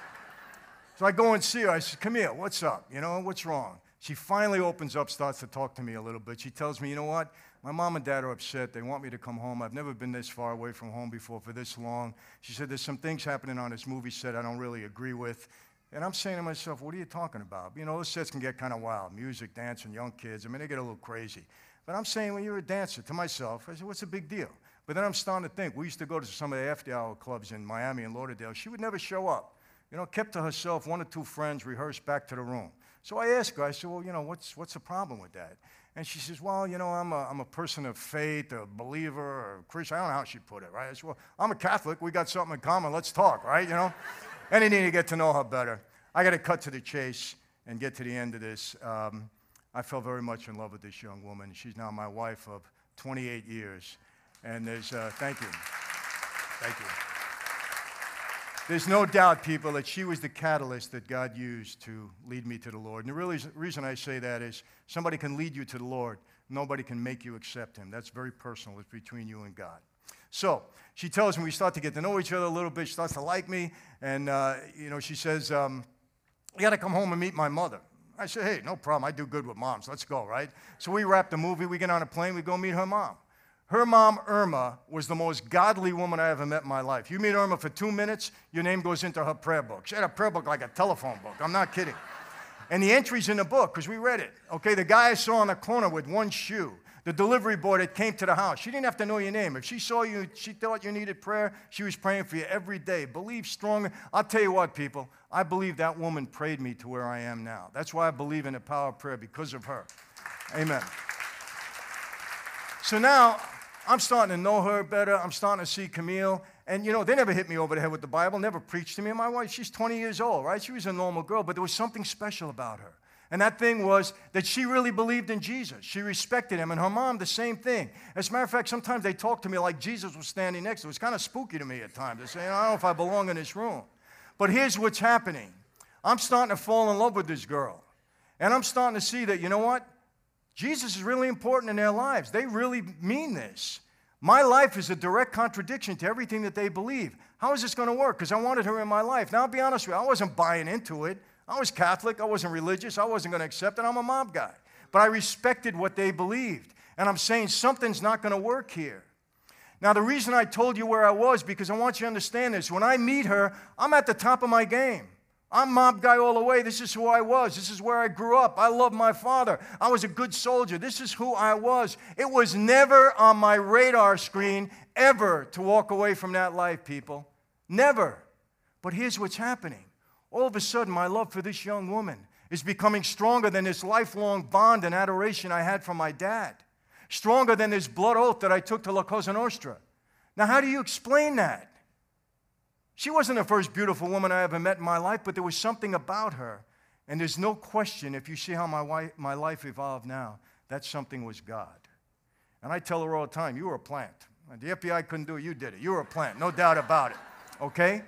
so 0.98 1.06
I 1.06 1.12
go 1.12 1.32
and 1.32 1.42
see 1.42 1.62
her. 1.62 1.70
I 1.70 1.78
said, 1.78 2.00
"Come 2.00 2.16
here. 2.16 2.34
What's 2.34 2.62
up? 2.62 2.86
You 2.92 3.00
know 3.00 3.20
what's 3.20 3.46
wrong?" 3.46 3.78
She 4.00 4.14
finally 4.14 4.60
opens 4.60 4.96
up, 4.96 5.10
starts 5.10 5.40
to 5.40 5.46
talk 5.46 5.74
to 5.76 5.82
me 5.82 5.94
a 5.94 6.02
little 6.02 6.20
bit. 6.20 6.40
She 6.40 6.50
tells 6.50 6.80
me, 6.80 6.88
"You 6.88 6.96
know 6.96 7.04
what? 7.04 7.32
My 7.62 7.72
mom 7.72 7.96
and 7.96 8.04
dad 8.04 8.24
are 8.24 8.30
upset. 8.30 8.72
They 8.72 8.80
want 8.80 9.04
me 9.04 9.10
to 9.10 9.18
come 9.18 9.36
home. 9.36 9.60
I've 9.60 9.74
never 9.74 9.92
been 9.92 10.12
this 10.12 10.30
far 10.30 10.52
away 10.52 10.72
from 10.72 10.90
home 10.90 11.10
before 11.10 11.40
for 11.40 11.52
this 11.52 11.76
long. 11.76 12.14
She 12.40 12.54
said, 12.54 12.70
There's 12.70 12.80
some 12.80 12.96
things 12.96 13.22
happening 13.22 13.58
on 13.58 13.70
this 13.70 13.86
movie 13.86 14.10
set 14.10 14.34
I 14.34 14.40
don't 14.40 14.56
really 14.56 14.84
agree 14.84 15.12
with. 15.12 15.46
And 15.92 16.02
I'm 16.02 16.14
saying 16.14 16.38
to 16.38 16.42
myself, 16.42 16.80
What 16.80 16.94
are 16.94 16.98
you 16.98 17.04
talking 17.04 17.42
about? 17.42 17.72
You 17.76 17.84
know, 17.84 17.98
those 17.98 18.08
sets 18.08 18.30
can 18.30 18.40
get 18.40 18.56
kind 18.56 18.72
of 18.72 18.80
wild 18.80 19.14
music, 19.14 19.52
dancing, 19.54 19.92
young 19.92 20.12
kids. 20.12 20.46
I 20.46 20.48
mean, 20.48 20.60
they 20.60 20.68
get 20.68 20.78
a 20.78 20.82
little 20.82 20.96
crazy. 20.96 21.44
But 21.84 21.94
I'm 21.94 22.06
saying, 22.06 22.32
When 22.32 22.42
you're 22.42 22.58
a 22.58 22.62
dancer, 22.62 23.02
to 23.02 23.12
myself, 23.12 23.68
I 23.68 23.74
said, 23.74 23.86
What's 23.86 24.00
the 24.00 24.06
big 24.06 24.26
deal? 24.26 24.48
But 24.86 24.96
then 24.96 25.04
I'm 25.04 25.14
starting 25.14 25.46
to 25.46 25.54
think, 25.54 25.76
we 25.76 25.84
used 25.84 25.98
to 25.98 26.06
go 26.06 26.18
to 26.18 26.26
some 26.26 26.54
of 26.54 26.58
the 26.58 26.64
after 26.64 26.94
hour 26.94 27.14
clubs 27.14 27.52
in 27.52 27.64
Miami 27.64 28.04
and 28.04 28.14
Lauderdale. 28.14 28.54
She 28.54 28.70
would 28.70 28.80
never 28.80 28.98
show 28.98 29.28
up. 29.28 29.58
You 29.90 29.98
know, 29.98 30.06
kept 30.06 30.32
to 30.32 30.42
herself, 30.42 30.86
one 30.86 31.02
or 31.02 31.04
two 31.04 31.24
friends, 31.24 31.66
rehearsed 31.66 32.06
back 32.06 32.26
to 32.28 32.36
the 32.36 32.42
room. 32.42 32.70
So 33.02 33.18
I 33.18 33.28
asked 33.28 33.56
her, 33.56 33.64
I 33.64 33.70
said, 33.70 33.90
Well, 33.90 34.04
you 34.04 34.12
know, 34.12 34.22
what's, 34.22 34.56
what's 34.56 34.74
the 34.74 34.80
problem 34.80 35.20
with 35.20 35.32
that? 35.32 35.56
And 35.96 36.06
she 36.06 36.18
says, 36.18 36.40
Well, 36.40 36.66
you 36.66 36.78
know, 36.78 36.88
I'm 36.88 37.12
a, 37.12 37.26
I'm 37.30 37.40
a 37.40 37.44
person 37.44 37.86
of 37.86 37.96
faith, 37.98 38.52
a 38.52 38.66
believer, 38.66 39.58
a 39.58 39.62
Christian. 39.64 39.96
I 39.96 40.00
don't 40.00 40.08
know 40.08 40.14
how 40.14 40.24
she 40.24 40.38
put 40.38 40.62
it, 40.62 40.70
right? 40.72 40.90
I 40.90 40.92
said, 40.92 41.04
Well, 41.04 41.18
I'm 41.38 41.50
a 41.50 41.56
Catholic. 41.56 42.00
We 42.00 42.10
got 42.10 42.28
something 42.28 42.54
in 42.54 42.60
common. 42.60 42.92
Let's 42.92 43.12
talk, 43.12 43.44
right? 43.44 43.68
You 43.68 43.74
know? 43.74 43.92
and 44.50 44.62
I 44.62 44.66
Anything 44.66 44.84
to 44.84 44.90
get 44.90 45.06
to 45.08 45.16
know 45.16 45.32
her 45.32 45.44
better. 45.44 45.80
I 46.14 46.24
got 46.24 46.30
to 46.30 46.38
cut 46.38 46.60
to 46.62 46.70
the 46.70 46.80
chase 46.80 47.36
and 47.66 47.78
get 47.78 47.94
to 47.96 48.04
the 48.04 48.14
end 48.14 48.34
of 48.34 48.40
this. 48.40 48.76
Um, 48.82 49.30
I 49.74 49.82
fell 49.82 50.00
very 50.00 50.22
much 50.22 50.48
in 50.48 50.56
love 50.56 50.72
with 50.72 50.82
this 50.82 51.02
young 51.02 51.22
woman. 51.22 51.52
She's 51.52 51.76
now 51.76 51.90
my 51.90 52.08
wife 52.08 52.48
of 52.48 52.62
28 52.96 53.46
years. 53.46 53.96
And 54.42 54.66
there's, 54.66 54.92
uh, 54.92 55.10
thank 55.14 55.40
you. 55.40 55.46
Thank 56.60 56.78
you. 56.80 57.19
There's 58.70 58.86
no 58.86 59.04
doubt, 59.04 59.42
people, 59.42 59.72
that 59.72 59.84
she 59.84 60.04
was 60.04 60.20
the 60.20 60.28
catalyst 60.28 60.92
that 60.92 61.08
God 61.08 61.36
used 61.36 61.82
to 61.82 62.08
lead 62.28 62.46
me 62.46 62.56
to 62.58 62.70
the 62.70 62.78
Lord. 62.78 63.04
And 63.04 63.10
the 63.10 63.16
really 63.16 63.40
reason 63.56 63.84
I 63.84 63.96
say 63.96 64.20
that 64.20 64.42
is 64.42 64.62
somebody 64.86 65.16
can 65.16 65.36
lead 65.36 65.56
you 65.56 65.64
to 65.64 65.78
the 65.78 65.84
Lord, 65.84 66.18
nobody 66.48 66.84
can 66.84 67.02
make 67.02 67.24
you 67.24 67.34
accept 67.34 67.76
Him. 67.76 67.90
That's 67.90 68.10
very 68.10 68.30
personal, 68.30 68.78
it's 68.78 68.88
between 68.88 69.26
you 69.26 69.42
and 69.42 69.56
God. 69.56 69.80
So 70.30 70.62
she 70.94 71.08
tells 71.08 71.36
me 71.36 71.42
we 71.42 71.50
start 71.50 71.74
to 71.74 71.80
get 71.80 71.94
to 71.94 72.00
know 72.00 72.20
each 72.20 72.32
other 72.32 72.44
a 72.44 72.48
little 72.48 72.70
bit. 72.70 72.86
She 72.86 72.92
starts 72.92 73.14
to 73.14 73.20
like 73.20 73.48
me. 73.48 73.72
And, 74.02 74.28
uh, 74.28 74.58
you 74.76 74.88
know, 74.88 75.00
she 75.00 75.16
says, 75.16 75.50
um, 75.50 75.82
You 76.56 76.60
got 76.60 76.70
to 76.70 76.78
come 76.78 76.92
home 76.92 77.10
and 77.10 77.20
meet 77.20 77.34
my 77.34 77.48
mother. 77.48 77.80
I 78.16 78.26
said, 78.26 78.44
Hey, 78.44 78.62
no 78.64 78.76
problem. 78.76 79.04
I 79.04 79.10
do 79.10 79.26
good 79.26 79.48
with 79.48 79.56
moms. 79.56 79.88
Let's 79.88 80.04
go, 80.04 80.24
right? 80.26 80.48
So 80.78 80.92
we 80.92 81.02
wrap 81.02 81.28
the 81.28 81.36
movie. 81.36 81.66
We 81.66 81.76
get 81.76 81.90
on 81.90 82.02
a 82.02 82.06
plane. 82.06 82.36
We 82.36 82.42
go 82.42 82.56
meet 82.56 82.74
her 82.74 82.86
mom. 82.86 83.16
Her 83.70 83.86
mom, 83.86 84.18
Irma, 84.26 84.80
was 84.88 85.06
the 85.06 85.14
most 85.14 85.48
godly 85.48 85.92
woman 85.92 86.18
I 86.18 86.30
ever 86.30 86.44
met 86.44 86.64
in 86.64 86.68
my 86.68 86.80
life. 86.80 87.08
You 87.08 87.20
meet 87.20 87.34
Irma 87.34 87.56
for 87.56 87.68
two 87.68 87.92
minutes, 87.92 88.32
your 88.52 88.64
name 88.64 88.80
goes 88.80 89.04
into 89.04 89.24
her 89.24 89.32
prayer 89.32 89.62
book. 89.62 89.86
She 89.86 89.94
had 89.94 90.02
a 90.02 90.08
prayer 90.08 90.32
book 90.32 90.44
like 90.44 90.62
a 90.62 90.66
telephone 90.66 91.20
book. 91.22 91.34
I'm 91.38 91.52
not 91.52 91.72
kidding. 91.72 91.94
And 92.70 92.82
the 92.82 92.90
entry's 92.90 93.28
in 93.28 93.36
the 93.36 93.44
book 93.44 93.72
because 93.72 93.86
we 93.86 93.96
read 93.96 94.18
it. 94.18 94.32
Okay, 94.52 94.74
the 94.74 94.82
guy 94.82 95.10
I 95.10 95.14
saw 95.14 95.36
on 95.36 95.46
the 95.46 95.54
corner 95.54 95.88
with 95.88 96.08
one 96.08 96.30
shoe, 96.30 96.72
the 97.04 97.12
delivery 97.12 97.56
boy 97.56 97.78
that 97.78 97.94
came 97.94 98.14
to 98.14 98.26
the 98.26 98.34
house, 98.34 98.58
she 98.58 98.72
didn't 98.72 98.86
have 98.86 98.96
to 98.96 99.06
know 99.06 99.18
your 99.18 99.30
name. 99.30 99.54
If 99.54 99.64
she 99.64 99.78
saw 99.78 100.02
you, 100.02 100.26
she 100.34 100.52
thought 100.52 100.82
you 100.82 100.90
needed 100.90 101.20
prayer, 101.20 101.54
she 101.70 101.84
was 101.84 101.94
praying 101.94 102.24
for 102.24 102.38
you 102.38 102.46
every 102.50 102.80
day. 102.80 103.04
Believe 103.04 103.46
strongly. 103.46 103.90
I'll 104.12 104.24
tell 104.24 104.42
you 104.42 104.50
what, 104.50 104.74
people, 104.74 105.08
I 105.30 105.44
believe 105.44 105.76
that 105.76 105.96
woman 105.96 106.26
prayed 106.26 106.60
me 106.60 106.74
to 106.74 106.88
where 106.88 107.06
I 107.06 107.20
am 107.20 107.44
now. 107.44 107.70
That's 107.72 107.94
why 107.94 108.08
I 108.08 108.10
believe 108.10 108.46
in 108.46 108.54
the 108.54 108.60
power 108.60 108.88
of 108.88 108.98
prayer 108.98 109.16
because 109.16 109.54
of 109.54 109.64
her. 109.66 109.86
Amen. 110.56 110.82
So 112.82 112.98
now 112.98 113.40
I'm 113.90 113.98
starting 113.98 114.36
to 114.36 114.40
know 114.40 114.62
her 114.62 114.84
better. 114.84 115.16
I'm 115.16 115.32
starting 115.32 115.64
to 115.64 115.68
see 115.68 115.88
Camille. 115.88 116.44
And 116.68 116.86
you 116.86 116.92
know, 116.92 117.02
they 117.02 117.16
never 117.16 117.32
hit 117.32 117.48
me 117.48 117.58
over 117.58 117.74
the 117.74 117.80
head 117.80 117.90
with 117.90 118.00
the 118.00 118.06
Bible, 118.06 118.38
never 118.38 118.60
preached 118.60 118.94
to 118.96 119.02
me. 119.02 119.10
And 119.10 119.18
my 119.18 119.28
wife, 119.28 119.50
she's 119.50 119.68
20 119.68 119.98
years 119.98 120.20
old, 120.20 120.44
right? 120.44 120.62
She 120.62 120.70
was 120.70 120.86
a 120.86 120.92
normal 120.92 121.24
girl, 121.24 121.42
but 121.42 121.56
there 121.56 121.62
was 121.62 121.72
something 121.72 122.04
special 122.04 122.50
about 122.50 122.78
her. 122.78 122.92
And 123.32 123.42
that 123.42 123.58
thing 123.58 123.84
was 123.84 124.12
that 124.32 124.46
she 124.46 124.64
really 124.64 124.92
believed 124.92 125.28
in 125.28 125.40
Jesus. 125.40 125.78
She 125.80 126.02
respected 126.02 126.60
him. 126.60 126.70
And 126.70 126.80
her 126.80 126.88
mom, 126.88 127.18
the 127.18 127.26
same 127.26 127.56
thing. 127.56 127.90
As 128.14 128.28
a 128.28 128.32
matter 128.32 128.44
of 128.44 128.50
fact, 128.52 128.68
sometimes 128.68 129.02
they 129.02 129.12
talked 129.12 129.42
to 129.42 129.48
me 129.48 129.58
like 129.58 129.80
Jesus 129.80 130.16
was 130.16 130.28
standing 130.28 130.62
next 130.62 130.82
to 130.82 130.86
her. 130.86 130.88
It 130.88 130.90
was 130.90 130.98
kind 130.98 131.16
of 131.16 131.20
spooky 131.20 131.58
to 131.58 131.64
me 131.64 131.80
at 131.80 131.92
times. 131.92 132.20
They 132.20 132.26
say, 132.26 132.46
I 132.46 132.62
don't 132.62 132.70
know 132.70 132.76
if 132.76 132.84
I 132.84 132.92
belong 132.92 133.28
in 133.28 133.34
this 133.34 133.56
room. 133.56 133.82
But 134.38 134.50
here's 134.50 134.78
what's 134.78 135.00
happening 135.00 135.52
I'm 136.04 136.18
starting 136.18 136.56
to 136.56 136.62
fall 136.62 136.92
in 136.92 136.98
love 136.98 137.16
with 137.16 137.26
this 137.26 137.44
girl. 137.44 137.82
And 138.38 138.54
I'm 138.54 138.62
starting 138.62 138.94
to 139.00 139.04
see 139.04 139.24
that, 139.24 139.40
you 139.40 139.48
know 139.48 139.58
what? 139.58 139.84
Jesus 140.54 140.96
is 140.96 141.02
really 141.02 141.28
important 141.28 141.70
in 141.70 141.76
their 141.76 141.90
lives. 141.90 142.30
They 142.30 142.46
really 142.46 142.82
mean 143.00 143.34
this. 143.34 143.80
My 144.20 144.42
life 144.42 144.76
is 144.76 144.90
a 144.90 144.96
direct 144.96 145.32
contradiction 145.32 145.96
to 145.96 146.06
everything 146.06 146.42
that 146.42 146.54
they 146.54 146.68
believe. 146.68 147.16
How 147.38 147.54
is 147.54 147.62
this 147.62 147.74
going 147.74 147.88
to 147.88 147.94
work? 147.94 148.18
Because 148.18 148.32
I 148.32 148.40
wanted 148.40 148.66
her 148.66 148.80
in 148.80 148.88
my 148.88 149.00
life. 149.00 149.32
Now, 149.32 149.42
I'll 149.42 149.48
be 149.48 149.60
honest 149.60 149.86
with 149.86 149.96
you, 149.96 150.02
I 150.02 150.04
wasn't 150.04 150.36
buying 150.36 150.68
into 150.68 151.06
it. 151.06 151.18
I 151.48 151.58
was 151.58 151.70
Catholic, 151.70 152.20
I 152.20 152.24
wasn't 152.24 152.52
religious, 152.52 152.98
I 152.98 153.04
wasn't 153.04 153.32
going 153.32 153.40
to 153.40 153.46
accept 153.46 153.78
it. 153.78 153.82
I'm 153.82 153.96
a 153.96 154.02
mob 154.02 154.34
guy. 154.34 154.52
But 154.92 155.02
I 155.02 155.06
respected 155.06 155.74
what 155.74 155.96
they 155.96 156.10
believed. 156.10 156.74
And 156.98 157.08
I'm 157.08 157.16
saying 157.16 157.48
something's 157.48 158.02
not 158.02 158.22
going 158.22 158.32
to 158.32 158.38
work 158.38 158.70
here. 158.70 159.04
Now, 159.80 159.94
the 159.94 160.02
reason 160.02 160.34
I 160.34 160.44
told 160.44 160.76
you 160.76 160.84
where 160.84 161.06
I 161.06 161.10
was, 161.10 161.42
because 161.42 161.70
I 161.70 161.76
want 161.76 161.98
you 161.98 162.04
to 162.04 162.08
understand 162.08 162.52
this. 162.52 162.70
When 162.70 162.82
I 162.82 162.98
meet 162.98 163.24
her, 163.26 163.56
I'm 163.78 163.94
at 163.94 164.06
the 164.06 164.12
top 164.12 164.42
of 164.42 164.50
my 164.50 164.66
game. 164.66 165.08
I'm 165.52 165.72
mob 165.72 166.00
guy 166.00 166.16
all 166.16 166.34
the 166.34 166.42
way. 166.42 166.62
This 166.62 166.80
is 166.80 166.94
who 166.94 167.08
I 167.08 167.20
was. 167.20 167.56
This 167.56 167.70
is 167.70 167.82
where 167.82 167.98
I 167.98 168.06
grew 168.06 168.38
up. 168.38 168.54
I 168.56 168.68
love 168.68 168.92
my 168.92 169.12
father. 169.12 169.58
I 169.80 169.88
was 169.88 170.04
a 170.04 170.08
good 170.08 170.32
soldier. 170.32 170.78
This 170.78 171.00
is 171.00 171.12
who 171.12 171.34
I 171.34 171.54
was. 171.54 171.96
It 172.16 172.30
was 172.30 172.54
never 172.54 173.12
on 173.18 173.36
my 173.36 173.56
radar 173.56 174.16
screen 174.16 174.70
ever 174.94 175.48
to 175.52 175.62
walk 175.62 175.90
away 175.90 176.14
from 176.14 176.32
that 176.32 176.54
life, 176.54 176.84
people. 176.84 177.26
Never. 177.68 178.22
But 178.80 178.94
here's 178.94 179.18
what's 179.18 179.36
happening. 179.36 179.84
All 180.30 180.46
of 180.46 180.54
a 180.54 180.60
sudden, 180.60 180.92
my 180.92 181.08
love 181.08 181.32
for 181.32 181.42
this 181.42 181.64
young 181.64 181.90
woman 181.90 182.28
is 182.50 182.62
becoming 182.62 183.02
stronger 183.02 183.50
than 183.50 183.64
this 183.64 183.82
lifelong 183.82 184.42
bond 184.42 184.84
and 184.84 184.94
adoration 184.94 185.50
I 185.50 185.62
had 185.62 185.82
for 185.82 185.94
my 185.94 186.12
dad, 186.12 186.56
stronger 187.08 187.56
than 187.56 187.70
this 187.70 187.88
blood 187.88 188.16
oath 188.16 188.40
that 188.40 188.52
I 188.52 188.60
took 188.60 188.84
to 188.84 188.92
La 188.92 189.02
Cosa 189.02 189.32
Nostra. 189.32 189.78
Now, 190.36 190.46
how 190.46 190.60
do 190.60 190.68
you 190.68 190.80
explain 190.80 191.36
that? 191.36 191.69
She 193.00 193.08
wasn't 193.08 193.38
the 193.38 193.44
first 193.44 193.72
beautiful 193.72 194.08
woman 194.08 194.30
I 194.30 194.42
ever 194.42 194.58
met 194.58 194.76
in 194.76 194.84
my 194.84 194.98
life, 194.98 195.22
but 195.24 195.34
there 195.34 195.42
was 195.42 195.56
something 195.56 195.94
about 195.94 196.34
her. 196.34 196.66
And 197.08 197.18
there's 197.18 197.38
no 197.38 197.54
question, 197.54 198.14
if 198.14 198.28
you 198.28 198.36
see 198.36 198.52
how 198.52 198.66
my, 198.66 198.82
wife, 198.82 199.12
my 199.16 199.32
life 199.32 199.64
evolved 199.64 200.04
now, 200.04 200.38
that 200.68 200.84
something 200.84 201.24
was 201.24 201.40
God. 201.40 201.78
And 202.62 202.70
I 202.70 202.78
tell 202.78 203.02
her 203.02 203.16
all 203.16 203.26
the 203.26 203.32
time, 203.32 203.56
you 203.56 203.68
were 203.68 203.76
a 203.76 203.78
plant. 203.78 204.12
The 204.60 204.76
FBI 204.76 205.08
couldn't 205.08 205.24
do 205.24 205.36
it, 205.36 205.42
you 205.42 205.54
did 205.54 205.72
it. 205.72 205.80
You 205.80 205.92
were 205.92 206.00
a 206.00 206.04
plant, 206.04 206.38
no 206.38 206.50
doubt 206.50 206.76
about 206.76 207.12
it. 207.12 207.16
Okay? 207.62 208.02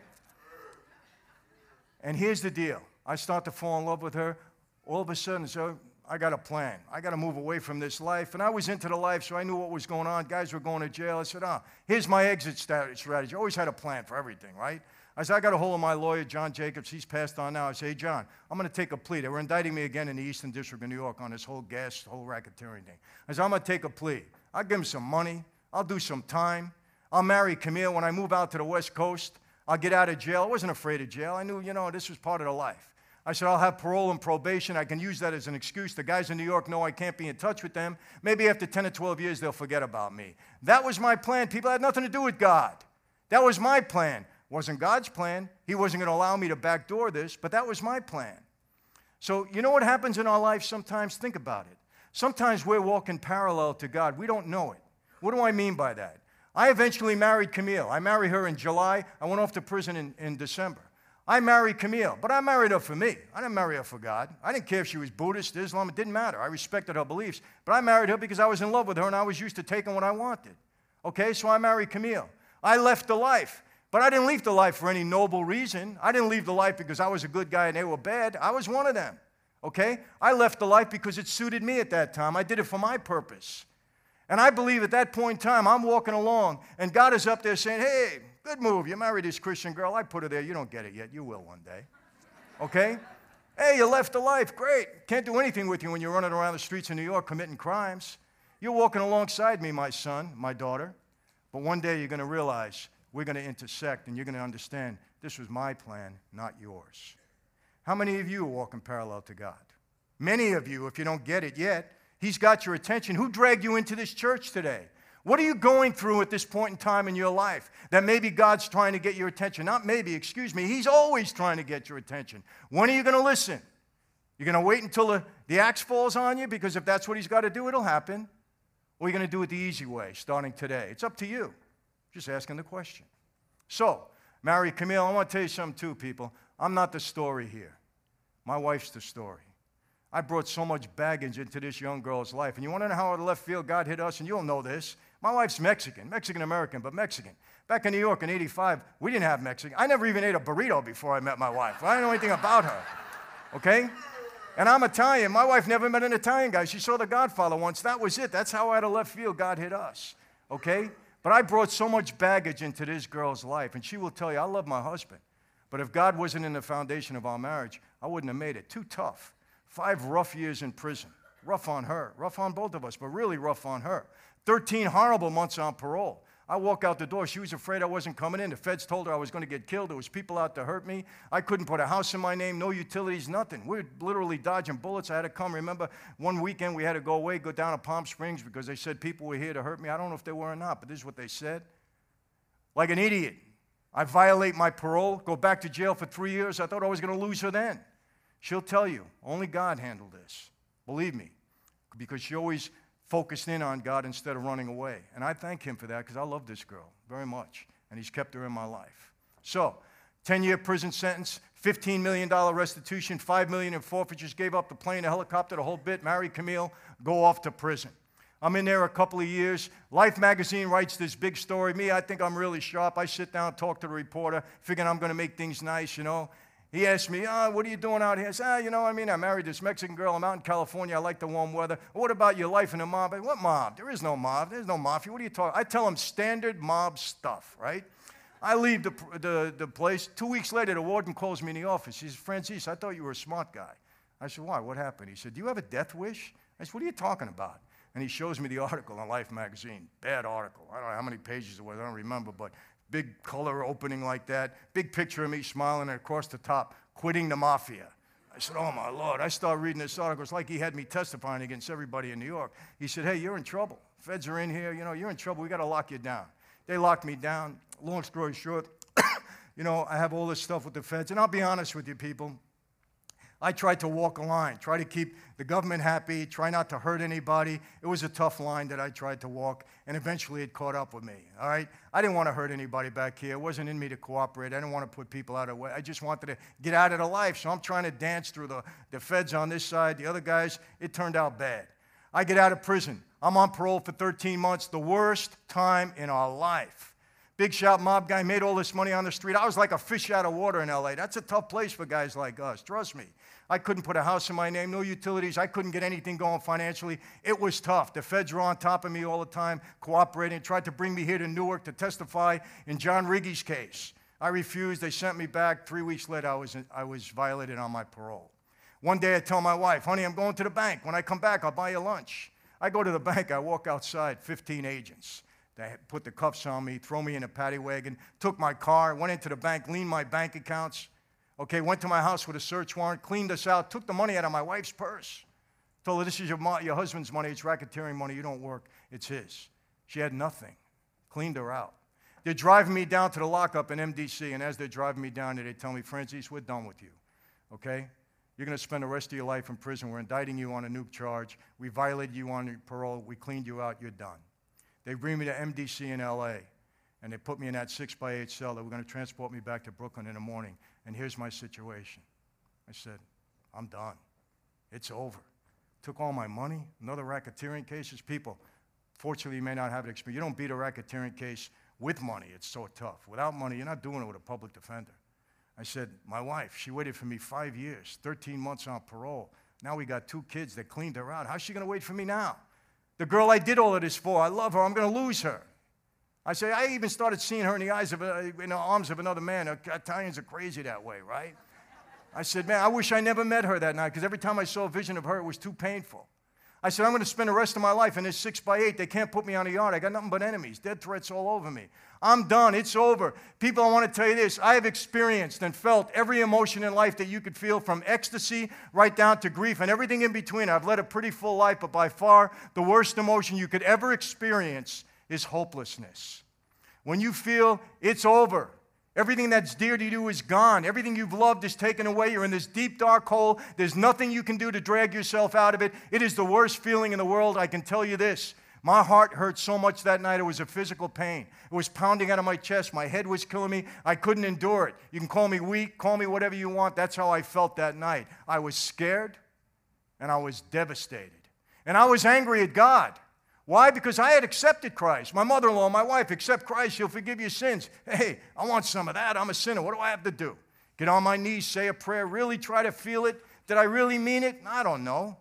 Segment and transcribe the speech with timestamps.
[2.02, 4.36] And here's the deal I start to fall in love with her.
[4.84, 6.78] All of a sudden, so I got a plan.
[6.92, 8.34] I got to move away from this life.
[8.34, 10.24] And I was into the life, so I knew what was going on.
[10.24, 11.18] Guys were going to jail.
[11.18, 13.34] I said, ah, here's my exit strategy.
[13.34, 14.82] I always had a plan for everything, right?
[15.16, 16.90] I said, I got a hold of my lawyer, John Jacobs.
[16.90, 17.68] He's passed on now.
[17.68, 19.20] I said, hey, John, I'm going to take a plea.
[19.20, 21.62] They were indicting me again in the Eastern District of New York on this whole
[21.62, 22.96] gas, whole racketeering thing.
[23.28, 24.24] I said, I'm going to take a plea.
[24.54, 25.44] I'll give him some money.
[25.72, 26.72] I'll do some time.
[27.10, 29.38] I'll marry Camille when I move out to the West Coast.
[29.68, 30.42] I'll get out of jail.
[30.42, 31.34] I wasn't afraid of jail.
[31.34, 32.92] I knew, you know, this was part of the life.
[33.24, 34.76] I said, I'll have parole and probation.
[34.76, 35.94] I can use that as an excuse.
[35.94, 37.96] The guys in New York know I can't be in touch with them.
[38.22, 40.34] Maybe after 10 or 12 years, they'll forget about me.
[40.62, 41.46] That was my plan.
[41.46, 42.76] People had nothing to do with God.
[43.28, 44.26] That was my plan.
[44.50, 45.48] Wasn't God's plan.
[45.66, 48.38] He wasn't going to allow me to backdoor this, but that was my plan.
[49.20, 51.16] So, you know what happens in our life sometimes?
[51.16, 51.78] Think about it.
[52.10, 54.18] Sometimes we're walking parallel to God.
[54.18, 54.80] We don't know it.
[55.20, 56.18] What do I mean by that?
[56.54, 57.88] I eventually married Camille.
[57.88, 59.04] I married her in July.
[59.20, 60.82] I went off to prison in, in December.
[61.26, 63.16] I married Camille, but I married her for me.
[63.32, 64.34] I didn't marry her for God.
[64.42, 66.40] I didn't care if she was Buddhist, Islam, it didn't matter.
[66.40, 67.40] I respected her beliefs.
[67.64, 69.54] But I married her because I was in love with her and I was used
[69.56, 70.56] to taking what I wanted.
[71.04, 72.28] Okay, so I married Camille.
[72.62, 75.96] I left the life, but I didn't leave the life for any noble reason.
[76.02, 78.36] I didn't leave the life because I was a good guy and they were bad.
[78.36, 79.18] I was one of them.
[79.62, 80.00] Okay?
[80.20, 82.36] I left the life because it suited me at that time.
[82.36, 83.64] I did it for my purpose.
[84.28, 87.42] And I believe at that point in time, I'm walking along and God is up
[87.42, 88.88] there saying, hey, Good move.
[88.88, 89.94] You married this Christian girl.
[89.94, 90.40] I put her there.
[90.40, 91.10] You don't get it yet.
[91.12, 91.82] You will one day.
[92.60, 92.98] Okay?
[93.56, 94.56] Hey, you left the life.
[94.56, 95.06] Great.
[95.06, 97.56] Can't do anything with you when you're running around the streets of New York committing
[97.56, 98.18] crimes.
[98.60, 100.94] You're walking alongside me, my son, my daughter.
[101.52, 104.40] But one day you're going to realize we're going to intersect and you're going to
[104.40, 107.14] understand this was my plan, not yours.
[107.84, 109.54] How many of you are walking parallel to God?
[110.18, 113.16] Many of you, if you don't get it yet, He's got your attention.
[113.16, 114.86] Who dragged you into this church today?
[115.24, 118.28] What are you going through at this point in time in your life that maybe
[118.28, 119.64] God's trying to get your attention?
[119.64, 120.64] Not maybe, excuse me.
[120.64, 122.42] He's always trying to get your attention.
[122.70, 123.62] When are you going to listen?
[124.36, 126.48] You're going to wait until the, the axe falls on you?
[126.48, 128.28] Because if that's what He's got to do, it'll happen.
[128.98, 130.88] Or you're going to do it the easy way, starting today?
[130.90, 131.54] It's up to you.
[132.12, 133.06] Just asking the question.
[133.68, 134.02] So,
[134.42, 136.32] Mary Camille, I want to tell you something too, people.
[136.58, 137.76] I'm not the story here.
[138.44, 139.42] My wife's the story.
[140.12, 142.56] I brought so much baggage into this young girl's life.
[142.56, 144.18] And you want to know how out of left field God hit us?
[144.18, 144.96] And you'll know this.
[145.22, 147.30] My wife's Mexican, Mexican American, but Mexican.
[147.68, 149.76] Back in New York in 85, we didn't have Mexican.
[149.78, 151.82] I never even ate a burrito before I met my wife.
[151.84, 152.82] I didn't know anything about her.
[153.54, 153.88] Okay?
[154.56, 155.30] And I'm Italian.
[155.30, 156.64] My wife never met an Italian guy.
[156.64, 157.82] She saw The Godfather once.
[157.82, 158.32] That was it.
[158.32, 160.16] That's how out of left field God hit us.
[160.50, 160.90] Okay?
[161.22, 163.76] But I brought so much baggage into this girl's life.
[163.76, 165.20] And she will tell you, I love my husband.
[165.70, 168.68] But if God wasn't in the foundation of our marriage, I wouldn't have made it.
[168.68, 169.32] Too tough.
[169.66, 171.10] Five rough years in prison.
[171.44, 172.12] Rough on her.
[172.18, 174.06] Rough on both of us, but really rough on her.
[174.46, 176.24] 13 horrible months on parole.
[176.48, 177.26] I walk out the door.
[177.26, 178.50] She was afraid I wasn't coming in.
[178.50, 179.88] The feds told her I was going to get killed.
[179.90, 181.04] There was people out to hurt me.
[181.30, 183.66] I couldn't put a house in my name, no utilities, nothing.
[183.66, 185.10] We were literally dodging bullets.
[185.10, 185.54] I had to come.
[185.54, 185.88] Remember,
[186.18, 189.00] one weekend we had to go away, go down to Palm Springs because they said
[189.00, 189.88] people were here to hurt me.
[189.88, 191.62] I don't know if they were or not, but this is what they said.
[192.74, 193.36] Like an idiot.
[193.94, 196.60] I violate my parole, go back to jail for three years.
[196.60, 197.80] I thought I was going to lose her then.
[198.40, 200.50] She'll tell you, only God handled this.
[200.86, 201.30] Believe me,
[201.96, 202.70] because she always
[203.12, 204.96] focused in on God instead of running away.
[205.14, 208.08] And I thank Him for that because I love this girl very much, and He's
[208.08, 209.12] kept her in my life.
[209.42, 209.76] So,
[210.24, 215.02] 10 year prison sentence, $15 million restitution, 5 million in forfeitures, gave up the plane,
[215.02, 216.72] the helicopter, the whole bit, marry Camille,
[217.04, 217.90] go off to prison.
[218.40, 219.68] I'm in there a couple of years.
[219.90, 221.74] Life magazine writes this big story.
[221.74, 222.96] Me, I think I'm really sharp.
[222.96, 226.02] I sit down, talk to the reporter, figuring I'm going to make things nice, you
[226.02, 226.30] know.
[226.72, 228.28] He asked me, oh, what are you doing out here?
[228.28, 230.16] I said, ah, you know, I mean, I married this Mexican girl.
[230.16, 230.94] I'm out in California.
[230.94, 231.78] I like the warm weather.
[231.92, 233.12] What about your life in the mob?
[233.12, 233.76] What mob?
[233.76, 234.50] There is no mob.
[234.50, 235.12] There's no mafia.
[235.12, 235.52] What are you talking?
[235.54, 237.84] I tell him standard mob stuff, right?
[238.40, 240.08] I leave the, the, the place.
[240.16, 242.00] Two weeks later, the warden calls me in the office.
[242.00, 243.72] He says, Franzese, I thought you were a smart guy.
[244.18, 244.58] I said, why?
[244.58, 245.10] What happened?
[245.10, 246.32] He said, do you have a death wish?
[246.58, 247.60] I said, what are you talking about?
[247.94, 249.88] And he shows me the article in Life magazine.
[250.00, 250.66] Bad article.
[250.72, 251.78] I don't know how many pages it was.
[251.78, 252.52] I don't remember, but
[252.92, 254.54] big color opening like that.
[254.74, 257.88] Big picture of me smiling, and across the top, quitting the mafia.
[258.34, 259.20] I said, Oh my Lord.
[259.20, 260.22] I started reading this article.
[260.22, 262.52] It's like he had me testifying against everybody in New York.
[262.78, 263.78] He said, Hey, you're in trouble.
[263.98, 264.72] Feds are in here.
[264.72, 265.42] You know, you're in trouble.
[265.42, 266.26] We got to lock you down.
[266.66, 267.58] They locked me down.
[267.82, 268.68] Long story short,
[269.56, 271.10] you know, I have all this stuff with the feds.
[271.10, 272.32] And I'll be honest with you, people.
[273.44, 276.78] I tried to walk a line, try to keep the government happy, try not to
[276.78, 277.58] hurt anybody.
[277.82, 280.94] It was a tough line that I tried to walk, and eventually it caught up
[280.94, 281.14] with me.
[281.40, 281.66] All right?
[281.92, 283.32] I didn't want to hurt anybody back here.
[283.32, 284.52] It wasn't in me to cooperate.
[284.52, 285.72] I didn't want to put people out of the way.
[285.74, 287.36] I just wanted to get out of the life.
[287.36, 288.62] So I'm trying to dance through the,
[288.92, 290.60] the feds on this side, the other guys.
[290.78, 291.66] It turned out bad.
[292.14, 293.02] I get out of prison.
[293.20, 296.94] I'm on parole for 13 months, the worst time in our life.
[297.36, 299.34] Big shot mob guy made all this money on the street.
[299.34, 300.94] I was like a fish out of water in LA.
[300.94, 303.06] That's a tough place for guys like us, trust me.
[303.52, 305.36] I couldn't put a house in my name, no utilities.
[305.36, 306.98] I couldn't get anything going financially.
[307.22, 307.92] It was tough.
[307.92, 311.04] The feds were on top of me all the time, cooperating, tried to bring me
[311.04, 313.92] here to Newark to testify in John Riggi's case.
[314.22, 314.80] I refused.
[314.80, 315.66] They sent me back.
[315.66, 318.30] Three weeks later, I was, I was violated on my parole.
[318.80, 320.86] One day, I tell my wife, honey, I'm going to the bank.
[320.86, 322.32] When I come back, I'll buy you lunch.
[322.58, 325.24] I go to the bank, I walk outside, 15 agents.
[325.56, 328.94] They put the cuffs on me, throw me in a paddy wagon, took my car,
[328.94, 330.88] went into the bank, leaned my bank accounts.
[331.42, 334.16] Okay, went to my house with a search warrant, cleaned us out, took the money
[334.16, 335.24] out of my wife's purse.
[335.84, 337.30] Told her, This is your, mo- your husband's money.
[337.30, 338.14] It's racketeering money.
[338.14, 338.66] You don't work.
[338.92, 339.48] It's his.
[339.86, 340.54] She had nothing.
[341.10, 341.74] Cleaned her out.
[342.22, 345.34] They're driving me down to the lockup in MDC, and as they're driving me down
[345.34, 346.90] there, they tell me, Franzese, we're done with you.
[347.52, 347.88] Okay?
[348.38, 349.90] You're going to spend the rest of your life in prison.
[349.90, 351.40] We're indicting you on a nuke charge.
[351.58, 353.02] We violated you on parole.
[353.04, 353.78] We cleaned you out.
[353.80, 354.20] You're done.
[354.84, 356.34] They bring me to MDC in LA,
[357.02, 358.54] and they put me in that six by eight cell.
[358.54, 360.56] They were going to transport me back to Brooklyn in the morning
[360.86, 362.02] and here's my situation.
[362.68, 362.98] I said,
[363.54, 363.94] I'm done.
[364.70, 365.18] It's over.
[365.82, 368.00] Took all my money, another racketeering cases.
[368.00, 368.38] People,
[368.98, 370.16] fortunately, you may not have it experience.
[370.16, 372.28] You don't beat a racketeering case with money.
[372.34, 373.06] It's so tough.
[373.08, 374.92] Without money, you're not doing it with a public defender.
[375.58, 379.32] I said, my wife, she waited for me five years, 13 months on parole.
[379.62, 381.26] Now we got two kids that cleaned her out.
[381.26, 382.36] How's she going to wait for me now?
[382.98, 384.62] The girl I did all of this for, I love her.
[384.62, 385.42] I'm going to lose her.
[386.24, 388.90] I say, I even started seeing her in the eyes of, a, in the arms
[388.90, 389.48] of another man.
[389.48, 391.34] Uh, Italians are crazy that way, right?
[392.14, 394.44] I said, man, I wish I never met her that night because every time I
[394.44, 396.06] saw a vision of her, it was too painful.
[396.64, 398.58] I said, I'm going to spend the rest of my life in this six by
[398.58, 398.78] eight.
[398.78, 399.74] They can't put me on a yard.
[399.74, 401.66] I got nothing but enemies, dead threats all over me.
[402.00, 402.54] I'm done.
[402.54, 403.14] It's over.
[403.40, 404.38] People, I want to tell you this.
[404.40, 408.48] I have experienced and felt every emotion in life that you could feel from ecstasy
[408.72, 410.48] right down to grief and everything in between.
[410.48, 413.92] I've led a pretty full life, but by far the worst emotion you could ever
[413.92, 416.22] experience is hopelessness.
[416.84, 418.50] When you feel it's over,
[418.96, 422.30] everything that's dear to you is gone, everything you've loved is taken away, you're in
[422.30, 425.72] this deep, dark hole, there's nothing you can do to drag yourself out of it.
[425.90, 427.38] It is the worst feeling in the world.
[427.38, 428.34] I can tell you this.
[428.64, 431.26] My heart hurt so much that night, it was a physical pain.
[431.50, 432.72] It was pounding out of my chest.
[432.72, 433.64] My head was killing me.
[433.84, 434.76] I couldn't endure it.
[434.92, 436.76] You can call me weak, call me whatever you want.
[436.76, 438.06] That's how I felt that night.
[438.28, 439.18] I was scared
[439.98, 441.10] and I was devastated.
[441.66, 442.98] And I was angry at God.
[443.52, 443.70] Why?
[443.70, 445.12] Because I had accepted Christ.
[445.12, 447.68] My mother in law, my wife, accept Christ, He'll forgive your sins.
[447.86, 449.14] Hey, I want some of that.
[449.14, 449.60] I'm a sinner.
[449.60, 450.38] What do I have to do?
[450.78, 453.22] Get on my knees, say a prayer, really try to feel it?
[453.46, 454.40] Did I really mean it?
[454.46, 455.18] I don't know.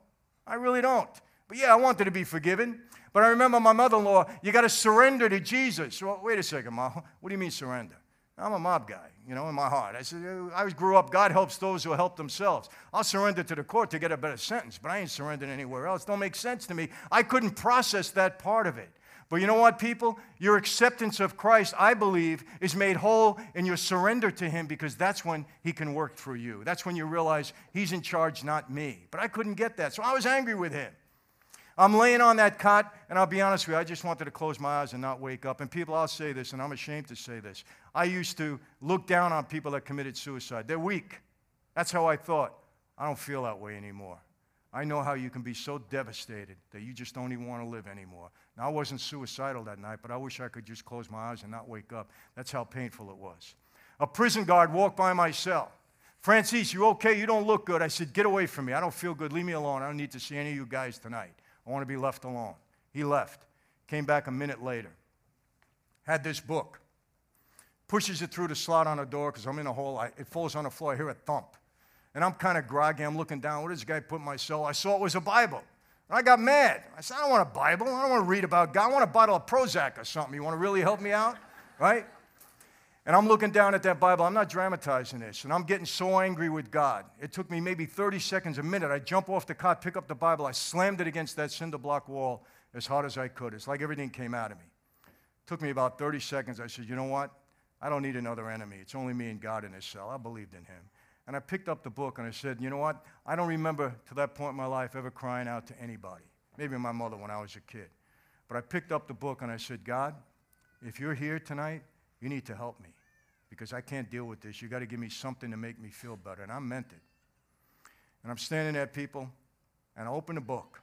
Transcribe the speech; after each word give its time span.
I 0.48 0.54
really 0.54 0.80
don't. 0.80 1.10
But 1.50 1.58
yeah, 1.58 1.74
I 1.74 1.76
wanted 1.76 2.06
to 2.06 2.12
be 2.12 2.24
forgiven. 2.24 2.80
But 3.12 3.24
I 3.24 3.28
remember 3.28 3.60
my 3.60 3.74
mother 3.74 3.98
in 3.98 4.06
law, 4.06 4.24
you 4.42 4.54
got 4.54 4.62
to 4.62 4.70
surrender 4.70 5.28
to 5.28 5.42
Jesus. 5.42 6.02
Well, 6.02 6.22
wait 6.24 6.40
a 6.40 6.44
second, 6.44 6.74
Ma. 6.74 6.90
What 6.90 7.28
do 7.28 7.34
you 7.34 7.38
mean 7.38 7.52
surrender? 7.52 7.98
I'm 8.38 8.54
a 8.54 8.60
mob 8.60 8.88
guy, 8.88 9.10
you 9.28 9.36
know, 9.36 9.48
in 9.50 9.56
my 9.56 9.70
heart. 9.70 9.96
I 9.96 10.02
said, 10.02 10.24
I 10.54 10.70
grew 10.70 10.98
up, 10.98 11.12
God 11.12 11.32
helps 11.32 11.58
those 11.58 11.84
who 11.84 11.92
help 11.92 12.16
themselves. 12.16 12.70
I'll 12.94 13.04
surrender 13.04 13.44
to 13.44 13.56
the 13.56 13.64
court 13.64 13.92
to 13.92 14.00
get 14.00 14.12
a 14.12 14.18
better 14.18 14.38
sentence, 14.38 14.80
but 14.82 14.92
I 14.92 15.00
ain't 15.00 15.10
surrendering 15.10 15.52
anywhere 15.52 15.88
else. 15.88 16.06
Don't 16.06 16.20
make 16.20 16.36
sense 16.36 16.66
to 16.68 16.74
me. 16.74 16.90
I 17.12 17.24
couldn't 17.24 17.52
process 17.52 18.10
that 18.12 18.40
part 18.40 18.68
of 18.68 18.78
it. 18.78 18.90
But 19.32 19.40
you 19.40 19.48
know 19.48 19.56
what, 19.56 19.80
people? 19.80 20.20
Your 20.40 20.58
acceptance 20.58 21.22
of 21.22 21.38
Christ, 21.38 21.74
I 21.80 21.94
believe, 21.94 22.44
is 22.60 22.76
made 22.76 22.98
whole 22.98 23.40
in 23.56 23.66
your 23.66 23.78
surrender 23.78 24.30
to 24.30 24.50
Him 24.50 24.68
because 24.68 24.96
that's 24.96 25.24
when 25.24 25.46
He 25.64 25.72
can 25.72 25.94
work 25.94 26.18
through 26.18 26.36
you. 26.36 26.64
That's 26.66 26.86
when 26.86 26.98
you 26.98 27.06
realize 27.06 27.54
He's 27.74 27.94
in 27.94 28.02
charge, 28.02 28.44
not 28.44 28.70
me. 28.70 29.06
But 29.10 29.22
I 29.22 29.30
couldn't 29.30 29.54
get 29.54 29.78
that, 29.78 29.94
so 29.94 30.04
I 30.04 30.14
was 30.14 30.26
angry 30.26 30.56
with 30.56 30.74
Him. 30.74 30.92
I'm 31.78 31.96
laying 31.96 32.22
on 32.22 32.36
that 32.38 32.60
cot, 32.60 32.94
and 33.10 33.18
I'll 33.18 33.26
be 33.26 33.42
honest 33.42 33.68
with 33.68 33.76
you, 33.76 33.80
I 33.80 33.84
just 33.84 34.04
wanted 34.04 34.26
to 34.26 34.32
close 34.32 34.60
my 34.60 34.82
eyes 34.82 34.94
and 34.94 35.02
not 35.02 35.20
wake 35.20 35.46
up. 35.46 35.62
And 35.62 35.72
people, 35.72 35.96
I'll 35.96 36.08
say 36.08 36.34
this, 36.34 36.54
and 36.54 36.62
I'm 36.62 36.72
ashamed 36.72 37.08
to 37.08 37.16
say 37.16 37.40
this. 37.40 37.64
I 37.96 38.04
used 38.04 38.38
to 38.38 38.60
look 38.82 39.08
down 39.08 39.32
on 39.32 39.46
people 39.46 39.72
that 39.72 39.86
committed 39.86 40.18
suicide. 40.18 40.68
They're 40.68 40.80
weak. 40.80 41.22
That's 41.76 41.92
how 41.92 42.06
I 42.06 42.18
thought. 42.18 42.54
I 42.98 43.06
don't 43.06 43.18
feel 43.18 43.44
that 43.44 43.58
way 43.58 43.78
anymore. 43.78 44.20
I 44.74 44.84
know 44.86 45.02
how 45.02 45.14
you 45.14 45.30
can 45.30 45.42
be 45.42 45.54
so 45.54 45.80
devastated 45.90 46.56
that 46.72 46.82
you 46.82 46.94
just 46.94 47.14
don't 47.14 47.34
even 47.34 47.48
want 47.48 47.62
to 47.62 47.68
live 47.68 47.88
anymore. 47.88 48.30
Now, 48.58 48.68
I 48.68 48.70
wasn't 48.70 49.02
suicidal 49.02 49.64
that 49.66 49.80
night, 49.80 50.00
but 50.02 50.12
I 50.12 50.18
wish 50.18 50.40
I 50.40 50.48
could 50.48 50.66
just 50.66 50.86
close 50.86 51.10
my 51.10 51.18
eyes 51.18 51.42
and 51.42 51.52
not 51.52 51.68
wake 51.68 51.92
up. 51.92 52.10
That's 52.36 52.52
how 52.52 52.64
painful 52.64 53.10
it 53.10 53.18
was. 53.18 53.56
A 54.00 54.08
prison 54.08 54.46
guard 54.46 54.72
walked 54.72 54.96
by 54.96 55.14
my 55.14 55.32
cell. 55.32 55.72
Franzese, 56.24 56.74
you 56.74 56.86
okay? 56.88 57.20
You 57.20 57.26
don't 57.26 57.48
look 57.48 57.66
good. 57.66 57.82
I 57.82 57.88
said, 57.88 58.14
Get 58.14 58.26
away 58.26 58.46
from 58.46 58.66
me. 58.66 58.74
I 58.74 58.80
don't 58.80 58.94
feel 58.94 59.14
good. 59.14 59.34
Leave 59.34 59.46
me 59.46 59.54
alone. 59.54 59.82
I 59.82 59.88
don't 59.88 59.98
need 59.98 60.12
to 60.12 60.20
see 60.20 60.38
any 60.38 60.52
of 60.52 60.56
you 60.56 60.66
guys 60.66 60.98
tonight. 61.00 61.34
I 61.66 61.70
want 61.70 61.82
to 61.82 61.88
be 61.88 61.98
left 61.98 62.24
alone. 62.24 62.56
He 62.94 63.04
left. 63.04 63.46
Came 63.88 64.06
back 64.06 64.28
a 64.28 64.32
minute 64.32 64.64
later. 64.64 64.92
Had 66.04 66.24
this 66.24 66.40
book. 66.40 66.80
Pushes 67.88 68.22
it 68.22 68.32
through 68.32 68.48
the 68.48 68.56
slot 68.56 68.88
on 68.88 68.98
the 68.98 69.06
door 69.06 69.32
because 69.32 69.46
I'm 69.46 69.60
in 69.60 69.68
a 69.68 69.74
hole. 69.74 69.98
I, 69.98 70.08
it 70.18 70.28
falls 70.28 70.56
on 70.56 70.64
the 70.64 70.70
floor. 70.70 70.94
I 70.94 70.96
hear 70.96 71.10
a 71.10 71.14
thump. 71.14 71.58
And 72.16 72.24
I'm 72.24 72.34
kind 72.34 72.58
of 72.58 72.68
groggy. 72.68 73.04
I'm 73.04 73.18
looking 73.18 73.40
down. 73.40 73.64
What 73.64 73.70
does 73.70 73.80
this 73.80 73.86
guy 73.86 74.00
put 74.00 74.20
in 74.20 74.26
my 74.26 74.36
cell? 74.36 74.66
I 74.66 74.72
saw 74.72 74.96
it 74.96 75.02
was 75.02 75.16
a 75.16 75.22
Bible. 75.22 75.62
And 76.10 76.18
I 76.18 76.22
got 76.22 76.40
mad. 76.40 76.84
I 76.98 77.02
said, 77.02 77.18
I 77.18 77.22
don't 77.22 77.32
want 77.32 77.42
a 77.50 77.54
Bible. 77.54 77.88
I 77.88 78.02
don't 78.02 78.12
want 78.12 78.24
to 78.24 78.30
read 78.30 78.44
about 78.44 78.74
God. 78.74 78.90
I 78.90 78.92
want 78.92 79.04
a 79.04 79.08
bottle 79.08 79.36
of 79.36 79.46
Prozac 79.46 79.98
or 79.98 80.04
something. 80.04 80.34
You 80.34 80.44
want 80.44 80.56
to 80.56 80.60
really 80.60 80.82
help 80.82 81.00
me 81.00 81.12
out? 81.12 81.38
Right? 81.80 82.06
And 83.06 83.16
I'm 83.16 83.28
looking 83.28 83.50
down 83.50 83.74
at 83.74 83.82
that 83.84 84.00
Bible. 84.00 84.26
I'm 84.26 84.34
not 84.34 84.48
dramatizing 84.48 85.20
this. 85.20 85.44
And 85.44 85.52
I'm 85.52 85.64
getting 85.64 85.88
so 85.88 86.20
angry 86.20 86.50
with 86.50 86.70
God. 86.70 87.06
It 87.20 87.34
took 87.34 87.50
me 87.50 87.60
maybe 87.60 87.86
30 87.86 88.20
seconds, 88.20 88.58
a 88.60 88.64
minute. 88.64 88.92
I 88.92 89.00
jump 89.00 89.28
off 89.28 89.48
the 89.48 89.56
cot, 89.56 89.82
pick 89.82 89.98
up 89.98 90.08
the 90.08 90.16
Bible. 90.16 90.46
I 90.46 90.52
slammed 90.52 91.02
it 91.02 91.08
against 91.08 91.36
that 91.38 91.52
cinder 91.52 91.80
block 91.80 92.08
wall 92.08 92.46
as 92.76 92.86
hard 92.86 93.06
as 93.06 93.18
I 93.18 93.28
could. 93.28 93.56
It's 93.56 93.68
like 93.68 93.82
everything 93.82 94.12
came 94.12 94.36
out 94.36 94.52
of 94.52 94.60
me. 94.60 94.66
It 95.06 95.48
took 95.48 95.62
me 95.62 95.72
about 95.72 95.98
30 95.98 96.20
seconds. 96.20 96.60
I 96.60 96.68
said, 96.68 96.86
You 96.88 96.96
know 96.96 97.06
what? 97.06 97.32
I 97.82 97.90
don't 97.90 98.04
need 98.04 98.16
another 98.16 98.50
enemy. 98.50 98.78
It's 98.80 98.94
only 98.94 99.14
me 99.14 99.32
and 99.32 99.42
God 99.42 99.66
in 99.66 99.72
this 99.72 99.86
cell. 99.86 100.10
I 100.10 100.18
believed 100.18 100.54
in 100.54 100.64
him. 100.64 100.84
And 101.26 101.36
I 101.36 101.40
picked 101.40 101.70
up 101.70 101.82
the 101.82 101.90
book 101.90 102.20
and 102.20 102.28
I 102.28 102.32
said, 102.32 102.62
You 102.62 102.70
know 102.70 102.78
what? 102.78 103.04
I 103.26 103.36
don't 103.36 103.48
remember 103.48 103.96
to 104.10 104.14
that 104.16 104.36
point 104.36 104.52
in 104.52 104.58
my 104.58 104.68
life 104.68 104.96
ever 104.96 105.10
crying 105.10 105.48
out 105.48 105.66
to 105.68 105.82
anybody. 105.82 106.26
Maybe 106.58 106.78
my 106.78 106.92
mother 106.92 107.18
when 107.18 107.32
I 107.32 107.42
was 107.42 107.56
a 107.56 107.62
kid. 107.62 107.90
But 108.48 108.58
I 108.58 108.62
picked 108.62 108.92
up 108.92 109.08
the 109.08 109.14
book 109.14 109.42
and 109.42 109.52
I 109.52 109.58
said, 109.58 109.84
God, 109.84 110.14
if 110.86 111.00
you're 111.00 111.16
here 111.16 111.40
tonight, 111.40 111.84
you 112.22 112.30
need 112.30 112.46
to 112.46 112.56
help 112.56 112.80
me 112.80 112.90
because 113.50 113.74
I 113.74 113.82
can't 113.82 114.10
deal 114.10 114.26
with 114.26 114.40
this. 114.40 114.62
You 114.62 114.70
got 114.70 114.80
to 114.80 114.86
give 114.86 115.00
me 115.00 115.10
something 115.10 115.52
to 115.52 115.58
make 115.58 115.80
me 115.80 115.90
feel 115.90 116.16
better. 116.16 116.44
And 116.44 116.52
I 116.52 116.60
meant 116.60 116.88
it. 116.92 117.02
And 118.24 118.32
I'm 118.32 118.38
standing 118.38 118.76
there, 118.76 118.88
people, 118.88 119.30
and 119.98 120.08
I 120.08 120.12
open 120.12 120.38
a 120.38 120.42
book, 120.42 120.80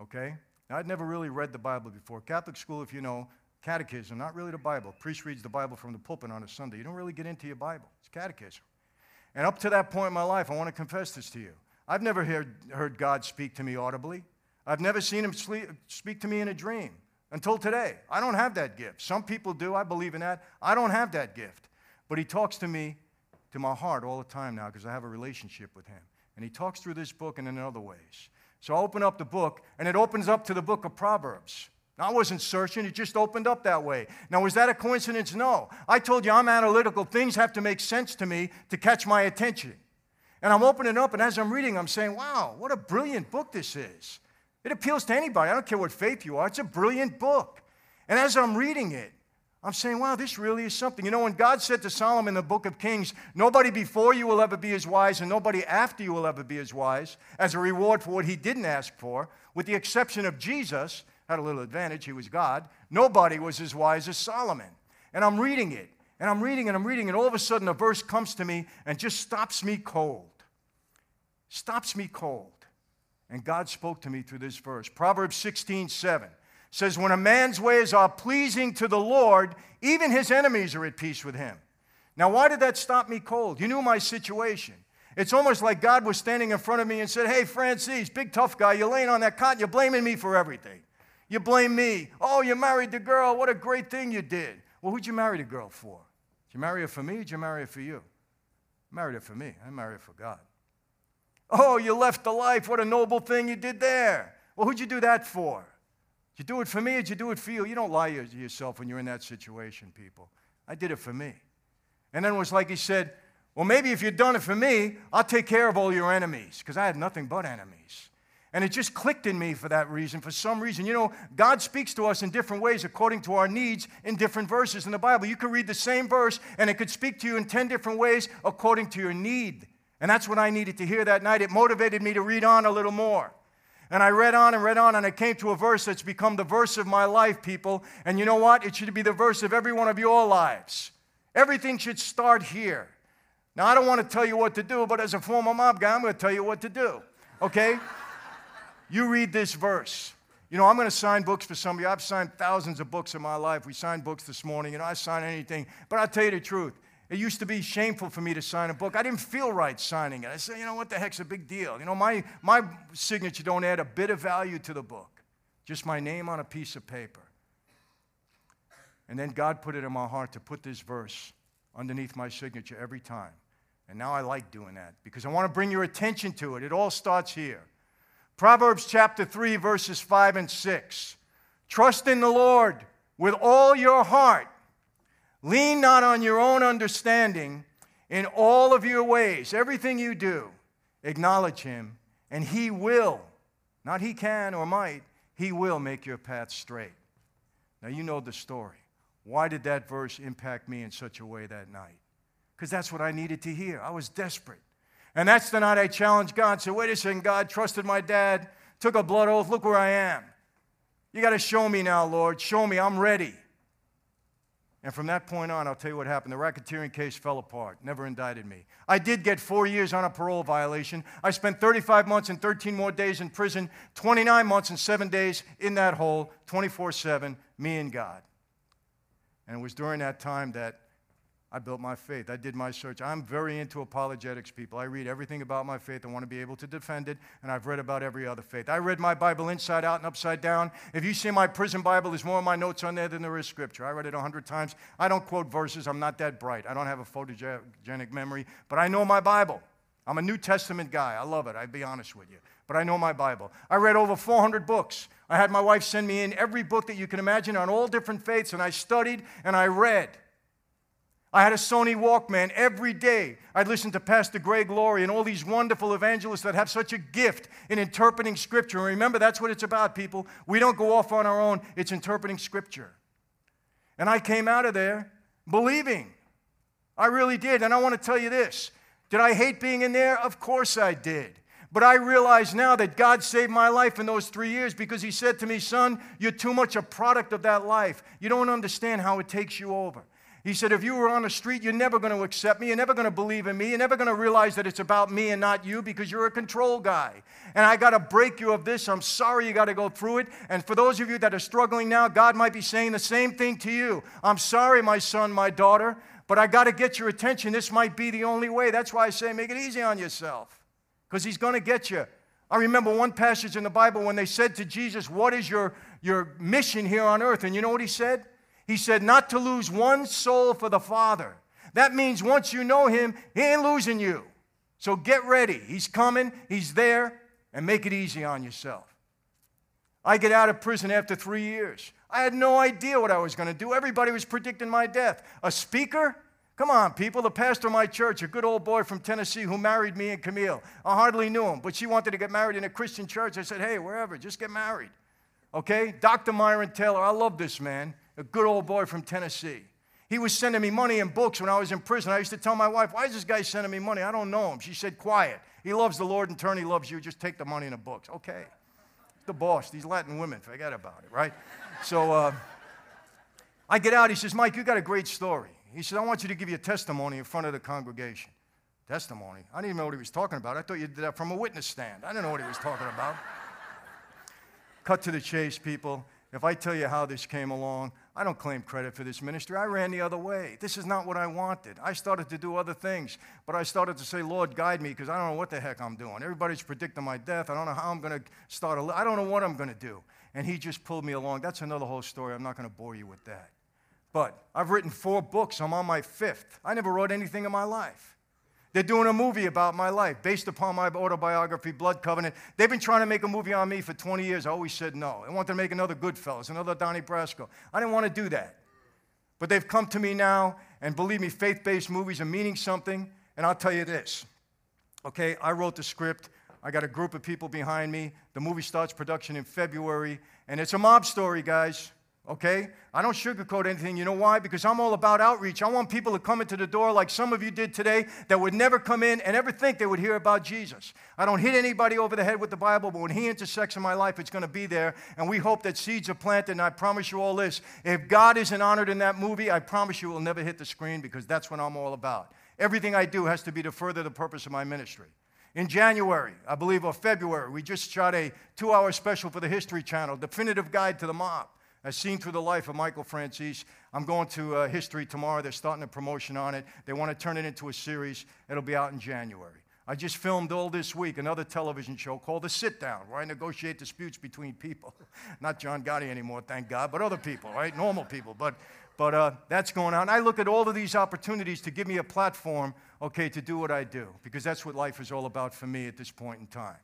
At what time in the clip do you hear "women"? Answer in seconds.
360.18-360.40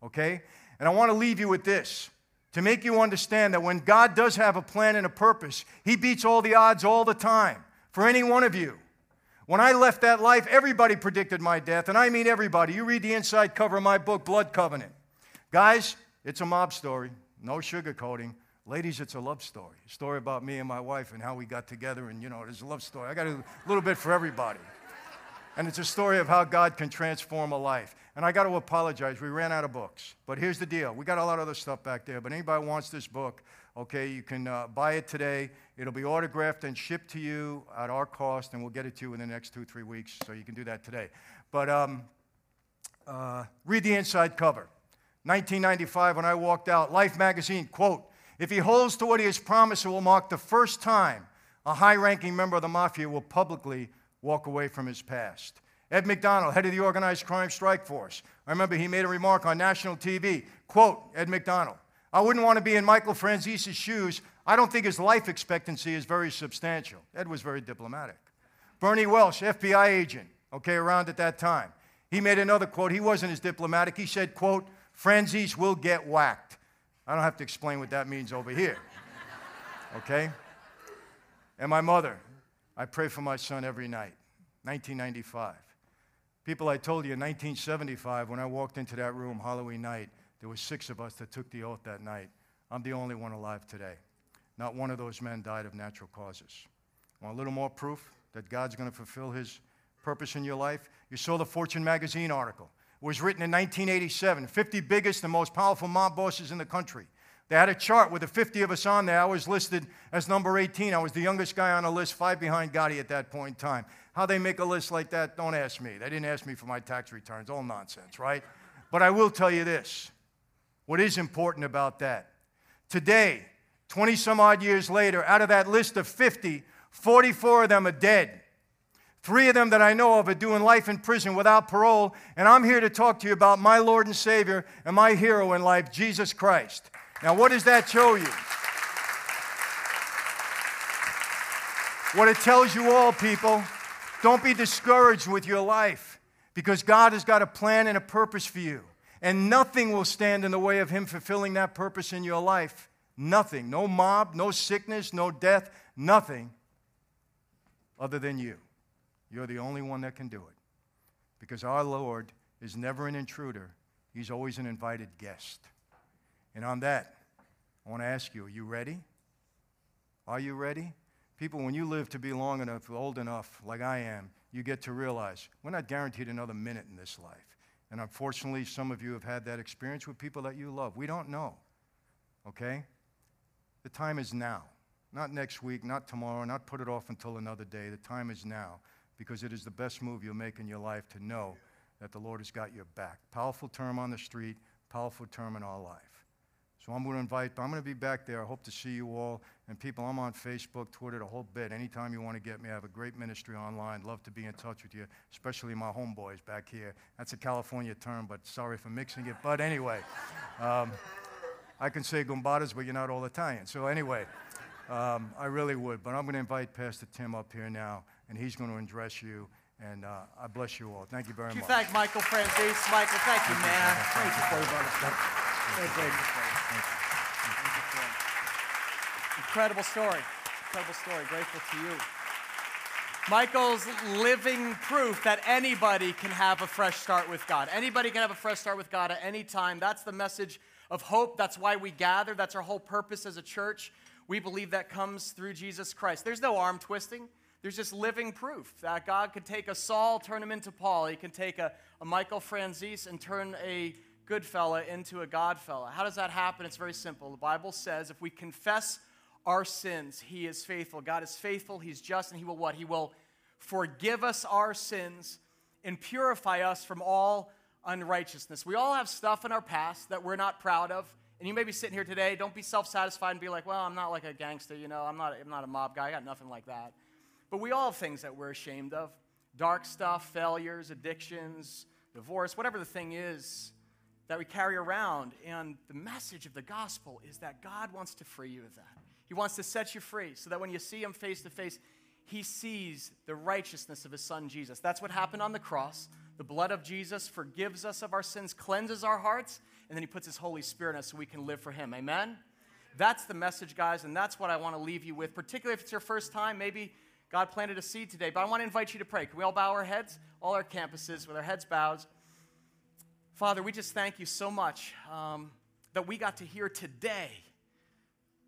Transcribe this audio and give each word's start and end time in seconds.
okay? 0.00 0.42
And 0.78 0.88
I 0.88 0.92
want 0.92 1.10
to 1.10 1.14
leave 1.14 1.40
you 1.40 1.48
with 1.48 1.64
this 1.64 2.08
to 2.54 2.62
make 2.62 2.84
you 2.84 3.00
understand 3.00 3.52
that 3.52 3.62
when 3.62 3.80
God 3.80 4.14
does 4.14 4.36
have 4.36 4.56
a 4.56 4.62
plan 4.62 4.96
and 4.96 5.04
a 5.04 5.10
purpose, 5.10 5.64
He 5.84 5.96
beats 5.96 6.24
all 6.24 6.40
the 6.40 6.54
odds 6.54 6.84
all 6.84 7.04
the 7.04 7.14
time 7.14 7.64
for 7.92 8.08
any 8.08 8.22
one 8.22 8.44
of 8.44 8.54
you. 8.54 8.78
When 9.46 9.60
I 9.60 9.72
left 9.72 10.00
that 10.00 10.22
life, 10.22 10.46
everybody 10.48 10.96
predicted 10.96 11.42
my 11.42 11.60
death, 11.60 11.88
and 11.88 11.98
I 11.98 12.08
mean 12.08 12.26
everybody. 12.26 12.72
You 12.72 12.84
read 12.84 13.02
the 13.02 13.12
inside 13.12 13.54
cover 13.54 13.76
of 13.76 13.82
my 13.82 13.98
book, 13.98 14.24
Blood 14.24 14.52
Covenant. 14.52 14.92
Guys, 15.50 15.96
it's 16.24 16.40
a 16.40 16.46
mob 16.46 16.72
story, 16.72 17.10
no 17.42 17.56
sugarcoating. 17.56 18.34
Ladies, 18.66 19.00
it's 19.00 19.14
a 19.14 19.20
love 19.20 19.42
story. 19.42 19.76
A 19.86 19.90
story 19.90 20.16
about 20.16 20.42
me 20.42 20.58
and 20.58 20.66
my 20.66 20.80
wife 20.80 21.12
and 21.12 21.22
how 21.22 21.34
we 21.34 21.44
got 21.44 21.66
together, 21.66 22.08
and 22.08 22.22
you 22.22 22.30
know, 22.30 22.44
it's 22.48 22.62
a 22.62 22.66
love 22.66 22.82
story. 22.82 23.10
I 23.10 23.14
got 23.14 23.26
a 23.26 23.44
little 23.66 23.82
bit 23.82 23.98
for 23.98 24.12
everybody. 24.12 24.60
And 25.56 25.68
it's 25.68 25.78
a 25.78 25.84
story 25.84 26.18
of 26.18 26.28
how 26.28 26.44
God 26.44 26.76
can 26.76 26.88
transform 26.88 27.52
a 27.52 27.58
life. 27.58 27.94
And 28.16 28.24
I 28.24 28.30
got 28.30 28.44
to 28.44 28.54
apologize. 28.54 29.20
We 29.20 29.28
ran 29.28 29.50
out 29.50 29.64
of 29.64 29.72
books. 29.72 30.14
But 30.26 30.38
here's 30.38 30.58
the 30.58 30.66
deal 30.66 30.94
we 30.94 31.04
got 31.04 31.18
a 31.18 31.24
lot 31.24 31.38
of 31.38 31.42
other 31.42 31.54
stuff 31.54 31.82
back 31.82 32.04
there. 32.04 32.20
But 32.20 32.32
anybody 32.32 32.64
wants 32.64 32.88
this 32.88 33.06
book, 33.06 33.42
okay, 33.76 34.08
you 34.08 34.22
can 34.22 34.46
uh, 34.46 34.68
buy 34.68 34.94
it 34.94 35.08
today. 35.08 35.50
It'll 35.76 35.92
be 35.92 36.04
autographed 36.04 36.64
and 36.64 36.78
shipped 36.78 37.10
to 37.10 37.18
you 37.18 37.64
at 37.76 37.90
our 37.90 38.06
cost, 38.06 38.52
and 38.52 38.62
we'll 38.62 38.70
get 38.70 38.86
it 38.86 38.96
to 38.96 39.06
you 39.06 39.14
in 39.14 39.20
the 39.20 39.26
next 39.26 39.52
two, 39.52 39.64
three 39.64 39.82
weeks. 39.82 40.16
So 40.24 40.32
you 40.32 40.44
can 40.44 40.54
do 40.54 40.64
that 40.64 40.84
today. 40.84 41.08
But 41.50 41.68
um, 41.68 42.04
uh, 43.06 43.44
read 43.64 43.82
the 43.82 43.94
inside 43.94 44.36
cover. 44.36 44.68
1995, 45.24 46.16
when 46.16 46.24
I 46.24 46.34
walked 46.34 46.68
out, 46.68 46.92
Life 46.92 47.18
magazine, 47.18 47.66
quote, 47.72 48.04
if 48.38 48.50
he 48.50 48.58
holds 48.58 48.96
to 48.96 49.06
what 49.06 49.20
he 49.20 49.26
has 49.26 49.38
promised, 49.38 49.84
it 49.84 49.88
will 49.88 50.00
mark 50.00 50.28
the 50.28 50.36
first 50.38 50.82
time 50.82 51.26
a 51.66 51.74
high 51.74 51.96
ranking 51.96 52.36
member 52.36 52.56
of 52.56 52.62
the 52.62 52.68
mafia 52.68 53.08
will 53.08 53.22
publicly 53.22 53.88
walk 54.22 54.46
away 54.46 54.68
from 54.68 54.86
his 54.86 55.00
past. 55.00 55.60
Ed 55.94 56.08
McDonald, 56.08 56.54
head 56.54 56.66
of 56.66 56.72
the 56.72 56.80
organized 56.80 57.24
crime 57.24 57.50
strike 57.50 57.86
force. 57.86 58.24
I 58.48 58.50
remember 58.50 58.74
he 58.74 58.88
made 58.88 59.04
a 59.04 59.08
remark 59.08 59.46
on 59.46 59.56
national 59.56 59.96
TV. 59.96 60.44
Quote, 60.66 61.00
Ed 61.14 61.28
McDonald, 61.28 61.76
I 62.12 62.20
wouldn't 62.20 62.44
want 62.44 62.56
to 62.56 62.64
be 62.64 62.74
in 62.74 62.84
Michael 62.84 63.14
Franzese' 63.14 63.72
shoes. 63.74 64.20
I 64.44 64.56
don't 64.56 64.72
think 64.72 64.86
his 64.86 64.98
life 64.98 65.28
expectancy 65.28 65.94
is 65.94 66.04
very 66.04 66.32
substantial. 66.32 66.98
Ed 67.14 67.28
was 67.28 67.42
very 67.42 67.60
diplomatic. 67.60 68.16
Bernie 68.80 69.06
Welsh, 69.06 69.40
FBI 69.40 69.86
agent, 69.86 70.28
okay, 70.52 70.74
around 70.74 71.08
at 71.08 71.16
that 71.18 71.38
time. 71.38 71.72
He 72.10 72.20
made 72.20 72.40
another 72.40 72.66
quote. 72.66 72.90
He 72.90 72.98
wasn't 72.98 73.30
as 73.30 73.38
diplomatic. 73.38 73.96
He 73.96 74.06
said, 74.06 74.34
quote, 74.34 74.66
Franzese 75.00 75.56
will 75.56 75.76
get 75.76 76.04
whacked. 76.08 76.58
I 77.06 77.14
don't 77.14 77.22
have 77.22 77.36
to 77.36 77.44
explain 77.44 77.78
what 77.78 77.90
that 77.90 78.08
means 78.08 78.32
over 78.32 78.50
here. 78.50 78.78
Okay? 79.98 80.28
And 81.56 81.70
my 81.70 81.80
mother, 81.80 82.18
I 82.76 82.84
pray 82.84 83.06
for 83.06 83.20
my 83.20 83.36
son 83.36 83.64
every 83.64 83.86
night. 83.86 84.14
1995. 84.64 85.54
People, 86.44 86.68
I 86.68 86.76
told 86.76 87.06
you 87.06 87.14
in 87.14 87.20
1975, 87.20 88.28
when 88.28 88.38
I 88.38 88.44
walked 88.44 88.76
into 88.76 88.96
that 88.96 89.14
room 89.14 89.40
Halloween 89.42 89.80
night, 89.80 90.10
there 90.40 90.48
were 90.48 90.56
six 90.56 90.90
of 90.90 91.00
us 91.00 91.14
that 91.14 91.32
took 91.32 91.48
the 91.50 91.64
oath 91.64 91.80
that 91.84 92.02
night. 92.02 92.28
I'm 92.70 92.82
the 92.82 92.92
only 92.92 93.14
one 93.14 93.32
alive 93.32 93.66
today. 93.66 93.94
Not 94.58 94.74
one 94.74 94.90
of 94.90 94.98
those 94.98 95.22
men 95.22 95.40
died 95.40 95.64
of 95.64 95.74
natural 95.74 96.10
causes. 96.12 96.66
Want 97.22 97.34
a 97.34 97.38
little 97.38 97.52
more 97.52 97.70
proof 97.70 98.12
that 98.34 98.50
God's 98.50 98.76
going 98.76 98.90
to 98.90 98.94
fulfill 98.94 99.30
his 99.30 99.60
purpose 100.02 100.36
in 100.36 100.44
your 100.44 100.56
life? 100.56 100.90
You 101.08 101.16
saw 101.16 101.38
the 101.38 101.46
Fortune 101.46 101.82
magazine 101.82 102.30
article. 102.30 102.70
It 103.00 103.06
was 103.06 103.22
written 103.22 103.42
in 103.42 103.50
1987. 103.50 104.46
50 104.46 104.80
biggest 104.82 105.24
and 105.24 105.32
most 105.32 105.54
powerful 105.54 105.88
mob 105.88 106.14
bosses 106.14 106.52
in 106.52 106.58
the 106.58 106.66
country. 106.66 107.06
They 107.48 107.56
had 107.56 107.68
a 107.68 107.74
chart 107.74 108.10
with 108.10 108.22
the 108.22 108.28
50 108.28 108.62
of 108.62 108.70
us 108.70 108.86
on 108.86 109.06
there. 109.06 109.20
I 109.20 109.26
was 109.26 109.46
listed 109.46 109.86
as 110.12 110.28
number 110.28 110.58
18. 110.58 110.94
I 110.94 110.98
was 110.98 111.12
the 111.12 111.20
youngest 111.20 111.54
guy 111.54 111.72
on 111.72 111.82
the 111.82 111.90
list, 111.90 112.14
five 112.14 112.40
behind 112.40 112.72
Gotti 112.72 112.98
at 112.98 113.08
that 113.08 113.30
point 113.30 113.48
in 113.50 113.54
time. 113.56 113.84
How 114.14 114.26
they 114.26 114.38
make 114.38 114.60
a 114.60 114.64
list 114.64 114.90
like 114.90 115.10
that, 115.10 115.36
don't 115.36 115.54
ask 115.54 115.80
me. 115.80 115.98
They 115.98 116.06
didn't 116.06 116.24
ask 116.24 116.46
me 116.46 116.54
for 116.54 116.66
my 116.66 116.80
tax 116.80 117.12
returns. 117.12 117.50
All 117.50 117.62
nonsense, 117.62 118.18
right? 118.18 118.42
But 118.90 119.02
I 119.02 119.10
will 119.10 119.30
tell 119.30 119.50
you 119.50 119.64
this 119.64 120.10
what 120.86 121.00
is 121.00 121.18
important 121.18 121.64
about 121.64 121.98
that? 121.98 122.30
Today, 122.88 123.46
20 123.88 124.16
some 124.16 124.40
odd 124.40 124.62
years 124.62 124.88
later, 124.88 125.24
out 125.24 125.42
of 125.42 125.48
that 125.48 125.68
list 125.68 125.96
of 125.96 126.06
50, 126.06 126.62
44 126.90 127.64
of 127.64 127.68
them 127.68 127.86
are 127.86 127.92
dead. 127.92 128.40
Three 129.22 129.48
of 129.48 129.54
them 129.54 129.70
that 129.70 129.80
I 129.80 129.94
know 129.94 130.18
of 130.18 130.28
are 130.28 130.34
doing 130.34 130.62
life 130.62 130.88
in 130.88 130.98
prison 130.98 131.34
without 131.34 131.68
parole, 131.68 132.14
and 132.36 132.46
I'm 132.46 132.62
here 132.62 132.80
to 132.80 132.90
talk 132.90 133.20
to 133.20 133.26
you 133.26 133.32
about 133.32 133.58
my 133.58 133.78
Lord 133.78 134.06
and 134.06 134.14
Savior 134.14 134.66
and 134.84 134.94
my 134.94 135.14
hero 135.14 135.54
in 135.54 135.62
life, 135.62 135.90
Jesus 135.90 136.34
Christ. 136.34 136.90
Now, 137.22 137.34
what 137.34 137.50
does 137.50 137.64
that 137.64 137.88
show 137.88 138.16
you? 138.16 138.26
What 142.18 142.28
it 142.28 142.36
tells 142.36 142.74
you 142.74 142.92
all, 142.92 143.12
people, 143.12 143.62
don't 144.22 144.42
be 144.42 144.54
discouraged 144.54 145.26
with 145.26 145.46
your 145.46 145.60
life 145.60 146.20
because 146.54 146.82
God 146.82 147.12
has 147.12 147.24
got 147.24 147.42
a 147.42 147.46
plan 147.46 147.86
and 147.86 147.96
a 147.96 148.00
purpose 148.00 148.46
for 148.46 148.60
you. 148.60 148.82
And 149.20 149.50
nothing 149.50 149.92
will 149.92 150.04
stand 150.04 150.44
in 150.44 150.50
the 150.50 150.58
way 150.58 150.78
of 150.78 150.90
Him 150.90 151.06
fulfilling 151.06 151.54
that 151.54 151.74
purpose 151.74 152.12
in 152.12 152.24
your 152.24 152.40
life. 152.40 152.88
Nothing. 153.16 153.70
No 153.70 153.88
mob, 153.88 154.34
no 154.34 154.50
sickness, 154.50 155.12
no 155.12 155.30
death, 155.30 155.70
nothing 155.96 156.50
other 157.98 158.18
than 158.18 158.38
you. 158.38 158.56
You're 159.30 159.46
the 159.46 159.58
only 159.58 159.82
one 159.82 160.02
that 160.02 160.14
can 160.14 160.28
do 160.28 160.38
it. 160.38 160.54
Because 161.40 161.64
our 161.64 161.82
Lord 161.82 162.32
is 162.60 162.76
never 162.76 163.08
an 163.08 163.16
intruder, 163.16 163.70
He's 164.14 164.30
always 164.30 164.58
an 164.58 164.66
invited 164.66 165.08
guest. 165.18 165.60
And 166.54 166.64
on 166.64 166.80
that, 166.80 167.14
I 167.86 167.90
want 167.90 168.02
to 168.02 168.06
ask 168.06 168.34
you 168.34 168.46
are 168.46 168.48
you 168.48 168.64
ready? 168.64 168.98
Are 170.26 170.40
you 170.40 170.54
ready? 170.54 170.94
People, 171.36 171.62
when 171.62 171.74
you 171.74 171.86
live 171.88 172.08
to 172.10 172.18
be 172.18 172.32
long 172.32 172.62
enough, 172.62 172.88
old 172.90 173.18
enough, 173.18 173.60
like 173.64 173.80
I 173.80 173.98
am, 173.98 174.30
you 174.52 174.62
get 174.62 174.82
to 174.82 174.92
realize 174.92 175.48
we're 175.62 175.72
not 175.72 175.88
guaranteed 175.88 176.28
another 176.28 176.54
minute 176.54 176.86
in 176.88 176.96
this 176.96 177.18
life. 177.22 177.58
And 177.90 178.00
unfortunately, 178.00 178.64
some 178.64 178.90
of 178.90 179.02
you 179.02 179.12
have 179.12 179.24
had 179.24 179.44
that 179.44 179.58
experience 179.58 180.06
with 180.06 180.16
people 180.16 180.42
that 180.42 180.56
you 180.56 180.70
love. 180.70 180.96
We 180.96 181.06
don't 181.06 181.28
know. 181.28 181.54
Okay? 182.48 182.84
The 183.82 183.88
time 183.88 184.18
is 184.18 184.32
now. 184.32 184.64
Not 185.12 185.32
next 185.32 185.62
week, 185.62 185.84
not 185.84 186.08
tomorrow, 186.08 186.44
not 186.44 186.66
put 186.66 186.80
it 186.80 186.88
off 186.88 187.08
until 187.08 187.36
another 187.36 187.64
day. 187.64 187.88
The 187.88 187.96
time 187.98 188.30
is 188.30 188.44
now 188.44 188.80
because 189.18 189.42
it 189.42 189.52
is 189.52 189.64
the 189.64 189.70
best 189.70 190.02
move 190.02 190.24
you'll 190.24 190.34
make 190.34 190.58
in 190.58 190.66
your 190.66 190.78
life 190.78 191.08
to 191.10 191.24
know 191.24 191.56
that 192.00 192.10
the 192.10 192.18
Lord 192.18 192.40
has 192.40 192.50
got 192.50 192.74
your 192.74 192.86
back. 192.96 193.18
Powerful 193.30 193.68
term 193.68 193.98
on 193.98 194.10
the 194.10 194.18
street, 194.18 194.56
powerful 194.88 195.26
term 195.26 195.56
in 195.56 195.62
our 195.62 195.80
life. 195.80 196.13
So 196.84 196.92
I'm 196.92 197.02
going 197.02 197.14
to 197.14 197.20
invite, 197.20 197.52
I'm 197.56 197.70
going 197.70 197.82
to 197.82 197.84
be 197.84 197.94
back 197.94 198.26
there. 198.26 198.42
I 198.42 198.44
hope 198.44 198.62
to 198.64 198.70
see 198.70 198.90
you 198.90 199.08
all. 199.08 199.40
And 199.68 199.80
people, 199.80 200.04
I'm 200.04 200.18
on 200.18 200.34
Facebook, 200.34 200.90
Twitter, 200.90 201.18
the 201.18 201.24
whole 201.24 201.46
bit. 201.54 201.72
Anytime 201.72 202.12
you 202.12 202.20
want 202.20 202.36
to 202.36 202.42
get 202.42 202.60
me, 202.60 202.68
I 202.68 202.74
have 202.74 202.84
a 202.84 202.88
great 202.88 203.18
ministry 203.18 203.56
online. 203.56 204.02
Love 204.02 204.22
to 204.24 204.30
be 204.30 204.44
in 204.44 204.52
touch 204.52 204.82
with 204.82 204.94
you, 204.94 205.06
especially 205.32 205.74
my 205.74 205.90
homeboys 205.90 206.44
back 206.44 206.68
here. 206.68 206.92
That's 207.16 207.32
a 207.32 207.38
California 207.38 207.94
term, 207.94 208.26
but 208.28 208.46
sorry 208.46 208.76
for 208.76 208.90
mixing 208.90 209.26
it. 209.26 209.36
But 209.42 209.62
anyway, 209.62 210.00
um, 210.60 210.92
I 211.80 211.88
can 211.88 212.04
say 212.04 212.22
gumbadas, 212.22 212.74
but 212.74 212.84
you're 212.84 212.92
not 212.92 213.08
all 213.08 213.24
Italian. 213.24 213.64
So 213.64 213.86
anyway, 213.86 214.26
um, 214.90 215.32
I 215.38 215.46
really 215.46 215.76
would. 215.76 216.02
But 216.02 216.14
I'm 216.14 216.24
going 216.24 216.34
to 216.34 216.40
invite 216.40 216.74
Pastor 216.74 217.06
Tim 217.14 217.34
up 217.34 217.50
here 217.50 217.70
now 217.70 218.04
and 218.28 218.36
he's 218.36 218.56
going 218.56 218.70
to 218.70 218.76
address 218.76 219.22
you. 219.22 219.48
And 219.80 220.04
uh, 220.04 220.20
I 220.38 220.48
bless 220.48 220.78
you 220.78 220.92
all. 220.92 221.06
Thank 221.10 221.28
you 221.28 221.34
very 221.34 221.48
Thank 221.48 221.62
much. 221.62 221.70
You 221.70 221.74
thank 221.76 221.92
Michael 221.94 222.20
Franzese. 222.20 222.92
Michael, 222.92 223.18
thank 223.24 223.48
you, 223.48 223.54
man. 223.54 223.96
Thank 224.12 224.36
you 224.36 224.42
for 224.50 224.58
you. 224.60 225.10
Thank 225.96 226.36
you. 226.36 226.43
Incredible 229.54 229.84
story. 229.84 230.18
Incredible 230.66 230.94
story. 230.94 231.24
Grateful 231.28 231.60
to 231.70 231.86
you. 231.86 231.96
Michael's 233.30 233.86
living 234.20 234.74
proof 234.82 235.22
that 235.22 235.40
anybody 235.46 236.12
can 236.12 236.32
have 236.32 236.60
a 236.60 236.66
fresh 236.66 236.96
start 236.96 237.30
with 237.30 237.46
God. 237.46 237.68
Anybody 237.72 238.10
can 238.10 238.20
have 238.20 238.32
a 238.32 238.34
fresh 238.34 238.58
start 238.58 238.76
with 238.76 238.90
God 238.90 239.12
at 239.12 239.20
any 239.22 239.44
time. 239.44 239.78
That's 239.78 240.02
the 240.02 240.10
message 240.10 240.58
of 240.90 241.02
hope. 241.02 241.38
That's 241.38 241.56
why 241.56 241.76
we 241.76 241.92
gather. 241.92 242.34
That's 242.34 242.56
our 242.56 242.62
whole 242.62 242.80
purpose 242.80 243.26
as 243.26 243.36
a 243.36 243.42
church. 243.42 243.92
We 244.26 244.40
believe 244.40 244.72
that 244.72 244.88
comes 244.88 245.30
through 245.30 245.52
Jesus 245.52 245.94
Christ. 245.94 246.24
There's 246.24 246.42
no 246.42 246.56
arm 246.56 246.80
twisting. 246.80 247.28
There's 247.62 247.76
just 247.76 247.92
living 247.92 248.32
proof 248.32 248.74
that 248.80 249.06
God 249.06 249.32
could 249.32 249.44
take 249.44 249.68
a 249.68 249.74
Saul, 249.76 250.18
turn 250.18 250.42
him 250.42 250.50
into 250.50 250.72
Paul. 250.72 251.06
He 251.06 251.14
can 251.14 251.30
take 251.30 251.60
a, 251.60 251.70
a 252.00 252.04
Michael 252.04 252.40
Franzese 252.40 253.06
and 253.06 253.20
turn 253.20 253.56
a 253.64 253.94
good 254.26 254.44
fella 254.44 254.82
into 254.82 255.20
a 255.20 255.28
God 255.28 255.60
fella. 255.60 255.92
How 255.94 256.02
does 256.02 256.16
that 256.16 256.30
happen? 256.30 256.66
It's 256.66 256.76
very 256.76 256.92
simple. 256.92 257.30
The 257.30 257.36
Bible 257.36 257.70
says 257.70 258.10
if 258.10 258.20
we 258.20 258.30
confess 258.30 258.98
our 259.46 259.64
sins, 259.64 260.20
He 260.20 260.46
is 260.46 260.64
faithful. 260.64 261.00
God 261.00 261.22
is 261.22 261.36
faithful, 261.36 261.78
He's 261.78 262.00
just, 262.00 262.30
and 262.30 262.38
He 262.38 262.44
will 262.44 262.56
what? 262.56 262.74
He 262.74 262.84
will 262.84 263.12
forgive 263.58 264.24
us 264.24 264.44
our 264.44 264.74
sins 264.74 265.38
and 265.84 266.00
purify 266.00 266.60
us 266.60 266.84
from 266.84 267.02
all 267.02 267.52
unrighteousness. 267.84 268.64
We 268.64 268.74
all 268.74 268.94
have 268.94 269.08
stuff 269.08 269.44
in 269.44 269.52
our 269.52 269.60
past 269.60 270.08
that 270.08 270.22
we're 270.22 270.36
not 270.36 270.60
proud 270.60 270.90
of. 270.90 271.12
And 271.38 271.48
you 271.48 271.54
may 271.54 271.64
be 271.64 271.72
sitting 271.72 271.94
here 271.94 272.04
today, 272.04 272.36
don't 272.36 272.54
be 272.54 272.62
self 272.62 272.86
satisfied 272.86 273.32
and 273.32 273.40
be 273.40 273.48
like, 273.48 273.66
well, 273.66 273.80
I'm 273.80 273.94
not 273.94 274.10
like 274.10 274.24
a 274.24 274.32
gangster, 274.32 274.76
you 274.76 274.88
know, 274.88 275.02
I'm 275.02 275.16
not, 275.16 275.34
I'm 275.40 275.50
not 275.50 275.64
a 275.64 275.66
mob 275.66 275.94
guy, 275.94 276.08
I 276.08 276.10
got 276.10 276.24
nothing 276.24 276.48
like 276.48 276.66
that. 276.66 276.92
But 277.50 277.58
we 277.58 277.72
all 277.72 277.90
have 277.90 277.96
things 277.96 278.22
that 278.22 278.36
we're 278.36 278.50
ashamed 278.50 278.94
of 278.94 279.10
dark 279.56 279.84
stuff, 279.84 280.30
failures, 280.32 280.90
addictions, 280.90 281.86
divorce, 282.14 282.56
whatever 282.56 282.78
the 282.78 282.84
thing 282.84 283.12
is 283.12 283.72
that 284.28 284.38
we 284.38 284.44
carry 284.44 284.76
around. 284.76 285.32
And 285.46 285.76
the 285.88 285.94
message 285.94 286.46
of 286.46 286.54
the 286.54 286.62
gospel 286.62 287.20
is 287.28 287.38
that 287.38 287.62
God 287.62 287.92
wants 287.92 288.14
to 288.14 288.24
free 288.24 288.50
you 288.50 288.62
of 288.62 288.74
that. 288.76 288.93
He 289.26 289.34
wants 289.34 289.56
to 289.56 289.62
set 289.62 289.94
you 289.94 290.00
free 290.00 290.32
so 290.34 290.50
that 290.50 290.60
when 290.60 290.70
you 290.70 290.78
see 290.78 291.02
Him 291.02 291.12
face 291.12 291.42
to 291.42 291.50
face, 291.50 291.78
He 292.24 292.42
sees 292.42 293.10
the 293.26 293.34
righteousness 293.34 294.04
of 294.04 294.12
His 294.12 294.20
Son 294.20 294.48
Jesus. 294.48 294.80
That's 294.80 295.00
what 295.00 295.10
happened 295.10 295.42
on 295.42 295.52
the 295.52 295.58
cross. 295.58 296.08
The 296.36 296.44
blood 296.44 296.70
of 296.70 296.82
Jesus 296.82 297.28
forgives 297.28 297.84
us 297.84 298.02
of 298.02 298.12
our 298.12 298.22
sins, 298.22 298.52
cleanses 298.52 299.04
our 299.04 299.18
hearts, 299.18 299.60
and 299.88 299.96
then 299.96 300.02
He 300.02 300.06
puts 300.06 300.26
His 300.26 300.36
Holy 300.36 300.62
Spirit 300.62 300.92
in 300.92 300.98
us 300.98 301.06
so 301.08 301.16
we 301.16 301.26
can 301.26 301.46
live 301.46 301.60
for 301.60 301.72
Him. 301.72 301.94
Amen? 301.94 302.36
That's 302.96 303.24
the 303.24 303.34
message, 303.34 303.74
guys, 303.74 304.04
and 304.04 304.16
that's 304.16 304.38
what 304.38 304.50
I 304.50 304.56
want 304.56 304.76
to 304.76 304.82
leave 304.82 305.04
you 305.04 305.14
with, 305.14 305.34
particularly 305.34 305.74
if 305.74 305.82
it's 305.82 305.92
your 305.92 306.00
first 306.00 306.32
time. 306.32 306.58
Maybe 306.58 306.92
God 307.30 307.50
planted 307.50 307.78
a 307.78 307.82
seed 307.82 308.10
today, 308.10 308.30
but 308.30 308.40
I 308.40 308.44
want 308.44 308.60
to 308.60 308.64
invite 308.64 308.94
you 308.94 308.98
to 309.00 309.04
pray. 309.04 309.26
Can 309.26 309.36
we 309.36 309.42
all 309.42 309.52
bow 309.52 309.72
our 309.72 309.82
heads? 309.84 310.18
All 310.40 310.54
our 310.54 310.62
campuses 310.62 311.26
with 311.26 311.36
our 311.36 311.42
heads 311.42 311.64
bowed. 311.64 312.00
Father, 313.32 313.62
we 313.62 313.72
just 313.72 313.94
thank 313.94 314.20
you 314.20 314.26
so 314.26 314.48
much 314.48 314.94
um, 315.12 315.50
that 315.94 316.06
we 316.06 316.16
got 316.16 316.36
to 316.36 316.44
hear 316.44 316.68
today. 316.68 317.30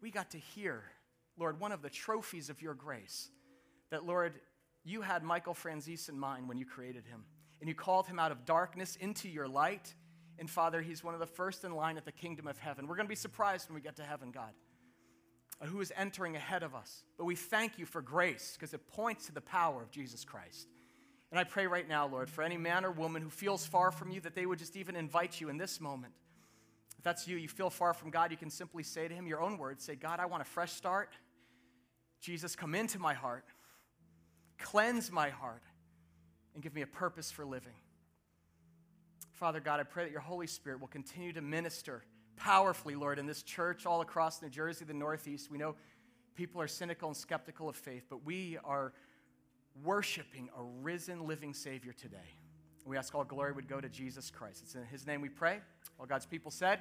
We 0.07 0.12
got 0.12 0.30
to 0.30 0.38
hear, 0.38 0.84
Lord, 1.36 1.59
one 1.59 1.72
of 1.72 1.82
the 1.82 1.90
trophies 1.90 2.48
of 2.48 2.62
your 2.62 2.74
grace. 2.74 3.28
That, 3.90 4.07
Lord, 4.07 4.34
you 4.84 5.00
had 5.02 5.24
Michael 5.24 5.52
Franzese 5.52 6.09
in 6.09 6.16
mind 6.16 6.46
when 6.46 6.59
you 6.59 6.64
created 6.64 7.04
him, 7.07 7.24
and 7.59 7.68
you 7.68 7.74
called 7.74 8.07
him 8.07 8.20
out 8.20 8.30
of 8.30 8.44
darkness 8.44 8.94
into 8.94 9.28
your 9.28 9.48
light. 9.48 9.92
And 10.38 10.48
Father, 10.48 10.80
he's 10.80 11.02
one 11.02 11.14
of 11.14 11.18
the 11.18 11.26
first 11.26 11.64
in 11.64 11.74
line 11.74 11.96
at 11.96 12.04
the 12.04 12.12
kingdom 12.12 12.46
of 12.46 12.57
heaven. 12.57 12.86
We're 12.86 12.94
going 12.94 13.09
to 13.09 13.09
be 13.09 13.16
surprised 13.16 13.68
when 13.68 13.74
we 13.74 13.80
get 13.80 13.96
to 13.96 14.04
heaven, 14.04 14.30
God, 14.30 14.52
uh, 15.61 15.66
who 15.66 15.80
is 15.80 15.92
entering 15.96 16.36
ahead 16.36 16.62
of 16.62 16.76
us. 16.76 17.02
But 17.18 17.24
we 17.24 17.34
thank 17.34 17.76
you 17.76 17.84
for 17.84 18.00
grace 18.00 18.57
because 18.57 18.74
it 18.74 18.86
points 18.86 19.26
to 19.26 19.32
the 19.32 19.40
power 19.40 19.82
of 19.82 19.90
Jesus 19.90 20.24
Christ. 20.24 20.68
And 21.32 21.40
I 21.40 21.42
pray 21.42 21.66
right 21.66 21.88
now, 21.88 22.07
Lord, 22.07 22.30
for 22.30 22.44
any 22.44 22.59
man 22.59 22.84
or 22.84 22.92
woman 22.92 23.22
who 23.22 23.28
feels 23.28 23.66
far 23.66 23.90
from 23.90 24.12
you, 24.12 24.20
that 24.20 24.36
they 24.36 24.46
would 24.46 24.61
just 24.61 24.76
even 24.76 24.94
invite 24.94 25.40
you 25.40 25.48
in 25.48 25.59
this 25.59 25.80
moment. 25.80 26.12
That's 27.07 27.28
you, 27.28 27.36
you 27.36 27.46
feel 27.46 27.70
far 27.70 27.94
from 27.94 28.11
God, 28.11 28.32
you 28.32 28.36
can 28.36 28.50
simply 28.50 28.82
say 28.82 29.07
to 29.07 29.14
him 29.14 29.28
your 29.28 29.40
own 29.40 29.59
words 29.59 29.84
say, 29.84 29.94
God, 29.94 30.18
I 30.18 30.26
want 30.26 30.42
a 30.42 30.44
fresh 30.44 30.72
start. 30.72 31.14
Jesus, 32.20 32.57
come 32.57 32.74
into 32.74 32.98
my 32.98 33.14
heart, 33.14 33.44
cleanse 34.59 35.12
my 35.12 35.30
heart, 35.30 35.62
and 36.52 36.64
give 36.64 36.74
me 36.74 36.82
a 36.82 36.86
purpose 36.88 37.30
for 37.30 37.44
living. 37.44 37.74
Father 39.34 39.61
God, 39.61 39.78
I 39.78 39.84
pray 39.84 40.02
that 40.02 40.11
your 40.11 40.20
Holy 40.20 40.48
Spirit 40.48 40.80
will 40.80 40.88
continue 40.88 41.32
to 41.34 41.40
minister 41.40 42.02
powerfully, 42.34 42.96
Lord, 42.96 43.20
in 43.20 43.26
this 43.26 43.44
church 43.44 43.86
all 43.86 44.00
across 44.00 44.42
New 44.42 44.50
Jersey, 44.50 44.84
the 44.84 44.92
Northeast. 44.92 45.48
We 45.48 45.59
know 45.59 45.76
people 46.34 46.61
are 46.61 46.66
cynical 46.66 47.07
and 47.07 47.16
skeptical 47.16 47.68
of 47.68 47.76
faith, 47.76 48.07
but 48.11 48.24
we 48.24 48.59
are 48.64 48.92
worshiping 49.84 50.48
a 50.59 50.62
risen, 50.82 51.28
living 51.28 51.54
Savior 51.54 51.92
today. 51.92 52.34
We 52.84 52.96
ask 52.96 53.14
all 53.14 53.22
glory 53.22 53.52
would 53.52 53.68
go 53.68 53.80
to 53.80 53.88
Jesus 53.88 54.28
Christ. 54.28 54.62
It's 54.64 54.74
in 54.74 54.84
His 54.86 55.07
name 55.07 55.20
we 55.20 55.28
pray. 55.28 55.61
All 56.00 56.07
God's 56.07 56.26
people 56.26 56.50
said, 56.50 56.80